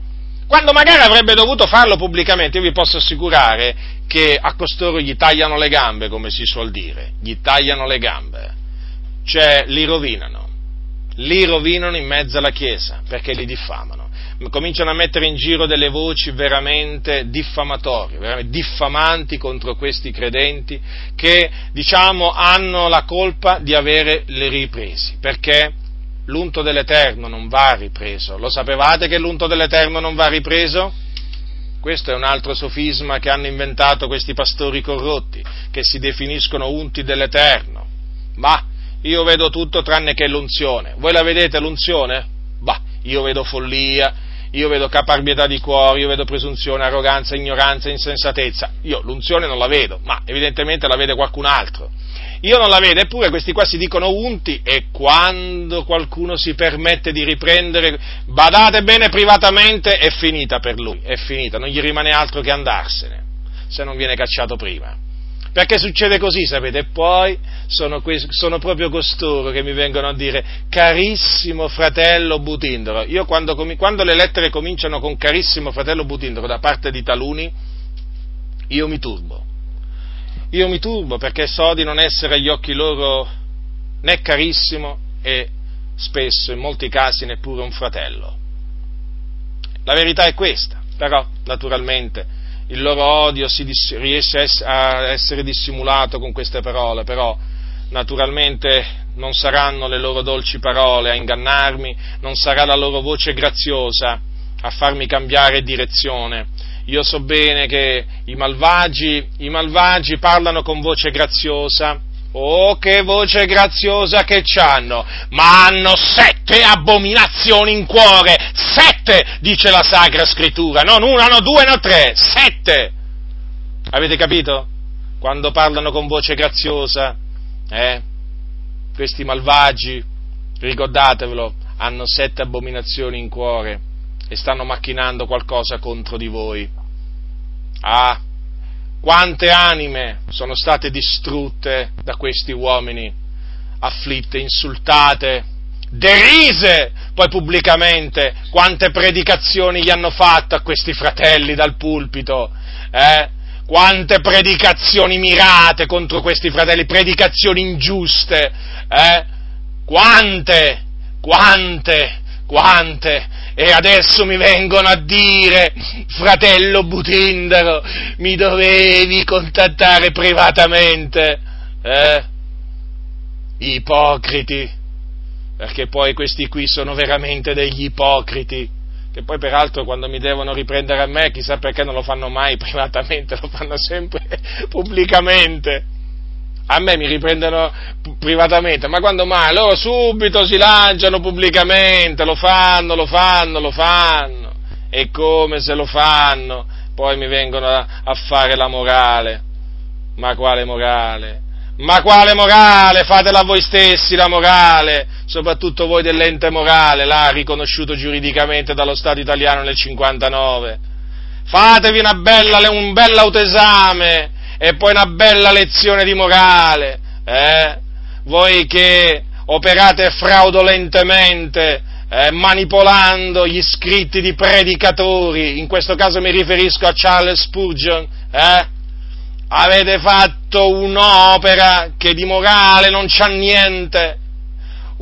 quando 0.48 0.72
magari 0.72 1.04
avrebbe 1.04 1.34
dovuto 1.34 1.68
farlo 1.68 1.98
pubblicamente, 1.98 2.56
io 2.56 2.64
vi 2.64 2.72
posso 2.72 2.96
assicurare 2.96 3.76
che 4.08 4.38
a 4.42 4.54
costoro 4.54 5.02
gli 5.02 5.18
tagliano 5.18 5.58
le 5.58 5.68
gambe, 5.68 6.08
come 6.08 6.30
si 6.30 6.46
suol 6.46 6.72
dire, 6.72 7.12
gli 7.20 7.42
tagliano 7.42 7.86
le 7.86 7.98
gambe, 7.98 8.54
cioè 9.26 9.66
li 9.68 9.84
rovinano, 9.84 10.48
li 11.16 11.44
rovinano 11.44 11.98
in 11.98 12.08
mezzo 12.08 12.38
alla 12.38 12.52
Chiesa, 12.52 13.02
perché 13.06 13.34
li 13.34 13.46
diffamano 13.46 14.01
cominciano 14.50 14.90
a 14.90 14.94
mettere 14.94 15.28
in 15.28 15.36
giro 15.36 15.66
delle 15.66 15.90
voci 15.90 16.32
veramente 16.32 17.30
diffamatorie, 17.30 18.18
veramente 18.18 18.50
diffamanti 18.50 19.38
contro 19.38 19.76
questi 19.76 20.12
credenti 20.12 20.80
che, 21.16 21.50
diciamo, 21.72 22.32
hanno 22.32 22.88
la 22.88 23.04
colpa 23.04 23.60
di 23.60 23.76
avere 23.76 24.24
le 24.28 24.50
ripresi, 24.50 25.18
perché 25.20 25.74
l'unto 26.26 26.62
dell'Eterno 26.62 27.28
non 27.28 27.48
va 27.48 27.74
ripreso. 27.74 28.38
Lo 28.38 28.50
sapevate 28.50 29.08
che 29.08 29.18
l'unto 29.18 29.48
dell'Eterno 29.48 30.00
non 30.00 30.16
va 30.16 30.28
ripreso? 30.28 30.94
Questo 31.80 32.12
è 32.12 32.16
un 32.16 32.24
altro 32.24 32.54
sofisma 32.54 33.20
che 33.20 33.30
hanno 33.30 33.48
inventato 33.48 34.08
questi 34.08 34.34
pastori 34.34 34.82
corrotti, 34.82 35.44
che 35.72 35.82
si 35.84 36.00
definiscono 36.00 36.70
unti 36.70 37.04
dell'Eterno. 37.04 37.86
Ma 38.36 38.66
io 39.02 39.24
vedo 39.24 39.50
tutto 39.50 39.82
tranne 39.82 40.14
che 40.14 40.28
l'unzione. 40.28 40.94
Voi 40.98 41.12
la 41.12 41.24
vedete 41.24 41.60
l'unzione? 41.60 42.26
Bah, 42.60 42.80
io 43.04 43.24
vedo 43.24 43.44
follia, 43.44 44.14
io 44.52 44.68
vedo 44.68 44.90
caparbietà 44.90 45.48
di 45.48 45.60
cuore, 45.60 46.00
io 46.00 46.08
vedo 46.08 46.26
presunzione, 46.26 46.84
arroganza, 46.84 47.36
ignoranza, 47.36 47.90
insensatezza. 47.90 48.72
Io 48.82 49.02
l'unzione 49.04 49.48
non 49.48 49.58
la 49.58 49.68
vedo, 49.68 50.00
ma 50.04 50.22
evidentemente 50.26 50.88
la 50.88 50.98
vede 50.98 51.16
qualcun 51.16 51.46
altro. 51.46 51.90
Io 52.42 52.58
non 52.58 52.70
la 52.70 52.80
vedo, 52.80 53.00
eppure 53.00 53.30
questi 53.30 53.54
qua 53.54 53.66
si 53.66 53.78
dicono 53.78 54.10
unti 54.10 54.60
e 54.64 54.86
quando 54.92 55.84
qualcuno 55.84 56.36
si 56.36 56.54
permette 56.56 57.12
di 57.12 57.24
riprendere, 57.24 57.98
badate 58.26 58.82
bene 58.82 59.10
privatamente, 59.10 59.98
è 59.98 60.10
finita 60.10 60.60
per 60.60 60.80
lui, 60.80 61.00
è 61.04 61.16
finita, 61.16 61.58
non 61.58 61.70
gli 61.70 61.80
rimane 61.80 62.12
altro 62.12 62.42
che 62.42 62.52
andarsene, 62.52 63.24
se 63.68 63.84
non 63.84 63.96
viene 63.96 64.16
cacciato 64.16 64.56
prima. 64.56 64.98
Perché 65.54 65.78
succede 65.78 66.18
così, 66.18 66.46
sapete? 66.46 66.78
E 66.80 66.86
poi 66.86 67.38
sono, 67.68 68.02
que- 68.02 68.26
sono, 68.30 68.58
proprio 68.58 68.90
costoro 68.90 69.52
che 69.52 69.62
mi 69.62 69.74
vengono 69.74 70.08
a 70.08 70.14
dire 70.14 70.44
carissimo 70.70 71.68
fratello 71.68 72.40
Butindoro. 72.40 73.04
Io 73.04 73.26
quando, 73.26 73.56
com- 73.56 73.76
quando 73.76 74.04
le 74.04 74.16
lettere 74.16 74.50
cominciano 74.50 75.00
con 75.00 75.18
carissimo 75.18 75.72
fratello 75.72 76.06
Butindoro 76.06 76.48
da 76.48 76.60
parte 76.60 76.90
di 76.90 77.04
taluni, 77.04 77.52
io 78.68 78.88
mi 78.88 78.98
turbo. 78.98 79.44
Io 80.52 80.68
mi 80.70 80.80
turbo 80.80 81.18
perché 81.18 81.48
so 81.48 81.74
di 81.74 81.84
non 81.84 82.00
essere 82.00 82.36
agli 82.36 82.48
occhi 82.48 82.74
loro 82.74 83.28
né 84.02 84.22
carissimo 84.22 84.98
e 85.22 85.50
spesso, 85.96 86.54
in 86.54 86.60
molti 86.60 86.88
casi, 86.88 87.26
neppure 87.26 87.62
un 87.62 87.72
fratello. 87.72 88.38
La 89.84 89.94
verità 89.94 90.26
è 90.26 90.34
questa, 90.34 90.82
però, 90.96 91.26
naturalmente, 91.44 92.40
il 92.72 92.82
loro 92.82 93.04
odio 93.04 93.48
dis- 93.48 93.96
riesce 93.98 94.48
a 94.64 95.10
essere 95.10 95.44
dissimulato 95.44 96.20
con 96.20 96.32
queste 96.32 96.62
parole, 96.62 97.04
però 97.04 97.38
naturalmente 97.90 99.00
non 99.16 99.34
saranno 99.34 99.88
le 99.88 100.00
loro 100.00 100.22
dolci 100.22 100.60
parole 100.60 101.12
a 101.12 101.16
ingannarmi, 101.16 101.96
non 102.22 102.36
sarà 102.36 102.64
la 102.64 102.76
loro 102.76 103.02
voce 103.02 103.34
graziosa 103.34 104.20
a 104.62 104.70
farmi 104.70 105.06
cambiare 105.06 105.64
direzione. 105.64 106.48
Io 106.86 107.04
so 107.04 107.20
bene 107.20 107.68
che 107.68 108.06
i 108.26 108.36
malvagi, 108.36 109.28
i 109.40 109.50
malvagi 109.50 110.18
parlano 110.18 110.62
con 110.62 110.80
voce 110.80 111.12
graziosa, 111.12 112.00
Oh, 112.34 112.78
che 112.78 113.02
voce 113.02 113.46
graziosa 113.46 114.24
che 114.24 114.42
c'hanno! 114.44 115.06
Ma 115.30 115.66
hanno 115.66 115.96
sette 115.96 116.64
abominazioni 116.64 117.74
in 117.74 117.86
cuore! 117.86 118.36
Sette, 118.54 119.38
dice 119.42 119.70
la 119.70 119.84
Sacra 119.84 120.26
Scrittura! 120.26 120.82
Non 120.82 121.04
una, 121.04 121.26
no 121.26 121.42
due, 121.42 121.66
no 121.66 121.80
tre! 121.80 122.14
Sette! 122.16 122.94
Avete 123.90 124.16
capito? 124.16 124.68
Quando 125.20 125.52
parlano 125.52 125.92
con 125.92 126.08
voce 126.08 126.34
graziosa, 126.34 127.16
eh? 127.70 128.02
Questi 128.96 129.24
malvagi, 129.24 130.04
ricordatevelo, 130.60 131.54
hanno 131.78 132.06
sette 132.06 132.44
abominazioni 132.44 133.20
in 133.20 133.30
cuore 133.30 133.80
e 134.28 134.36
stanno 134.36 134.64
macchinando 134.64 135.26
qualcosa 135.26 135.80
contro 135.80 136.18
di 136.18 136.28
voi. 136.28 136.70
Ah, 137.82 138.20
quante 139.02 139.50
anime 139.50 140.20
sono 140.30 140.56
state 140.56 140.92
distrutte 140.92 141.92
da 142.04 142.16
questi 142.16 142.52
uomini, 142.52 143.12
afflitte, 143.80 144.38
insultate, 144.38 145.44
derise 145.90 146.92
poi 147.14 147.28
pubblicamente, 147.28 148.34
quante 148.52 148.92
predicazioni 148.92 149.84
gli 149.84 149.90
hanno 149.90 150.12
fatto 150.12 150.56
a 150.56 150.62
questi 150.62 150.94
fratelli 150.94 151.56
dal 151.56 151.76
pulpito, 151.76 152.52
eh? 152.92 153.30
quante 153.66 154.20
predicazioni 154.22 155.18
mirate 155.18 155.86
contro 155.86 156.22
questi 156.22 156.50
fratelli, 156.50 156.86
predicazioni 156.86 157.62
ingiuste, 157.62 158.52
eh? 158.88 159.26
quante, 159.84 160.84
quante, 161.22 162.20
quante, 162.46 163.28
e 163.62 163.72
adesso 163.72 164.26
mi 164.26 164.38
vengono 164.38 164.88
a 164.88 164.96
dire, 164.96 165.72
fratello 166.08 166.84
Butindaro, 166.84 167.84
mi 168.18 168.36
dovevi 168.36 169.24
contattare 169.24 170.12
privatamente, 170.12 171.40
eh? 171.84 172.24
Ipocriti, 173.60 174.68
perché 175.56 175.86
poi 175.86 176.16
questi 176.16 176.48
qui 176.48 176.66
sono 176.66 176.96
veramente 176.96 177.54
degli 177.54 177.84
ipocriti, 177.84 178.68
che 179.14 179.22
poi 179.22 179.38
peraltro 179.38 179.84
quando 179.84 180.10
mi 180.10 180.18
devono 180.18 180.54
riprendere 180.54 181.04
a 181.04 181.06
me, 181.06 181.30
chissà 181.30 181.58
perché 181.58 181.84
non 181.84 181.94
lo 181.94 182.02
fanno 182.02 182.30
mai 182.30 182.58
privatamente, 182.58 183.38
lo 183.40 183.48
fanno 183.48 183.78
sempre 183.78 184.26
pubblicamente 184.70 185.91
a 186.74 186.80
me 186.80 186.96
mi 186.96 187.06
riprendono 187.06 187.70
privatamente, 188.18 188.88
ma 188.88 189.00
quando 189.00 189.26
mai? 189.26 189.54
Loro 189.54 189.76
subito 189.76 190.46
si 190.46 190.56
lanciano 190.56 191.20
pubblicamente, 191.20 192.24
lo 192.24 192.36
fanno, 192.36 192.96
lo 192.96 193.06
fanno, 193.06 193.60
lo 193.60 193.72
fanno, 193.72 194.54
e 194.90 195.12
come 195.12 195.60
se 195.60 195.74
lo 195.74 195.86
fanno, 195.86 196.66
poi 196.96 197.18
mi 197.18 197.28
vengono 197.28 197.68
a, 197.68 197.86
a 198.06 198.14
fare 198.14 198.56
la 198.56 198.68
morale. 198.68 199.42
Ma 200.16 200.34
quale 200.36 200.64
morale? 200.64 201.42
Ma 201.80 202.02
quale 202.02 202.34
morale? 202.36 203.04
Fatela 203.04 203.44
voi 203.44 203.60
stessi 203.60 204.16
la 204.16 204.30
morale, 204.30 205.08
soprattutto 205.26 205.88
voi 205.88 206.04
dell'ente 206.04 206.50
morale, 206.50 207.04
là 207.04 207.32
riconosciuto 207.32 207.96
giuridicamente 207.96 208.74
dallo 208.74 208.96
Stato 208.96 209.20
italiano 209.20 209.64
nel 209.64 209.76
59. 209.76 210.80
Fatevi 211.44 212.02
bella, 212.16 212.70
un 212.70 212.94
bel 212.94 213.18
autoesame 213.18 214.40
e 214.64 214.76
poi 214.76 214.92
una 214.92 215.08
bella 215.08 215.52
lezione 215.52 216.04
di 216.04 216.14
morale, 216.14 217.00
eh? 217.26 217.80
voi 218.26 218.68
che 218.68 219.24
operate 219.46 220.12
fraudolentemente, 220.12 221.82
eh, 222.08 222.30
manipolando 222.30 223.48
gli 223.48 223.60
scritti 223.60 224.22
di 224.22 224.36
predicatori, 224.36 225.58
in 225.58 225.66
questo 225.66 225.96
caso 225.96 226.22
mi 226.22 226.30
riferisco 226.30 226.86
a 226.86 226.92
Charles 226.94 227.42
Spurgeon, 227.42 228.08
eh? 228.30 228.68
avete 229.48 229.98
fatto 229.98 230.70
un'opera 230.70 231.94
che 231.98 232.14
di 232.14 232.26
morale 232.26 232.92
non 232.92 233.06
c'ha 233.08 233.30
niente, 233.30 234.20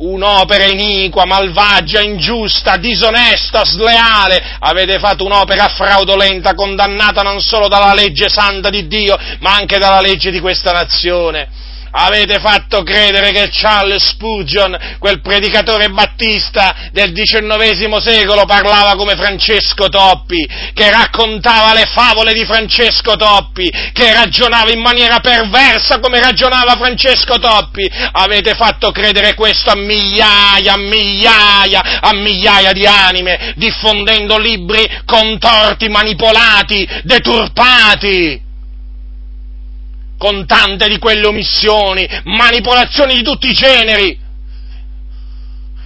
un'opera 0.00 0.64
iniqua, 0.66 1.24
malvagia, 1.24 2.00
ingiusta, 2.00 2.76
disonesta, 2.76 3.64
sleale, 3.64 4.56
avete 4.60 4.98
fatto 4.98 5.24
un'opera 5.24 5.68
fraudolenta, 5.68 6.54
condannata 6.54 7.22
non 7.22 7.40
solo 7.40 7.68
dalla 7.68 7.92
legge 7.92 8.28
santa 8.28 8.70
di 8.70 8.86
Dio, 8.86 9.18
ma 9.40 9.54
anche 9.54 9.78
dalla 9.78 10.00
legge 10.00 10.30
di 10.30 10.40
questa 10.40 10.72
nazione 10.72 11.68
avete 11.92 12.38
fatto 12.38 12.82
credere 12.82 13.32
che 13.32 13.48
Charles 13.50 14.08
Spurgeon, 14.10 14.96
quel 14.98 15.20
predicatore 15.20 15.88
battista 15.88 16.88
del 16.92 17.12
XIX 17.12 17.96
secolo, 17.98 18.44
parlava 18.44 18.96
come 18.96 19.16
Francesco 19.16 19.88
Toppi, 19.88 20.46
che 20.72 20.90
raccontava 20.90 21.72
le 21.74 21.86
favole 21.86 22.32
di 22.32 22.44
Francesco 22.44 23.16
Toppi, 23.16 23.70
che 23.92 24.12
ragionava 24.12 24.70
in 24.70 24.80
maniera 24.80 25.20
perversa 25.20 25.98
come 25.98 26.20
ragionava 26.20 26.76
Francesco 26.76 27.38
Toppi. 27.38 27.88
Avete 28.12 28.54
fatto 28.54 28.90
credere 28.90 29.34
questo 29.34 29.70
a 29.70 29.76
migliaia, 29.76 30.74
a 30.74 30.78
migliaia, 30.78 32.00
a 32.00 32.12
migliaia 32.14 32.72
di 32.72 32.86
anime, 32.86 33.52
diffondendo 33.56 34.38
libri 34.38 34.88
contorti, 35.04 35.88
manipolati, 35.88 36.88
deturpati 37.04 38.48
con 40.20 40.44
tante 40.44 40.86
di 40.86 40.98
quelle 40.98 41.26
omissioni, 41.26 42.06
manipolazioni 42.24 43.14
di 43.14 43.22
tutti 43.22 43.48
i 43.48 43.54
generi. 43.54 44.18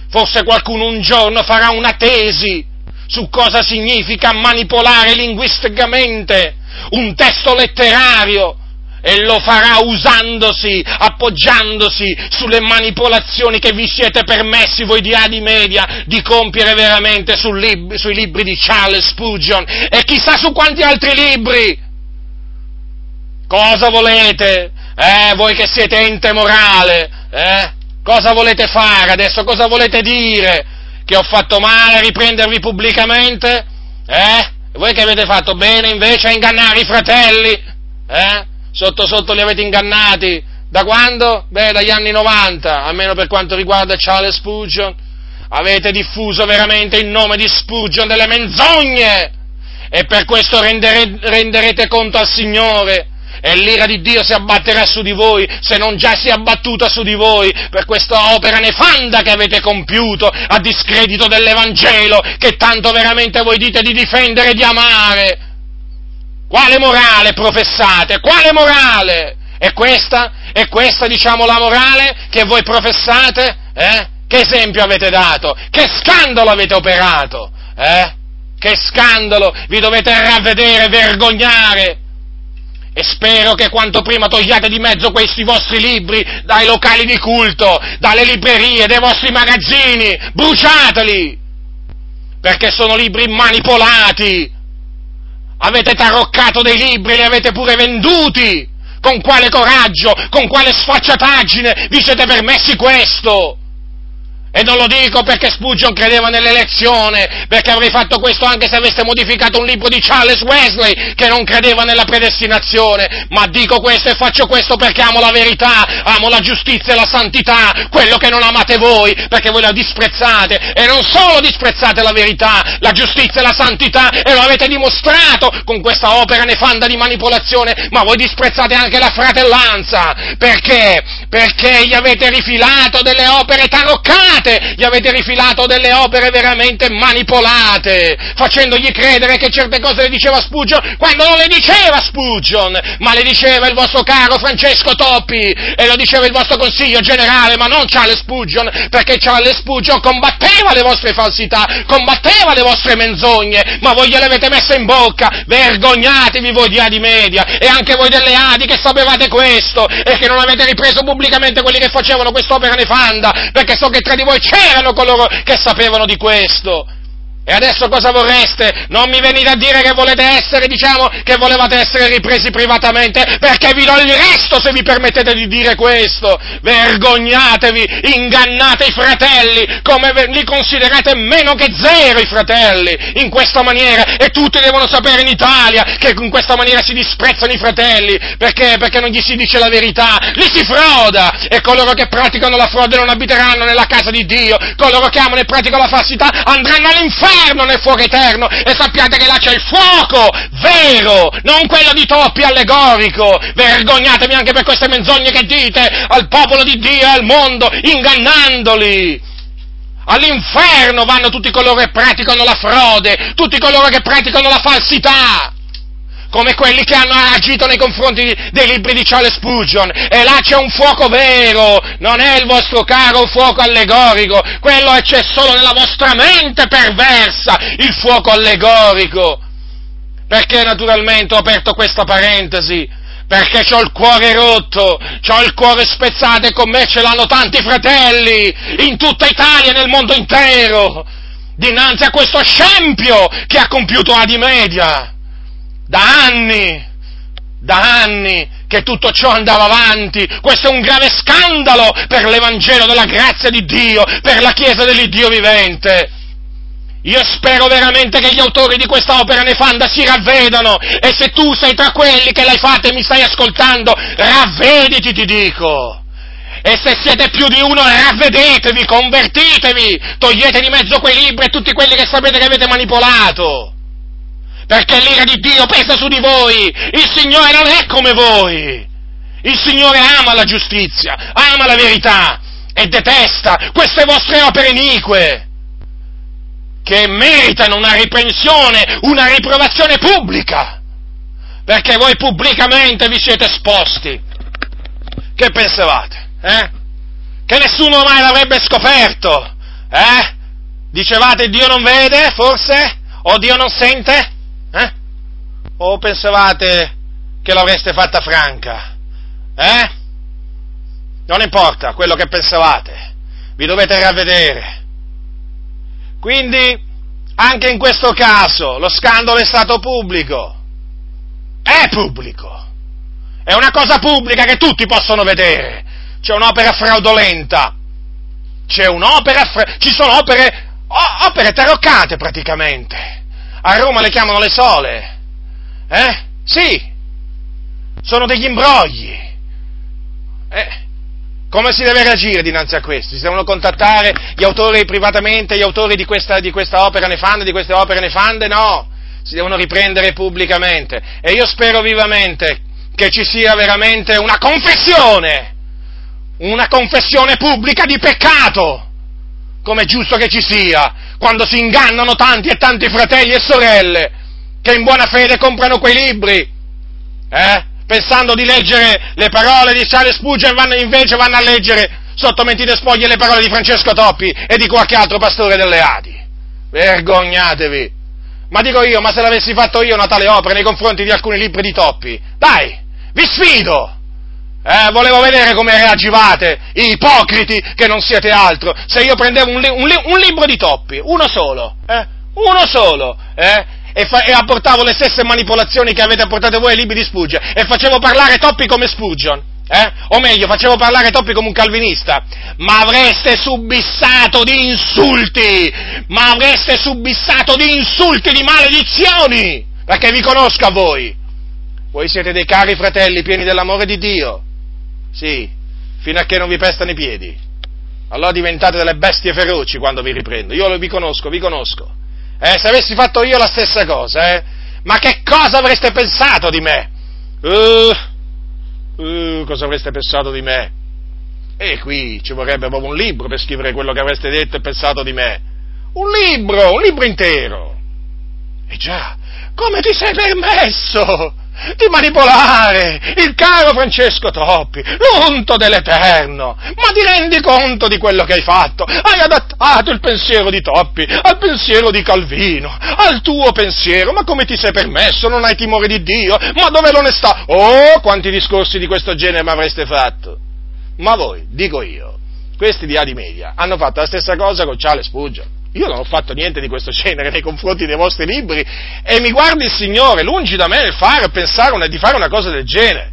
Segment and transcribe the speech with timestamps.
[0.09, 2.65] Forse qualcuno un giorno farà una tesi
[3.07, 6.53] su cosa significa manipolare linguisticamente
[6.89, 8.57] un testo letterario
[9.01, 16.03] e lo farà usandosi, appoggiandosi sulle manipolazioni che vi siete permessi voi di Adi Media
[16.07, 21.83] di compiere veramente lib- sui libri di Charles Spurgeon e chissà su quanti altri libri.
[23.55, 24.69] Cosa volete?
[24.97, 27.71] Eh, voi che siete ente morale, eh?
[28.03, 29.45] Cosa volete fare adesso?
[29.45, 30.65] Cosa volete dire?
[31.05, 33.65] Che ho fatto male a riprendervi pubblicamente?
[34.07, 34.51] Eh?
[34.73, 37.51] Voi che avete fatto bene invece a ingannare i fratelli?
[38.09, 38.45] Eh?
[38.73, 40.43] Sotto sotto li avete ingannati.
[40.69, 41.45] Da quando?
[41.49, 44.93] Beh, dagli anni 90, almeno per quanto riguarda Charles Spurgeon.
[45.47, 49.31] Avete diffuso veramente in nome di Spurgeon delle menzogne
[49.89, 55.01] e per questo rendere, renderete conto al Signore e l'ira di Dio si abbatterà su
[55.01, 59.21] di voi, se non già si è abbattuta su di voi, per questa opera nefanda
[59.21, 64.63] che avete compiuto a discredito dell'Evangelo, che tanto veramente voi dite di difendere e di
[64.63, 65.39] amare.
[66.47, 68.19] Quale morale professate?
[68.19, 69.37] Quale morale?
[69.57, 70.31] E questa?
[70.53, 73.57] È questa, diciamo, la morale che voi professate?
[73.73, 74.07] Eh?
[74.27, 75.55] Che esempio avete dato?
[75.69, 77.51] Che scandalo avete operato?
[77.77, 78.13] Eh?
[78.57, 79.53] Che scandalo!
[79.67, 82.04] Vi dovete ravvedere, vergognare!
[82.97, 87.77] E spero che quanto prima togliate di mezzo questi vostri libri dai locali di culto,
[87.99, 91.37] dalle librerie, dai vostri magazzini, bruciateli!
[92.39, 94.49] Perché sono libri manipolati,
[95.57, 98.67] Avete taroccato dei libri, li avete pure venduti!
[99.01, 103.57] Con quale coraggio, con quale sfacciataggine vi siete permessi questo?
[104.57, 109.03] E non lo dico perché Spurgeon credeva nell'elezione, perché avrei fatto questo anche se aveste
[109.03, 114.15] modificato un libro di Charles Wesley che non credeva nella predestinazione, ma dico questo e
[114.15, 118.43] faccio questo perché amo la verità, amo la giustizia e la santità, quello che non
[118.43, 123.43] amate voi, perché voi la disprezzate, e non solo disprezzate la verità, la giustizia e
[123.43, 125.51] la santità, e lo avete dimostrato.
[125.65, 131.03] Con questa opera nefanda di manipolazione, ma voi disprezzate anche la fratellanza, perché?
[131.27, 138.17] Perché gli avete rifilato delle opere taroccate, manipolate, gli avete rifilato delle opere veramente manipolate,
[138.35, 143.23] facendogli credere che certe cose le diceva Spurgeon quando non le diceva Spurgeon, ma le
[143.23, 147.85] diceva il vostro caro Francesco Toppi e lo diceva il vostro consiglio generale, ma non
[147.87, 154.09] Charles Spurgeon, perché Charles Spurgeon combatteva le vostre falsità, combatteva le vostre menzogne, ma voi
[154.09, 158.65] gliele avete messe in bocca, vergognatevi voi di Adi Media e anche voi delle Adi
[158.65, 163.75] che sapevate questo e che non avete ripreso pubblicamente quelli che facevano quest'opera nefanda, perché
[163.75, 166.87] so che tra di voi c'erano coloro che sapevano di questo.
[167.47, 168.87] E adesso cosa vorreste?
[168.89, 173.69] Non mi venite a dire che volete essere, diciamo, che volevate essere ripresi privatamente, perché
[173.75, 176.39] vi do il resto se vi permettete di dire questo.
[176.61, 177.85] Vergognatevi,
[178.15, 184.29] ingannate i fratelli, come li considerate meno che zero i fratelli, in questa maniera, e
[184.29, 188.77] tutti devono sapere in Italia che in questa maniera si disprezzano i fratelli, perché?
[188.79, 192.67] Perché non gli si dice la verità, li si froda, e coloro che praticano la
[192.67, 196.87] frode non abiteranno nella casa di Dio, coloro che amano e praticano la falsità andranno
[196.87, 200.29] all'inferno eterno nel fuoco eterno e sappiate che là c'è il fuoco
[200.61, 203.39] vero, non quello di Toppi allegorico.
[203.53, 209.33] Vergognatevi anche per queste menzogne che dite al popolo di Dio e al mondo, ingannandoli.
[210.07, 215.54] All'inferno vanno tutti coloro che praticano la frode, tutti coloro che praticano la falsità
[216.35, 218.21] come quelli che hanno agito nei confronti
[218.51, 222.83] dei libri di Charles Spurgeon, e là c'è un fuoco vero, non è il vostro
[222.83, 229.39] caro fuoco allegorico, quello c'è solo nella vostra mente perversa, il fuoco allegorico.
[230.27, 232.85] Perché naturalmente ho aperto questa parentesi?
[233.25, 237.61] Perché ho il cuore rotto, ho il cuore spezzato e con me ce l'hanno tanti
[237.61, 241.05] fratelli, in tutta Italia e nel mondo intero,
[241.55, 245.14] dinanzi a questo scempio che ha compiuto Adi Media
[245.87, 246.83] da anni,
[247.59, 250.27] da anni che tutto ciò andava avanti.
[250.41, 255.29] Questo è un grave scandalo per l'Evangelo della grazia di Dio, per la Chiesa dell'Iddio
[255.29, 256.11] vivente.
[257.03, 261.53] Io spero veramente che gli autori di questa opera nefanda si ravvedano e se tu
[261.53, 266.01] sei tra quelli che l'hai fatta e mi stai ascoltando, ravvediti ti dico.
[266.63, 271.73] E se siete più di uno, ravvedetevi, convertitevi, togliete di mezzo quei libri e tutti
[271.73, 273.74] quelli che sapete che avete manipolato
[274.67, 278.87] perché l'ira di Dio pesa su di voi, il Signore non è come voi,
[279.41, 282.39] il Signore ama la giustizia, ama la verità
[282.73, 285.47] e detesta queste vostre opere inique
[286.83, 290.81] che meritano una riprensione, una riprovazione pubblica,
[291.63, 294.21] perché voi pubblicamente vi siete esposti.
[295.35, 296.29] Che pensavate?
[296.41, 296.69] Eh?
[297.45, 299.55] Che nessuno mai l'avrebbe scoperto?
[299.89, 300.33] Eh?
[300.91, 302.99] Dicevate Dio non vede, forse?
[303.23, 304.33] O Dio non sente?
[305.77, 306.95] O pensavate
[307.43, 308.95] che l'avreste fatta franca?
[309.55, 309.89] Eh?
[311.27, 313.13] Non importa quello che pensavate,
[313.55, 314.83] vi dovete ravvedere.
[316.19, 316.83] Quindi,
[317.35, 320.55] anche in questo caso, lo scandalo è stato pubblico.
[321.61, 322.63] È pubblico.
[323.43, 325.83] È una cosa pubblica che tutti possono vedere.
[326.21, 327.75] C'è un'opera fraudolenta.
[328.67, 329.75] C'è un'opera, fra...
[329.77, 330.69] ci sono opere,
[331.27, 333.23] opere taroccate praticamente.
[333.61, 335.14] A Roma le chiamano le sole.
[335.87, 336.23] Eh?
[336.43, 336.93] Sì.
[338.01, 339.13] Sono degli imbrogli.
[340.49, 340.83] Eh?
[341.49, 343.15] Come si deve reagire dinanzi a questo?
[343.15, 347.51] Si devono contattare gli autori privatamente, gli autori di questa, di questa opera nefanda, di
[347.51, 348.47] queste opere nefande?
[348.47, 348.89] No,
[349.23, 351.01] si devono riprendere pubblicamente.
[351.21, 352.59] E io spero vivamente
[352.93, 355.53] che ci sia veramente una confessione,
[356.39, 358.87] una confessione pubblica di peccato,
[359.63, 364.11] come è giusto che ci sia, quando si ingannano tanti e tanti fratelli e sorelle
[364.65, 366.39] che in buona fede comprano quei libri,
[367.29, 367.65] eh?
[367.85, 372.75] pensando di leggere le parole di Charles Spurgeon, vanno, invece vanno a leggere sotto mentite
[372.75, 376.19] spoglie le parole di Francesco Toppi e di qualche altro pastore delle Adi.
[376.71, 377.91] Vergognatevi!
[378.49, 381.37] Ma dico io, ma se l'avessi fatto io una tale opera nei confronti di alcuni
[381.37, 382.75] libri di Toppi, dai,
[383.13, 383.97] vi sfido!
[384.63, 389.69] Eh, volevo vedere come reagivate, ipocriti che non siete altro, se io prendevo un, li-
[389.69, 394.33] un, li- un libro di Toppi, uno solo, eh, uno solo, eh, e, fa- e,
[394.33, 398.37] apportavo le stesse manipolazioni che avete apportato voi ai libri di Spurgeon e facevo parlare
[398.37, 399.41] Toppi come Spurgeon.
[399.67, 399.91] Eh?
[400.09, 402.21] O meglio, facevo parlare Toppi come un calvinista,
[402.57, 405.73] ma avreste subissato di insulti,
[406.07, 411.15] ma avreste subissato di insulti, di maledizioni, perché vi conosco a voi.
[411.89, 414.41] Voi siete dei cari fratelli pieni dell'amore di Dio,
[415.13, 415.49] sì,
[416.01, 417.33] fino a che non vi pestano i piedi.
[418.09, 420.53] Allora diventate delle bestie feroci quando vi riprendo.
[420.53, 422.03] Io vi conosco, vi conosco.
[422.39, 424.43] Eh, se avessi fatto io la stessa cosa, eh?
[424.83, 426.89] Ma che cosa avreste pensato di me?
[427.41, 430.71] Uh, uh, cosa avreste pensato di me?
[431.57, 435.03] E qui ci vorrebbe proprio un libro per scrivere quello che avreste detto e pensato
[435.03, 435.41] di me.
[435.93, 437.77] Un libro, un libro intero.
[438.67, 439.15] E già,
[439.55, 441.33] come ti sei permesso?
[441.75, 446.57] Di manipolare il caro Francesco Toppi, l'unto dell'Eterno.
[446.75, 448.83] Ma ti rendi conto di quello che hai fatto?
[448.83, 454.11] Hai adattato il pensiero di Toppi al pensiero di Calvino, al tuo pensiero.
[454.11, 455.29] Ma come ti sei permesso?
[455.29, 456.37] Non hai timore di Dio?
[456.53, 457.43] Ma dove l'onestà?
[457.47, 460.37] Oh, quanti discorsi di questo genere mi avreste fatto?
[460.97, 462.17] Ma voi, dico io,
[462.57, 465.47] questi di Adi Media hanno fatto la stessa cosa con Charles Spurgeon.
[465.75, 468.65] Io non ho fatto niente di questo genere nei confronti dei vostri libri
[469.03, 472.29] e mi guardi il Signore, lungi da me nel fare, pensare una, di fare una
[472.29, 473.11] cosa del genere.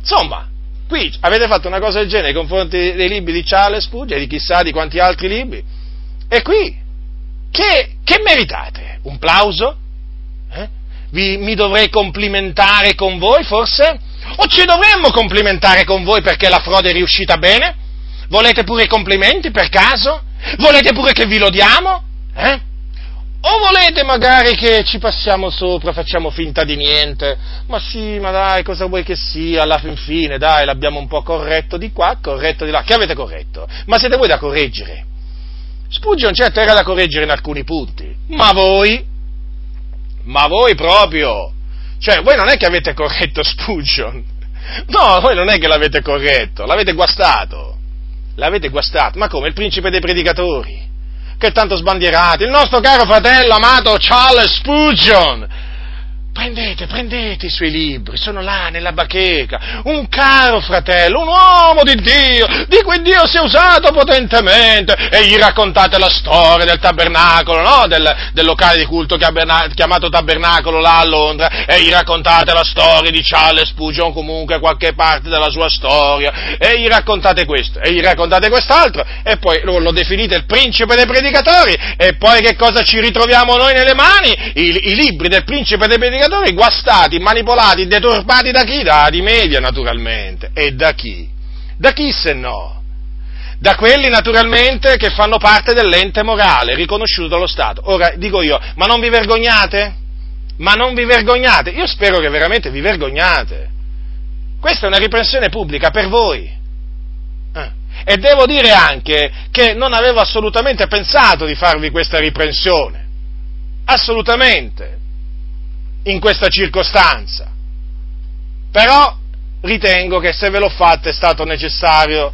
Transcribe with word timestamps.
Insomma, 0.00 0.48
qui 0.88 1.12
avete 1.20 1.46
fatto 1.46 1.68
una 1.68 1.78
cosa 1.78 2.00
del 2.00 2.08
genere 2.08 2.32
nei 2.32 2.36
confronti 2.36 2.94
dei 2.94 3.08
libri 3.08 3.32
di 3.32 3.44
Charles 3.44 3.84
Spurgeon 3.84 4.18
e 4.18 4.22
di 4.22 4.28
chissà 4.28 4.62
di 4.62 4.72
quanti 4.72 4.98
altri 4.98 5.28
libri. 5.28 5.62
E 6.28 6.42
qui, 6.42 6.76
che, 7.52 7.90
che 8.02 8.20
meritate? 8.24 8.98
Un 9.02 9.18
plauso? 9.18 9.76
Eh? 10.52 10.68
Vi, 11.10 11.36
mi 11.36 11.54
dovrei 11.54 11.90
complimentare 11.90 12.96
con 12.96 13.18
voi, 13.18 13.44
forse? 13.44 14.00
O 14.34 14.46
ci 14.48 14.64
dovremmo 14.64 15.12
complimentare 15.12 15.84
con 15.84 16.02
voi 16.02 16.22
perché 16.22 16.48
la 16.48 16.58
frode 16.58 16.90
è 16.90 16.92
riuscita 16.92 17.36
bene? 17.36 17.76
Volete 18.28 18.64
pure 18.64 18.88
complimenti 18.88 19.52
per 19.52 19.68
caso? 19.68 20.22
Volete 20.58 20.92
pure 20.92 21.12
che 21.12 21.26
vi 21.26 21.38
lodiamo? 21.38 22.02
Eh? 22.34 22.60
O 23.42 23.58
volete 23.58 24.04
magari 24.04 24.54
che 24.54 24.84
ci 24.84 24.98
passiamo 24.98 25.48
sopra, 25.48 25.92
facciamo 25.92 26.28
finta 26.28 26.62
di 26.62 26.76
niente? 26.76 27.38
Ma 27.68 27.78
sì, 27.78 28.18
ma 28.18 28.30
dai, 28.30 28.62
cosa 28.62 28.84
vuoi 28.84 29.02
che 29.02 29.16
sia? 29.16 29.62
Alla 29.62 29.78
fin 29.78 29.96
fine, 29.96 30.36
dai, 30.36 30.66
l'abbiamo 30.66 30.98
un 30.98 31.06
po' 31.06 31.22
corretto 31.22 31.78
di 31.78 31.90
qua, 31.90 32.18
corretto 32.20 32.66
di 32.66 32.70
là. 32.70 32.82
Che 32.82 32.92
avete 32.92 33.14
corretto? 33.14 33.66
Ma 33.86 33.98
siete 33.98 34.16
voi 34.18 34.28
da 34.28 34.38
correggere? 34.38 35.06
Spurgeon 35.88 36.34
certo 36.34 36.60
era 36.60 36.74
da 36.74 36.82
correggere 36.82 37.24
in 37.24 37.30
alcuni 37.30 37.64
punti, 37.64 38.14
ma 38.28 38.52
voi? 38.52 39.04
Ma 40.24 40.46
voi 40.46 40.74
proprio? 40.74 41.52
Cioè, 41.98 42.20
voi 42.20 42.36
non 42.36 42.48
è 42.48 42.56
che 42.56 42.66
avete 42.66 42.92
corretto 42.92 43.42
Spurgeon? 43.42 44.22
No, 44.88 45.18
voi 45.20 45.34
non 45.34 45.48
è 45.48 45.58
che 45.58 45.66
l'avete 45.66 46.02
corretto, 46.02 46.66
l'avete 46.66 46.92
guastato 46.92 47.69
l'avete 48.36 48.68
guastato, 48.68 49.18
ma 49.18 49.28
come? 49.28 49.48
Il 49.48 49.54
principe 49.54 49.90
dei 49.90 50.00
predicatori, 50.00 50.88
che 51.38 51.52
tanto 51.52 51.76
sbandierate, 51.76 52.44
il 52.44 52.50
nostro 52.50 52.80
caro 52.80 53.04
fratello 53.04 53.54
amato 53.54 53.96
Charles 53.98 54.56
Spurgeon, 54.56 55.48
Prendete, 56.32 56.86
prendete 56.86 57.46
i 57.46 57.50
suoi 57.50 57.70
libri, 57.70 58.16
sono 58.16 58.40
là 58.40 58.68
nella 58.68 58.92
bacheca, 58.92 59.82
un 59.84 60.08
caro 60.08 60.60
fratello, 60.60 61.22
un 61.22 61.26
uomo 61.26 61.82
di 61.82 61.96
Dio, 61.96 62.46
di 62.68 62.80
cui 62.84 63.02
Dio 63.02 63.26
si 63.26 63.36
è 63.36 63.40
usato 63.40 63.90
potentemente, 63.90 64.94
e 65.10 65.26
gli 65.26 65.36
raccontate 65.36 65.98
la 65.98 66.08
storia 66.08 66.64
del 66.64 66.78
tabernacolo, 66.78 67.60
no? 67.60 67.86
del, 67.88 68.30
del, 68.32 68.44
locale 68.44 68.78
di 68.78 68.84
culto 68.84 69.16
chiamato 69.16 70.08
tabernacolo 70.08 70.78
là 70.78 71.00
a 71.00 71.04
Londra, 71.04 71.66
e 71.66 71.82
gli 71.82 71.90
raccontate 71.90 72.52
la 72.52 72.64
storia 72.64 73.10
di 73.10 73.22
Charles 73.22 73.68
Spurgeon, 73.68 74.12
comunque 74.12 74.60
qualche 74.60 74.94
parte 74.94 75.28
della 75.28 75.50
sua 75.50 75.68
storia, 75.68 76.56
e 76.58 76.80
gli 76.80 76.86
raccontate 76.86 77.44
questo, 77.44 77.80
e 77.80 77.92
gli 77.92 78.00
raccontate 78.00 78.48
quest'altro, 78.48 79.04
e 79.24 79.36
poi 79.38 79.60
lo, 79.64 79.78
lo 79.78 79.90
definite 79.90 80.36
il 80.36 80.46
principe 80.46 80.94
dei 80.94 81.06
predicatori, 81.06 81.76
e 81.96 82.14
poi 82.14 82.40
che 82.40 82.54
cosa 82.54 82.82
ci 82.82 83.00
ritroviamo 83.00 83.56
noi 83.56 83.74
nelle 83.74 83.94
mani? 83.94 84.52
I, 84.54 84.90
i 84.90 84.94
libri 84.94 85.28
del 85.28 85.42
principe 85.42 85.88
dei 85.88 85.98
predicatori 85.98 86.28
predicatori 86.30 86.52
guastati, 86.52 87.18
manipolati, 87.18 87.86
deturpati 87.86 88.52
da 88.52 88.62
chi? 88.62 88.82
Da 88.82 89.08
di 89.10 89.20
media 89.20 89.58
naturalmente. 89.58 90.50
E 90.54 90.72
da 90.72 90.92
chi? 90.92 91.28
Da 91.76 91.92
chi 91.92 92.12
se 92.12 92.32
no? 92.32 92.82
Da 93.58 93.74
quelli 93.74 94.08
naturalmente 94.08 94.96
che 94.96 95.10
fanno 95.10 95.36
parte 95.36 95.74
dell'ente 95.74 96.22
morale 96.22 96.74
riconosciuto 96.74 97.28
dallo 97.28 97.46
Stato. 97.46 97.82
Ora 97.84 98.14
dico 98.16 98.40
io, 98.42 98.58
ma 98.76 98.86
non 98.86 99.00
vi 99.00 99.10
vergognate? 99.10 99.96
Ma 100.58 100.72
non 100.74 100.94
vi 100.94 101.04
vergognate? 101.04 101.70
Io 101.70 101.86
spero 101.86 102.18
che 102.20 102.28
veramente 102.28 102.70
vi 102.70 102.80
vergognate. 102.80 103.68
Questa 104.60 104.84
è 104.84 104.88
una 104.88 104.98
riprensione 104.98 105.48
pubblica 105.48 105.90
per 105.90 106.08
voi. 106.08 106.50
Eh. 107.54 107.70
E 108.04 108.16
devo 108.16 108.46
dire 108.46 108.70
anche 108.70 109.30
che 109.50 109.74
non 109.74 109.92
avevo 109.92 110.20
assolutamente 110.20 110.86
pensato 110.86 111.44
di 111.44 111.54
farvi 111.54 111.90
questa 111.90 112.18
riprensione. 112.18 113.08
Assolutamente 113.86 114.99
in 116.04 116.20
questa 116.20 116.48
circostanza. 116.48 117.50
Però 118.70 119.16
ritengo 119.62 120.18
che 120.18 120.32
se 120.32 120.48
ve 120.50 120.58
l'ho 120.58 120.68
fatta 120.68 121.08
è 121.08 121.12
stato 121.12 121.44
necessario 121.44 122.32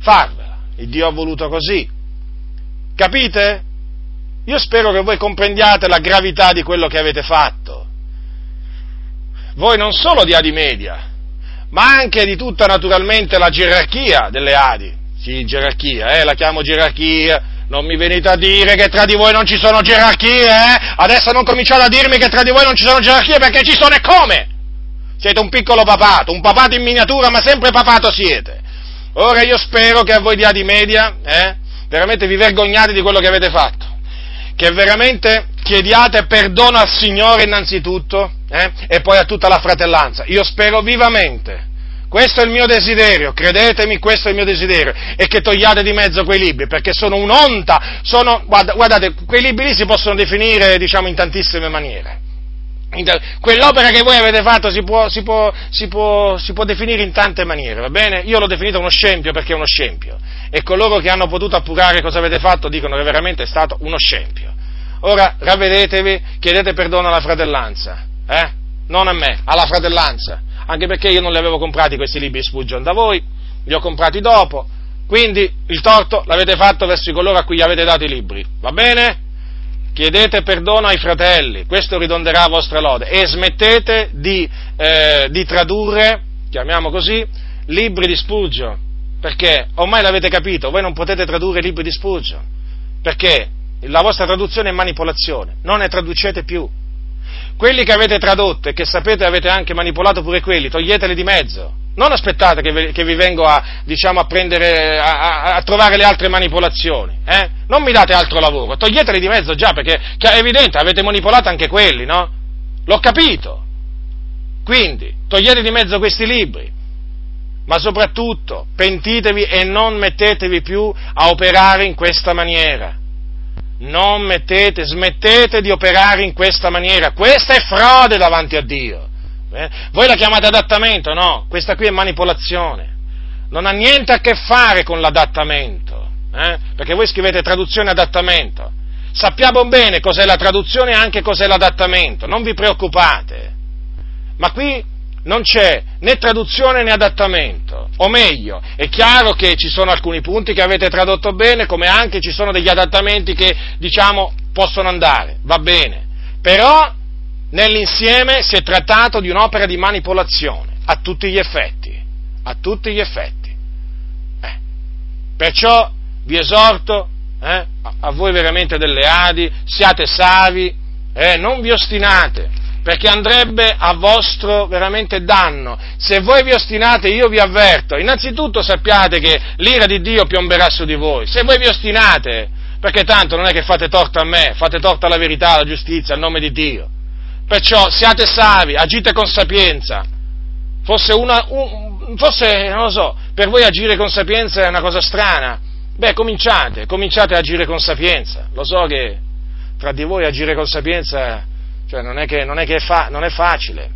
farvela. 0.00 0.58
Il 0.76 0.88
Dio 0.88 1.06
ha 1.06 1.12
voluto 1.12 1.48
così. 1.48 1.88
Capite? 2.94 3.62
Io 4.44 4.58
spero 4.58 4.92
che 4.92 5.00
voi 5.00 5.16
comprendiate 5.16 5.88
la 5.88 5.98
gravità 5.98 6.52
di 6.52 6.62
quello 6.62 6.86
che 6.86 6.98
avete 6.98 7.22
fatto. 7.22 7.86
Voi 9.54 9.76
non 9.76 9.92
solo 9.92 10.24
di 10.24 10.34
Adi 10.34 10.52
Media, 10.52 11.10
ma 11.70 11.94
anche 11.94 12.24
di 12.24 12.36
tutta 12.36 12.66
naturalmente 12.66 13.38
la 13.38 13.48
gerarchia 13.48 14.28
delle 14.30 14.54
Adi. 14.54 14.94
Sì, 15.18 15.44
gerarchia, 15.44 16.18
eh, 16.18 16.24
la 16.24 16.34
chiamo 16.34 16.62
gerarchia. 16.62 17.54
Non 17.68 17.84
mi 17.84 17.96
venite 17.96 18.28
a 18.28 18.36
dire 18.36 18.76
che 18.76 18.88
tra 18.88 19.04
di 19.04 19.14
voi 19.14 19.32
non 19.32 19.44
ci 19.44 19.58
sono 19.58 19.80
gerarchie, 19.80 20.48
eh? 20.48 20.94
Adesso 20.96 21.32
non 21.32 21.44
cominciate 21.44 21.82
a 21.82 21.88
dirmi 21.88 22.16
che 22.18 22.28
tra 22.28 22.42
di 22.42 22.50
voi 22.50 22.64
non 22.64 22.76
ci 22.76 22.86
sono 22.86 23.00
gerarchie 23.00 23.38
perché 23.38 23.62
ci 23.62 23.76
sono 23.76 23.94
e 23.94 24.00
come? 24.00 24.48
Siete 25.18 25.40
un 25.40 25.48
piccolo 25.48 25.82
papato, 25.82 26.32
un 26.32 26.40
papato 26.40 26.74
in 26.74 26.82
miniatura, 26.82 27.30
ma 27.30 27.40
sempre 27.42 27.70
papato 27.70 28.12
siete. 28.12 28.60
Ora 29.14 29.42
io 29.42 29.56
spero 29.56 30.02
che 30.02 30.12
a 30.12 30.20
voi 30.20 30.36
di 30.36 30.44
Adi 30.44 30.62
Media, 30.62 31.16
eh, 31.24 31.56
veramente 31.88 32.26
vi 32.26 32.36
vergognate 32.36 32.92
di 32.92 33.00
quello 33.00 33.18
che 33.18 33.28
avete 33.28 33.50
fatto 33.50 33.94
che 34.56 34.70
veramente 34.70 35.48
chiediate 35.62 36.24
perdono 36.24 36.78
al 36.78 36.88
Signore 36.88 37.44
innanzitutto 37.44 38.32
eh, 38.48 38.72
e 38.88 39.00
poi 39.02 39.18
a 39.18 39.24
tutta 39.24 39.48
la 39.48 39.58
fratellanza. 39.58 40.24
Io 40.26 40.42
spero 40.42 40.80
vivamente. 40.80 41.74
Questo 42.08 42.40
è 42.40 42.44
il 42.44 42.50
mio 42.50 42.66
desiderio, 42.66 43.32
credetemi, 43.32 43.98
questo 43.98 44.28
è 44.28 44.30
il 44.30 44.36
mio 44.36 44.44
desiderio, 44.44 44.94
e 45.16 45.26
che 45.26 45.40
togliate 45.40 45.82
di 45.82 45.92
mezzo 45.92 46.24
quei 46.24 46.38
libri, 46.38 46.66
perché 46.66 46.92
sono 46.92 47.16
un'onta, 47.16 48.00
sono, 48.02 48.44
guardate, 48.46 49.14
quei 49.26 49.42
libri 49.42 49.66
lì 49.66 49.74
si 49.74 49.84
possono 49.84 50.14
definire, 50.14 50.78
diciamo, 50.78 51.08
in 51.08 51.14
tantissime 51.14 51.68
maniere. 51.68 52.20
Quell'opera 53.40 53.90
che 53.90 54.02
voi 54.02 54.16
avete 54.16 54.42
fatto 54.42 54.70
si 54.70 54.82
può, 54.82 55.08
si, 55.08 55.22
può, 55.22 55.52
si, 55.70 55.88
può, 55.88 56.38
si 56.38 56.52
può, 56.52 56.64
definire 56.64 57.02
in 57.02 57.12
tante 57.12 57.44
maniere, 57.44 57.80
va 57.80 57.90
bene? 57.90 58.20
Io 58.20 58.38
l'ho 58.38 58.46
definito 58.46 58.78
uno 58.78 58.88
scempio 58.88 59.32
perché 59.32 59.52
è 59.52 59.56
uno 59.56 59.66
scempio. 59.66 60.16
E 60.50 60.62
coloro 60.62 60.98
che 60.98 61.10
hanno 61.10 61.26
potuto 61.26 61.56
appurare 61.56 62.00
cosa 62.00 62.18
avete 62.18 62.38
fatto 62.38 62.68
dicono 62.68 62.96
che 62.96 63.02
veramente 63.02 63.42
è 63.42 63.46
stato 63.46 63.76
uno 63.80 63.98
scempio. 63.98 64.54
Ora 65.00 65.36
ravvedetevi, 65.38 66.22
chiedete 66.38 66.72
perdono 66.72 67.08
alla 67.08 67.20
fratellanza, 67.20 68.04
eh? 68.26 68.50
Non 68.88 69.08
a 69.08 69.12
me, 69.12 69.40
alla 69.44 69.66
fratellanza. 69.66 70.40
Anche 70.66 70.86
perché 70.86 71.08
io 71.08 71.20
non 71.20 71.32
li 71.32 71.38
avevo 71.38 71.58
comprati 71.58 71.96
questi 71.96 72.18
libri 72.18 72.42
Spurgeon 72.42 72.82
da 72.82 72.92
voi, 72.92 73.22
li 73.64 73.74
ho 73.74 73.80
comprati 73.80 74.20
dopo. 74.20 74.66
Quindi 75.06 75.50
il 75.68 75.80
torto 75.80 76.24
l'avete 76.26 76.56
fatto 76.56 76.86
verso 76.86 77.12
coloro 77.12 77.38
a 77.38 77.44
cui 77.44 77.56
gli 77.56 77.62
avete 77.62 77.84
dato 77.84 78.04
i 78.04 78.08
libri, 78.08 78.44
va 78.60 78.72
bene? 78.72 79.24
chiedete 79.96 80.42
perdono 80.42 80.88
ai 80.88 80.98
fratelli, 80.98 81.64
questo 81.64 81.96
ridonderà 81.96 82.42
a 82.42 82.48
vostra 82.48 82.80
lode, 82.80 83.08
e 83.08 83.26
smettete 83.26 84.10
di, 84.12 84.46
eh, 84.76 85.28
di 85.30 85.42
tradurre, 85.46 86.20
chiamiamo 86.50 86.90
così, 86.90 87.26
libri 87.68 88.06
di 88.06 88.14
Spurgeon, 88.14 88.76
perché? 89.18 89.68
Ormai 89.76 90.02
l'avete 90.02 90.28
capito, 90.28 90.70
voi 90.70 90.82
non 90.82 90.92
potete 90.92 91.24
tradurre 91.24 91.62
libri 91.62 91.82
di 91.82 91.90
Spurgeon, 91.90 92.42
perché? 93.00 93.48
La 93.86 94.02
vostra 94.02 94.26
traduzione 94.26 94.68
è 94.68 94.72
manipolazione, 94.72 95.56
non 95.62 95.78
ne 95.78 95.88
traducete 95.88 96.44
più. 96.44 96.68
Quelli 97.56 97.84
che 97.84 97.92
avete 97.92 98.18
tradotto 98.18 98.68
e 98.68 98.72
che 98.72 98.84
sapete 98.84 99.24
avete 99.24 99.48
anche 99.48 99.74
manipolato 99.74 100.22
pure 100.22 100.40
quelli, 100.40 100.68
toglieteli 100.68 101.14
di 101.14 101.22
mezzo, 101.22 101.72
non 101.96 102.12
aspettate 102.12 102.60
che 102.60 102.72
vi, 102.72 102.92
che 102.92 103.04
vi 103.04 103.14
vengo 103.14 103.44
a, 103.44 103.62
diciamo, 103.84 104.20
a, 104.20 104.26
prendere, 104.26 104.98
a, 104.98 105.54
a, 105.54 105.62
trovare 105.62 105.96
le 105.96 106.04
altre 106.04 106.28
manipolazioni. 106.28 107.18
Eh? 107.24 107.50
Non 107.68 107.82
mi 107.82 107.92
date 107.92 108.12
altro 108.12 108.38
lavoro, 108.38 108.76
toglieteli 108.76 109.18
di 109.18 109.28
mezzo 109.28 109.54
già, 109.54 109.72
perché 109.72 110.00
è 110.18 110.36
evidente, 110.36 110.78
avete 110.78 111.02
manipolato 111.02 111.48
anche 111.48 111.68
quelli, 111.68 112.04
no? 112.04 112.30
L'ho 112.84 112.98
capito. 112.98 113.64
Quindi, 114.62 115.14
togliete 115.26 115.62
di 115.62 115.70
mezzo 115.70 115.98
questi 115.98 116.26
libri. 116.26 116.70
Ma 117.66 117.78
soprattutto, 117.78 118.66
pentitevi 118.76 119.42
e 119.44 119.64
non 119.64 119.96
mettetevi 119.96 120.60
più 120.60 120.92
a 121.14 121.28
operare 121.28 121.84
in 121.84 121.94
questa 121.94 122.32
maniera. 122.32 122.94
Non 123.78 124.22
mettete, 124.22 124.84
smettete 124.84 125.60
di 125.60 125.70
operare 125.70 126.22
in 126.22 126.32
questa 126.32 126.70
maniera. 126.70 127.12
Questa 127.12 127.54
è 127.54 127.60
frode 127.60 128.16
davanti 128.16 128.56
a 128.56 128.62
Dio. 128.62 129.08
Eh? 129.52 129.68
Voi 129.92 130.06
la 130.06 130.14
chiamate 130.14 130.46
adattamento? 130.46 131.12
No, 131.12 131.46
questa 131.48 131.76
qui 131.76 131.86
è 131.86 131.90
manipolazione. 131.90 132.94
Non 133.50 133.66
ha 133.66 133.70
niente 133.70 134.12
a 134.12 134.18
che 134.18 134.34
fare 134.34 134.82
con 134.82 135.00
l'adattamento, 135.00 136.08
eh? 136.34 136.58
perché 136.74 136.94
voi 136.94 137.06
scrivete 137.06 137.42
traduzione 137.42 137.90
adattamento. 137.90 138.72
Sappiamo 139.12 139.64
bene 139.66 140.00
cos'è 140.00 140.24
la 140.26 140.36
traduzione 140.36 140.90
e 140.90 140.94
anche 140.94 141.22
cos'è 141.22 141.46
l'adattamento, 141.46 142.26
non 142.26 142.42
vi 142.42 142.54
preoccupate. 142.54 143.54
Ma 144.36 144.50
qui 144.50 144.84
non 145.26 145.42
c'è 145.42 145.82
né 146.00 146.16
traduzione 146.16 146.82
né 146.82 146.90
adattamento, 146.90 147.90
o 147.96 148.08
meglio, 148.08 148.62
è 148.76 148.88
chiaro 148.88 149.32
che 149.32 149.56
ci 149.56 149.68
sono 149.68 149.90
alcuni 149.90 150.20
punti 150.20 150.54
che 150.54 150.62
avete 150.62 150.88
tradotto 150.88 151.32
bene, 151.32 151.66
come 151.66 151.86
anche 151.86 152.20
ci 152.20 152.30
sono 152.30 152.52
degli 152.52 152.68
adattamenti 152.68 153.34
che, 153.34 153.54
diciamo, 153.78 154.32
possono 154.52 154.88
andare, 154.88 155.38
va 155.42 155.58
bene, 155.58 156.06
però 156.40 156.92
nell'insieme 157.50 158.42
si 158.42 158.54
è 158.54 158.62
trattato 158.62 159.20
di 159.20 159.28
un'opera 159.28 159.66
di 159.66 159.76
manipolazione, 159.76 160.74
a 160.84 160.96
tutti 161.02 161.28
gli 161.28 161.38
effetti, 161.38 162.00
a 162.44 162.56
tutti 162.60 162.92
gli 162.92 163.00
effetti. 163.00 163.54
Eh. 164.40 164.56
Perciò 165.36 165.90
vi 166.24 166.38
esorto, 166.38 167.08
eh, 167.42 167.66
a 168.00 168.10
voi 168.12 168.32
veramente 168.32 168.78
delle 168.78 169.06
Adi, 169.06 169.50
siate 169.64 170.06
savi, 170.06 170.72
eh, 171.12 171.36
non 171.36 171.60
vi 171.60 171.72
ostinate, 171.72 172.64
perché 172.86 173.08
andrebbe 173.08 173.74
a 173.76 173.94
vostro 173.94 174.68
veramente 174.68 175.24
danno. 175.24 175.76
Se 175.96 176.20
voi 176.20 176.44
vi 176.44 176.52
ostinate 176.52 177.08
io 177.08 177.26
vi 177.26 177.40
avverto, 177.40 177.96
innanzitutto 177.96 178.62
sappiate 178.62 179.18
che 179.18 179.40
l'ira 179.56 179.86
di 179.86 180.00
Dio 180.00 180.24
piomberà 180.26 180.70
su 180.70 180.84
di 180.84 180.94
voi, 180.94 181.26
se 181.26 181.42
voi 181.42 181.58
vi 181.58 181.66
ostinate, 181.66 182.48
perché 182.78 183.02
tanto 183.02 183.34
non 183.34 183.46
è 183.46 183.50
che 183.50 183.62
fate 183.62 183.88
torto 183.88 184.20
a 184.20 184.24
me, 184.24 184.52
fate 184.54 184.78
torto 184.78 185.06
alla 185.06 185.16
verità, 185.16 185.54
alla 185.54 185.64
giustizia, 185.64 186.14
al 186.14 186.20
nome 186.20 186.38
di 186.38 186.52
Dio. 186.52 186.88
Perciò 187.48 187.90
siate 187.90 188.24
savi, 188.24 188.76
agite 188.76 189.12
con 189.12 189.26
sapienza. 189.26 190.04
Forse, 190.84 191.12
una, 191.12 191.44
un, 191.48 192.16
forse, 192.16 192.68
non 192.68 192.84
lo 192.84 192.90
so, 192.90 193.16
per 193.34 193.48
voi 193.48 193.64
agire 193.64 193.96
con 193.96 194.10
sapienza 194.10 194.62
è 194.62 194.68
una 194.68 194.80
cosa 194.80 195.00
strana. 195.00 195.58
Beh, 195.96 196.12
cominciate, 196.12 196.86
cominciate 196.86 197.34
a 197.34 197.38
agire 197.38 197.66
con 197.66 197.80
sapienza. 197.80 198.46
Lo 198.54 198.62
so 198.62 198.86
che 198.86 199.18
tra 199.76 199.90
di 199.90 200.04
voi 200.04 200.24
agire 200.24 200.54
con 200.54 200.66
sapienza 200.66 201.54
cioè, 201.88 202.02
non 202.02 202.18
è 202.18 202.26
che, 202.26 202.44
non 202.44 202.58
è, 202.58 202.66
che 202.66 202.76
è 202.76 202.80
fa, 202.80 203.08
non 203.10 203.24
è 203.24 203.30
facile, 203.30 203.90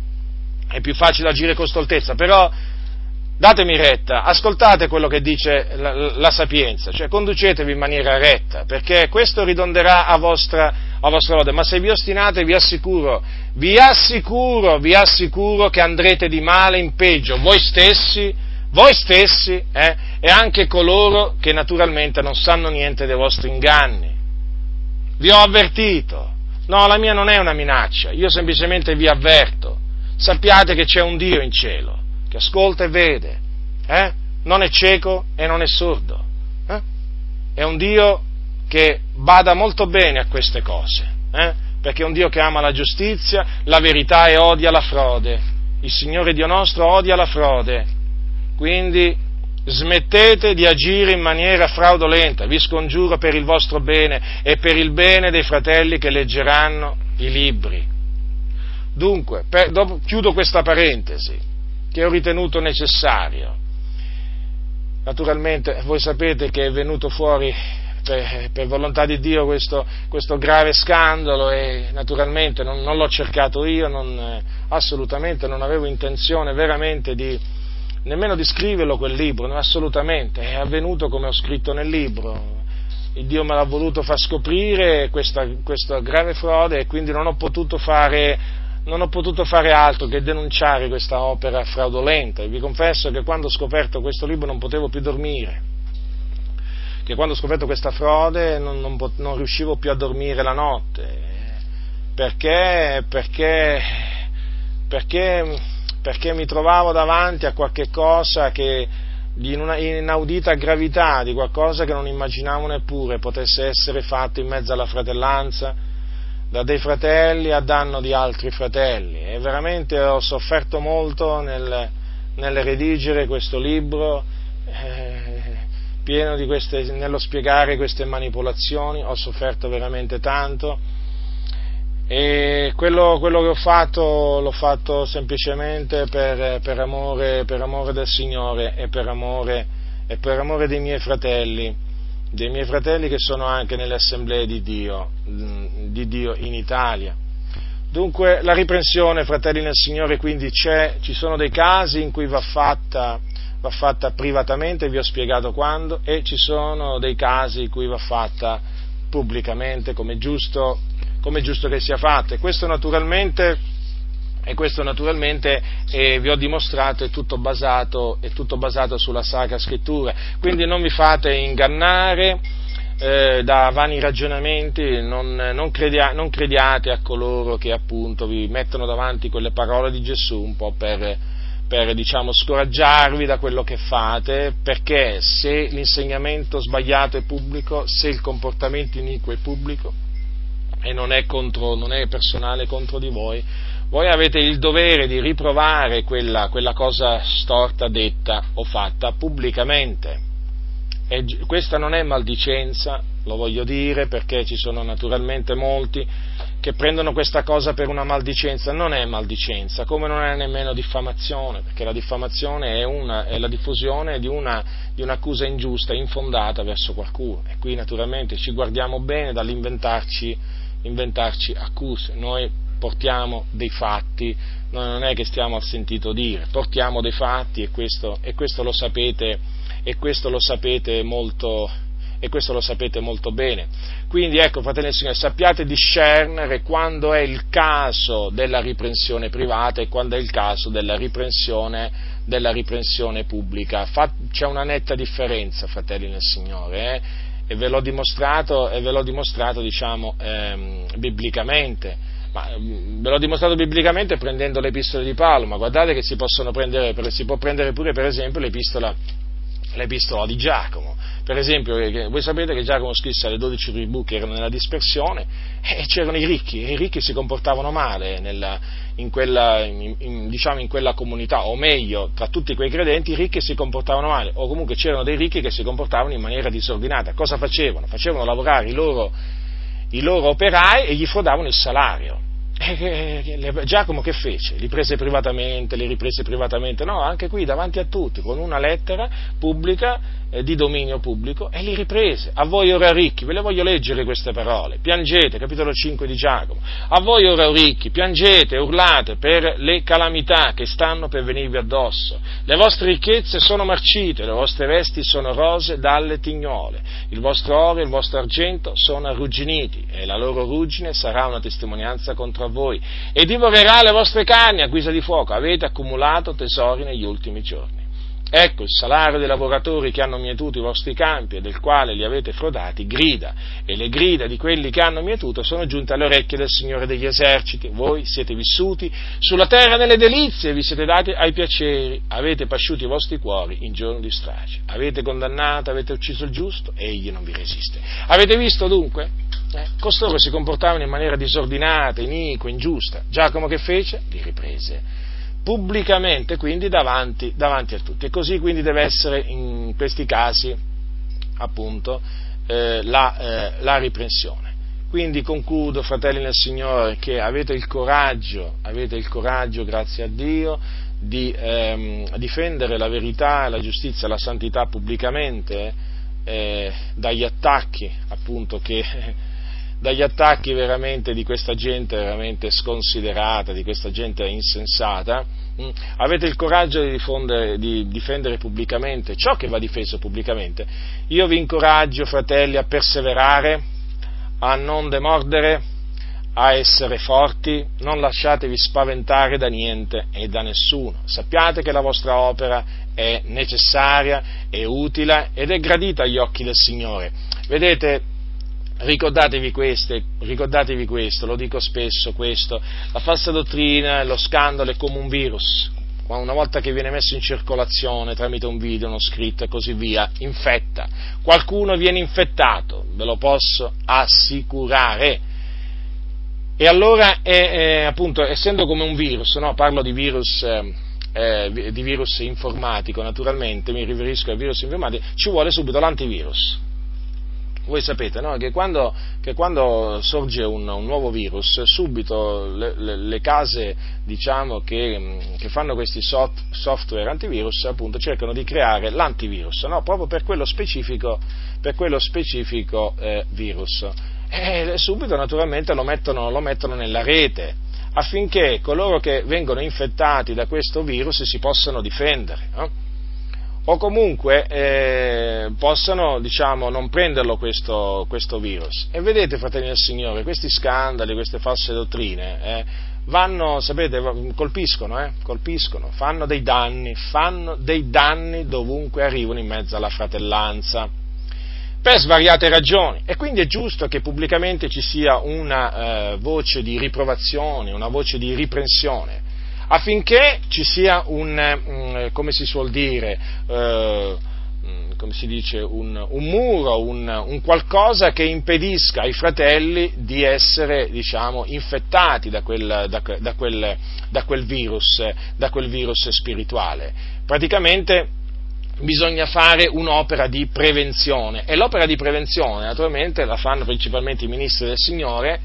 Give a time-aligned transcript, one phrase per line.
[0.69, 2.49] è più facile agire con stoltezza, però
[3.37, 9.07] datemi retta, ascoltate quello che dice la, la, sapienza, cioè conducetevi in maniera retta, perché
[9.09, 13.23] questo ridonderà a vostra, a vostra lode, ma se vi ostinate vi assicuro,
[13.55, 18.31] vi assicuro, vi assicuro che andrete di male in peggio, voi stessi,
[18.73, 24.15] voi stessi eh, e anche coloro che naturalmente non sanno niente dei vostri inganni.
[25.17, 26.30] Vi ho avvertito,
[26.71, 29.77] no, la mia non è una minaccia, io semplicemente vi avverto,
[30.15, 31.99] sappiate che c'è un Dio in cielo
[32.29, 33.39] che ascolta e vede,
[33.85, 34.13] eh?
[34.43, 36.23] non è cieco e non è sordo,
[36.69, 36.81] eh?
[37.53, 38.23] è un Dio
[38.69, 41.53] che bada molto bene a queste cose, eh?
[41.81, 45.49] perché è un Dio che ama la giustizia, la verità e odia la frode.
[45.81, 47.85] Il Signore Dio nostro odia la frode,
[48.55, 49.13] quindi
[49.65, 54.91] smettete di agire in maniera fraudolenta, vi scongiuro per il vostro bene e per il
[54.91, 57.87] bene dei fratelli che leggeranno i libri.
[58.93, 61.37] Dunque, per, dopo, chiudo questa parentesi
[61.91, 63.55] che ho ritenuto necessario.
[65.03, 67.53] Naturalmente voi sapete che è venuto fuori
[68.03, 73.65] per, per volontà di Dio questo, questo, grave scandalo e naturalmente non, non l'ho cercato
[73.65, 77.39] io, non, assolutamente non avevo intenzione veramente di,
[78.03, 82.59] nemmeno di scriverlo quel libro, assolutamente, è avvenuto come ho scritto nel libro.
[83.13, 87.35] Il Dio me l'ha voluto far scoprire questa, questa grave frode e quindi non ho
[87.35, 92.41] potuto fare non ho potuto fare altro che denunciare questa opera fraudolenta.
[92.41, 95.61] E vi confesso che quando ho scoperto questo libro non potevo più dormire,
[97.03, 101.29] che quando ho scoperto questa frode non, non, non riuscivo più a dormire la notte,
[102.15, 103.81] perché, perché,
[104.87, 105.59] perché,
[106.01, 108.87] perché mi trovavo davanti a qualche cosa che
[109.33, 114.73] di una inaudita gravità, di qualcosa che non immaginavo neppure potesse essere fatto in mezzo
[114.73, 115.73] alla fratellanza
[116.49, 119.21] da dei fratelli a danno di altri fratelli.
[119.21, 121.89] E veramente ho sofferto molto nel,
[122.35, 124.23] nel redigere questo libro.
[124.65, 125.69] Eh,
[126.03, 130.77] pieno di queste, nello spiegare queste manipolazioni, ho sofferto veramente tanto
[132.13, 138.05] e quello, quello che ho fatto l'ho fatto semplicemente per, per, amore, per amore, del
[138.05, 139.65] Signore e per amore,
[140.07, 141.73] e per amore dei miei fratelli,
[142.29, 147.15] dei miei fratelli che sono anche nelle assemblee di Dio, di Dio in Italia.
[147.89, 152.41] Dunque la riprensione, fratelli nel Signore, quindi c'è, ci sono dei casi in cui va
[152.41, 153.21] fatta
[153.61, 157.97] va fatta privatamente, vi ho spiegato quando, e ci sono dei casi in cui va
[157.97, 158.59] fatta
[159.09, 160.79] pubblicamente, come giusto,
[161.21, 162.35] come giusto che sia fatta.
[162.35, 163.57] E questo naturalmente,
[164.43, 165.61] e questo naturalmente
[165.91, 170.13] eh, vi ho dimostrato è tutto, basato, è tutto basato sulla Sacra Scrittura.
[170.39, 172.39] Quindi non vi fate ingannare.
[173.03, 178.85] Eh, da vani ragionamenti, non, non, credia, non, crediate a coloro che appunto vi mettono
[178.85, 181.17] davanti quelle parole di Gesù un po' per,
[181.67, 188.21] per diciamo, scoraggiarvi da quello che fate, perché se l'insegnamento sbagliato è pubblico, se il
[188.21, 189.91] comportamento iniquo è pubblico
[190.81, 193.43] e non è, contro, non è personale contro di voi,
[193.89, 200.29] voi avete il dovere di riprovare quella, quella cosa storta detta o fatta pubblicamente.
[201.09, 206.07] E questa non è maldicenza, lo voglio dire perché ci sono naturalmente molti
[206.61, 211.61] che prendono questa cosa per una maldicenza, non è maldicenza, come non è nemmeno diffamazione,
[211.61, 214.63] perché la diffamazione è, una, è la diffusione di, una,
[214.95, 220.37] di, un'accusa ingiusta, infondata verso qualcuno e qui naturalmente ci guardiamo bene dall'inventarci
[220.83, 224.35] inventarci accuse, noi portiamo dei fatti,
[224.71, 228.63] noi non è che stiamo al sentito dire, portiamo dei fatti e questo, e questo
[228.63, 229.39] lo sapete,
[229.83, 231.69] e questo lo sapete molto,
[232.19, 233.67] e questo lo sapete molto bene.
[234.07, 239.87] Quindi ecco, fratelli e signori, sappiate discernere quando è il caso della riprensione privata e
[239.87, 241.91] quando è il caso della riprensione,
[242.25, 243.87] della riprensione pubblica.
[244.31, 247.29] c'è una netta differenza, fratelli nel Signore, eh?
[247.51, 251.97] E ve l'ho dimostrato, ve l'ho dimostrato diciamo, ehm, biblicamente.
[252.31, 256.93] Ma ve l'ho dimostrato biblicamente prendendo le epistole di Paolo, ma guardate che si, prendere,
[257.11, 258.95] si può prendere pure per esempio l'epistola
[259.75, 260.95] l'epistola di Giacomo.
[261.23, 261.75] Per esempio,
[262.09, 265.25] voi sapete che Giacomo scrisse alle dodici tribù che erano nella dispersione
[265.61, 268.59] e c'erano i ricchi, e i ricchi si comportavano male nella,
[268.95, 273.15] in, quella, in, in, diciamo in quella comunità, o meglio, tra tutti quei credenti i
[273.15, 277.13] ricchi si comportavano male, o comunque c'erano dei ricchi che si comportavano in maniera disordinata.
[277.13, 277.85] Cosa facevano?
[277.85, 279.11] Facevano lavorare i loro,
[279.91, 282.29] i loro operai e gli frodavano il salario.
[283.63, 284.55] Giacomo che fece?
[284.57, 286.85] Li prese privatamente, li riprese privatamente?
[286.85, 289.09] No, anche qui davanti a tutti, con una lettera
[289.39, 289.99] pubblica
[290.29, 292.31] eh, di dominio pubblico e li riprese.
[292.33, 294.77] A voi ora ricchi, ve le voglio leggere queste parole.
[294.79, 296.61] Piangete, capitolo 5 di Giacomo.
[296.89, 302.19] A voi ora ricchi, piangete, urlate per le calamità che stanno per venirvi addosso.
[302.45, 306.81] Le vostre ricchezze sono marcite, le vostre vesti sono rose dalle tignole.
[307.09, 311.39] Il vostro oro e il vostro argento sono arrugginiti e la loro ruggine sarà una
[311.39, 312.50] testimonianza contro voi
[313.13, 315.33] e divorerà le vostre carni a guisa di fuoco.
[315.33, 317.80] Avete accumulato tesori negli ultimi giorni.
[318.33, 322.05] Ecco il salario dei lavoratori che hanno mietuto i vostri campi e del quale li
[322.05, 323.33] avete frodati grida,
[323.65, 327.05] e le grida di quelli che hanno mietuto sono giunte alle orecchie del Signore degli
[327.05, 327.67] eserciti.
[327.67, 332.87] Voi siete vissuti sulla terra nelle delizie, vi siete dati ai piaceri, avete pasciuto i
[332.87, 334.61] vostri cuori in giorno di strage.
[334.67, 337.81] Avete condannato, avete ucciso il giusto, e egli non vi resiste.
[338.07, 339.09] Avete visto dunque?
[339.53, 343.01] Eh, costoro si comportavano in maniera disordinata, iniqua, ingiusta.
[343.09, 344.03] Giacomo che fece?
[344.09, 345.00] Li riprese
[345.43, 348.05] pubblicamente, quindi davanti, davanti, a tutti.
[348.05, 350.55] E così quindi deve essere in questi casi
[351.37, 352.01] appunto
[352.47, 354.49] eh, la, eh, la, riprensione.
[354.89, 360.59] Quindi concludo, fratelli nel Signore, che avete il coraggio, avete il coraggio, grazie a Dio,
[360.99, 365.73] di ehm, difendere la verità, la giustizia la santità pubblicamente
[366.23, 368.83] eh, dagli attacchi appunto che
[369.81, 375.25] dagli attacchi veramente di questa gente veramente sconsiderata, di questa gente insensata?
[375.59, 376.99] Mm, avete il coraggio di,
[377.57, 380.67] di, difendere pubblicamente ciò che va difeso pubblicamente.
[381.07, 383.63] Io vi incoraggio, fratelli, a perseverare,
[384.37, 385.63] a non demordere,
[386.33, 390.99] a essere forti, non lasciatevi spaventare da niente e da nessuno.
[391.05, 392.63] Sappiate che la vostra opera
[392.93, 397.11] è necessaria, è utile ed è gradita agli occhi del Signore.
[397.47, 398.10] Vedete,
[398.83, 402.59] Ricordatevi, queste, ricordatevi questo, lo dico spesso questo,
[402.91, 405.69] la falsa dottrina, lo scandalo è come un virus,
[406.07, 410.09] una volta che viene messo in circolazione tramite un video, uno scritto e così via,
[410.19, 410.87] infetta.
[411.21, 415.19] Qualcuno viene infettato, ve lo posso assicurare.
[416.57, 419.53] E allora, è, è, appunto, essendo come un virus, no?
[419.53, 420.73] parlo di virus, eh,
[421.13, 426.69] eh, di virus informatico, naturalmente mi riferisco al virus informatico, ci vuole subito l'antivirus
[427.65, 428.37] voi sapete no?
[428.37, 434.61] che, quando, che, quando, sorge un, un, nuovo virus, subito le, le, le case diciamo,
[434.61, 439.81] che, che, fanno questi soft, software antivirus appunto, cercano di creare l'antivirus, no?
[439.83, 441.19] proprio per quello specifico,
[441.61, 443.87] per quello specifico eh, virus.
[444.29, 450.45] E subito naturalmente lo mettono, lo mettono nella rete affinché coloro che vengono infettati da
[450.45, 452.47] questo virus si possano difendere.
[452.55, 452.69] No?
[453.65, 458.87] O comunque eh, possano diciamo, non prenderlo questo, questo, virus.
[458.91, 462.65] E vedete, fratelli del Signore, questi scandali, queste false dottrine eh,
[463.05, 464.01] vanno, sapete,
[464.33, 470.89] colpiscono, eh, colpiscono, fanno dei danni, fanno dei danni dovunque arrivano in mezzo alla fratellanza.
[471.81, 476.77] Per svariate ragioni, e quindi è giusto che pubblicamente ci sia una eh, voce di
[476.77, 479.29] riprovazione, una voce di riprensione,
[479.71, 483.17] affinché ci sia un, mm, come si suol dire,
[483.47, 484.17] eh,
[484.65, 490.23] mm, come si dice, un, un muro, un, un, qualcosa che impedisca ai fratelli di
[490.23, 493.77] essere, diciamo, infettati da quel, da, da, quel,
[494.09, 495.01] da quel, virus,
[495.37, 496.93] da quel virus spirituale.
[497.25, 498.09] Praticamente
[498.81, 504.65] bisogna fare un'opera di prevenzione e l'opera di prevenzione naturalmente la fanno principalmente i ministri
[504.65, 505.39] del Signore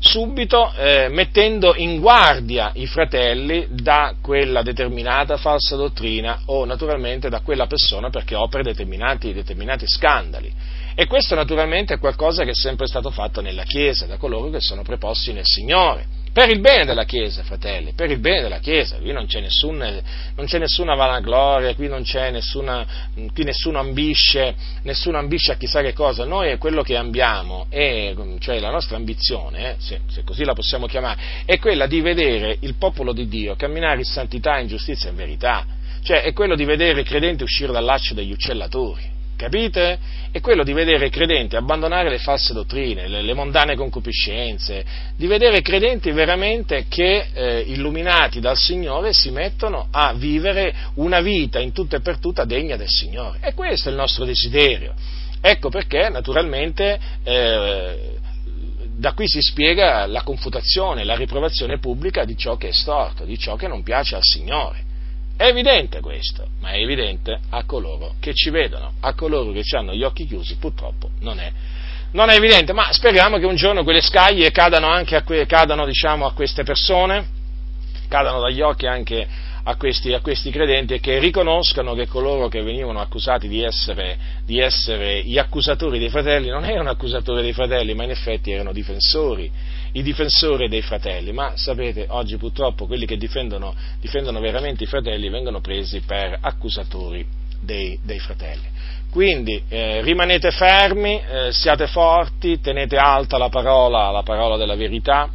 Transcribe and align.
subito 0.00 0.72
eh, 0.74 1.08
mettendo 1.10 1.74
in 1.76 2.00
guardia 2.00 2.72
i 2.74 2.86
fratelli 2.86 3.68
da 3.70 4.14
quella 4.20 4.62
determinata 4.62 5.36
falsa 5.36 5.76
dottrina 5.76 6.40
o 6.46 6.64
naturalmente 6.64 7.28
da 7.28 7.40
quella 7.40 7.66
persona 7.66 8.10
perché 8.10 8.34
opera 8.34 8.62
determinati, 8.62 9.32
determinati 9.32 9.86
scandali. 9.86 10.52
E 10.94 11.06
questo 11.06 11.34
naturalmente 11.34 11.94
è 11.94 11.98
qualcosa 11.98 12.44
che 12.44 12.50
è 12.50 12.54
sempre 12.54 12.86
stato 12.86 13.10
fatto 13.10 13.40
nella 13.40 13.62
Chiesa, 13.62 14.06
da 14.06 14.16
coloro 14.16 14.50
che 14.50 14.60
sono 14.60 14.82
preposti 14.82 15.32
nel 15.32 15.44
Signore 15.44 16.19
per 16.32 16.48
il 16.48 16.60
bene 16.60 16.84
della 16.84 17.04
Chiesa, 17.04 17.42
fratelli, 17.42 17.92
per 17.92 18.10
il 18.10 18.20
bene 18.20 18.42
della 18.42 18.60
Chiesa, 18.60 18.98
qui 18.98 19.12
non 19.12 19.26
c'è, 19.26 19.40
nessun, 19.40 19.78
non 20.36 20.46
c'è 20.46 20.58
nessuna 20.58 20.94
vanagloria, 20.94 21.74
qui, 21.74 21.88
nessuna, 21.88 22.86
qui 23.32 23.44
nessuno, 23.44 23.78
ambisce, 23.80 24.54
nessuno 24.82 25.18
ambisce 25.18 25.52
a 25.52 25.56
chissà 25.56 25.82
che 25.82 25.92
cosa, 25.92 26.24
noi 26.24 26.56
quello 26.58 26.82
che 26.82 26.96
ambiamo, 26.96 27.66
è, 27.68 28.14
cioè 28.38 28.60
la 28.60 28.70
nostra 28.70 28.96
ambizione, 28.96 29.70
eh, 29.70 29.74
se, 29.78 30.00
se, 30.08 30.22
così 30.22 30.44
la 30.44 30.54
possiamo 30.54 30.86
chiamare, 30.86 31.20
è 31.44 31.58
quella 31.58 31.86
di 31.86 32.00
vedere 32.00 32.58
il 32.60 32.74
popolo 32.76 33.12
di 33.12 33.26
Dio 33.26 33.56
camminare 33.56 33.98
in 33.98 34.04
santità, 34.04 34.58
in 34.58 34.68
giustizia 34.68 35.08
e 35.08 35.10
in 35.10 35.16
verità, 35.16 35.66
cioè 36.02 36.22
è 36.22 36.32
quello 36.32 36.54
di 36.54 36.64
vedere 36.64 37.00
i 37.00 37.04
credenti 37.04 37.42
uscire 37.42 37.72
dal 37.72 37.84
laccio 37.84 38.14
degli 38.14 38.30
uccellatori, 38.30 39.18
capite? 39.40 39.98
È 40.30 40.40
quello 40.40 40.62
di 40.62 40.74
vedere 40.74 41.06
i 41.06 41.10
credenti 41.10 41.56
abbandonare 41.56 42.10
le 42.10 42.18
false 42.18 42.52
dottrine, 42.52 43.08
le, 43.08 43.22
le 43.22 43.32
mondane 43.32 43.74
concupiscenze, 43.74 44.84
di 45.16 45.26
vedere 45.26 45.58
i 45.58 45.62
credenti 45.62 46.10
veramente 46.10 46.84
che, 46.88 47.28
eh, 47.32 47.60
illuminati 47.60 48.38
dal 48.38 48.58
Signore, 48.58 49.14
si 49.14 49.30
mettono 49.30 49.88
a 49.90 50.12
vivere 50.12 50.74
una 50.96 51.20
vita 51.20 51.58
in 51.58 51.72
tutto 51.72 51.96
e 51.96 52.00
per 52.00 52.18
tutta 52.18 52.44
degna 52.44 52.76
del 52.76 52.88
Signore. 52.88 53.38
E 53.40 53.54
questo 53.54 53.88
è 53.88 53.92
il 53.92 53.96
nostro 53.96 54.26
desiderio. 54.26 54.92
Ecco 55.40 55.70
perché, 55.70 56.10
naturalmente, 56.10 57.00
eh, 57.24 58.18
da 58.98 59.14
qui 59.14 59.26
si 59.26 59.40
spiega 59.40 60.04
la 60.04 60.22
confutazione, 60.22 61.04
la 61.04 61.16
riprovazione 61.16 61.78
pubblica 61.78 62.26
di 62.26 62.36
ciò 62.36 62.56
che 62.56 62.68
è 62.68 62.72
storto, 62.72 63.24
di 63.24 63.38
ciò 63.38 63.56
che 63.56 63.68
non 63.68 63.82
piace 63.82 64.16
al 64.16 64.22
Signore. 64.22 64.89
È 65.40 65.46
evidente 65.46 66.00
questo, 66.00 66.48
ma 66.60 66.72
è 66.72 66.82
evidente 66.82 67.40
a 67.48 67.64
coloro 67.64 68.12
che 68.20 68.34
ci 68.34 68.50
vedono, 68.50 68.92
a 69.00 69.14
coloro 69.14 69.52
che 69.52 69.62
hanno 69.74 69.94
gli 69.94 70.02
occhi 70.02 70.26
chiusi 70.26 70.56
purtroppo 70.56 71.08
non 71.20 71.40
è, 71.40 71.50
non 72.10 72.28
è 72.28 72.34
evidente, 72.34 72.74
ma 72.74 72.92
speriamo 72.92 73.38
che 73.38 73.46
un 73.46 73.54
giorno 73.54 73.82
quelle 73.82 74.02
scaglie 74.02 74.50
cadano 74.50 74.88
anche 74.88 75.16
a, 75.16 75.22
que, 75.22 75.46
cadano, 75.46 75.86
diciamo, 75.86 76.26
a 76.26 76.34
queste 76.34 76.62
persone, 76.62 77.26
cadano 78.06 78.38
dagli 78.38 78.60
occhi 78.60 78.86
anche 78.86 79.26
a 79.62 79.76
questi, 79.76 80.12
a 80.12 80.20
questi, 80.20 80.50
credenti 80.50 80.92
e 80.92 81.00
che 81.00 81.18
riconoscano 81.18 81.94
che 81.94 82.06
coloro 82.06 82.48
che 82.48 82.60
venivano 82.60 83.00
accusati 83.00 83.48
di 83.48 83.62
essere, 83.62 84.18
di 84.44 84.58
essere 84.58 85.22
gli 85.22 85.38
accusatori 85.38 85.98
dei 85.98 86.10
fratelli 86.10 86.50
non 86.50 86.66
erano 86.66 86.90
accusatori 86.90 87.40
dei 87.40 87.54
fratelli, 87.54 87.94
ma 87.94 88.04
in 88.04 88.10
effetti 88.10 88.50
erano 88.50 88.72
difensori 88.72 89.50
i 89.92 90.02
difensori 90.02 90.68
dei 90.68 90.82
fratelli, 90.82 91.32
ma 91.32 91.52
sapete, 91.56 92.06
oggi 92.08 92.36
purtroppo 92.36 92.86
quelli 92.86 93.06
che 93.06 93.16
difendono, 93.16 93.74
difendono 94.00 94.40
veramente 94.40 94.84
i 94.84 94.86
fratelli 94.86 95.28
vengono 95.28 95.60
presi 95.60 96.00
per 96.00 96.38
accusatori 96.40 97.26
dei, 97.60 97.98
dei 98.02 98.18
fratelli. 98.18 98.68
Quindi 99.10 99.62
eh, 99.68 100.02
rimanete 100.02 100.50
fermi, 100.50 101.20
eh, 101.20 101.52
siate 101.52 101.86
forti, 101.86 102.60
tenete 102.60 102.96
alta 102.96 103.38
la 103.38 103.48
parola, 103.48 104.10
la 104.10 104.22
parola 104.22 104.56
della 104.56 104.76
verità 104.76 105.28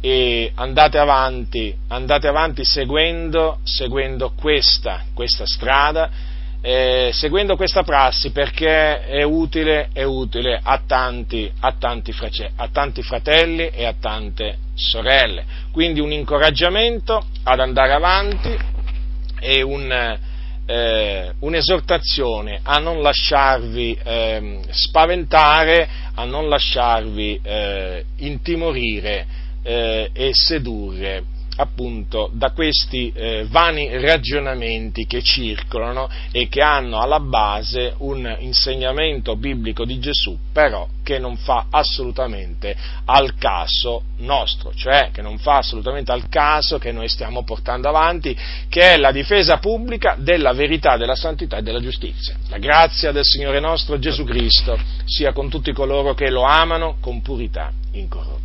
e 0.00 0.50
andate 0.56 0.98
avanti, 0.98 1.74
andate 1.88 2.26
avanti 2.26 2.64
seguendo, 2.64 3.58
seguendo 3.62 4.32
questa, 4.36 5.04
questa 5.14 5.46
strada 5.46 6.10
eh, 6.64 7.10
seguendo 7.12 7.56
questa 7.56 7.82
prassi 7.82 8.30
perché 8.30 9.04
è 9.04 9.24
utile, 9.24 9.88
è 9.92 10.04
utile 10.04 10.60
a, 10.62 10.80
tanti, 10.86 11.50
a, 11.58 11.74
tanti 11.76 12.12
frate, 12.12 12.52
a 12.54 12.68
tanti 12.68 13.02
fratelli 13.02 13.68
e 13.68 13.84
a 13.84 13.94
tante 13.98 14.58
sorelle. 14.74 15.44
Quindi 15.72 15.98
un 15.98 16.12
incoraggiamento 16.12 17.26
ad 17.42 17.58
andare 17.58 17.92
avanti 17.92 18.56
e 19.40 19.60
un, 19.60 20.18
eh, 20.66 21.32
un'esortazione 21.40 22.60
a 22.62 22.78
non 22.78 23.02
lasciarvi 23.02 23.98
eh, 24.00 24.60
spaventare, 24.70 25.88
a 26.14 26.24
non 26.24 26.48
lasciarvi 26.48 27.40
eh, 27.42 28.04
intimorire 28.18 29.26
eh, 29.64 30.10
e 30.12 30.30
sedurre 30.32 31.24
appunto 31.56 32.30
da 32.32 32.50
questi 32.50 33.12
eh, 33.14 33.46
vani 33.48 33.88
ragionamenti 34.00 35.06
che 35.06 35.22
circolano 35.22 36.08
e 36.30 36.48
che 36.48 36.62
hanno 36.62 37.00
alla 37.00 37.20
base 37.20 37.94
un 37.98 38.36
insegnamento 38.40 39.36
biblico 39.36 39.84
di 39.84 39.98
Gesù, 39.98 40.38
però 40.52 40.88
che 41.02 41.18
non 41.18 41.36
fa 41.36 41.66
assolutamente 41.70 42.74
al 43.04 43.34
caso 43.34 44.04
nostro, 44.18 44.72
cioè 44.74 45.10
che 45.12 45.20
non 45.20 45.38
fa 45.38 45.58
assolutamente 45.58 46.12
al 46.12 46.28
caso 46.28 46.78
che 46.78 46.92
noi 46.92 47.08
stiamo 47.08 47.42
portando 47.42 47.88
avanti, 47.88 48.36
che 48.68 48.94
è 48.94 48.96
la 48.96 49.12
difesa 49.12 49.58
pubblica 49.58 50.16
della 50.18 50.52
verità, 50.52 50.96
della 50.96 51.16
santità 51.16 51.58
e 51.58 51.62
della 51.62 51.80
giustizia. 51.80 52.36
La 52.48 52.58
grazia 52.58 53.12
del 53.12 53.24
Signore 53.24 53.60
nostro 53.60 53.98
Gesù 53.98 54.24
Cristo 54.24 54.78
sia 55.04 55.32
con 55.32 55.48
tutti 55.50 55.72
coloro 55.72 56.14
che 56.14 56.30
lo 56.30 56.42
amano 56.42 56.96
con 57.00 57.20
purità 57.20 57.72
incorrotta. 57.92 58.42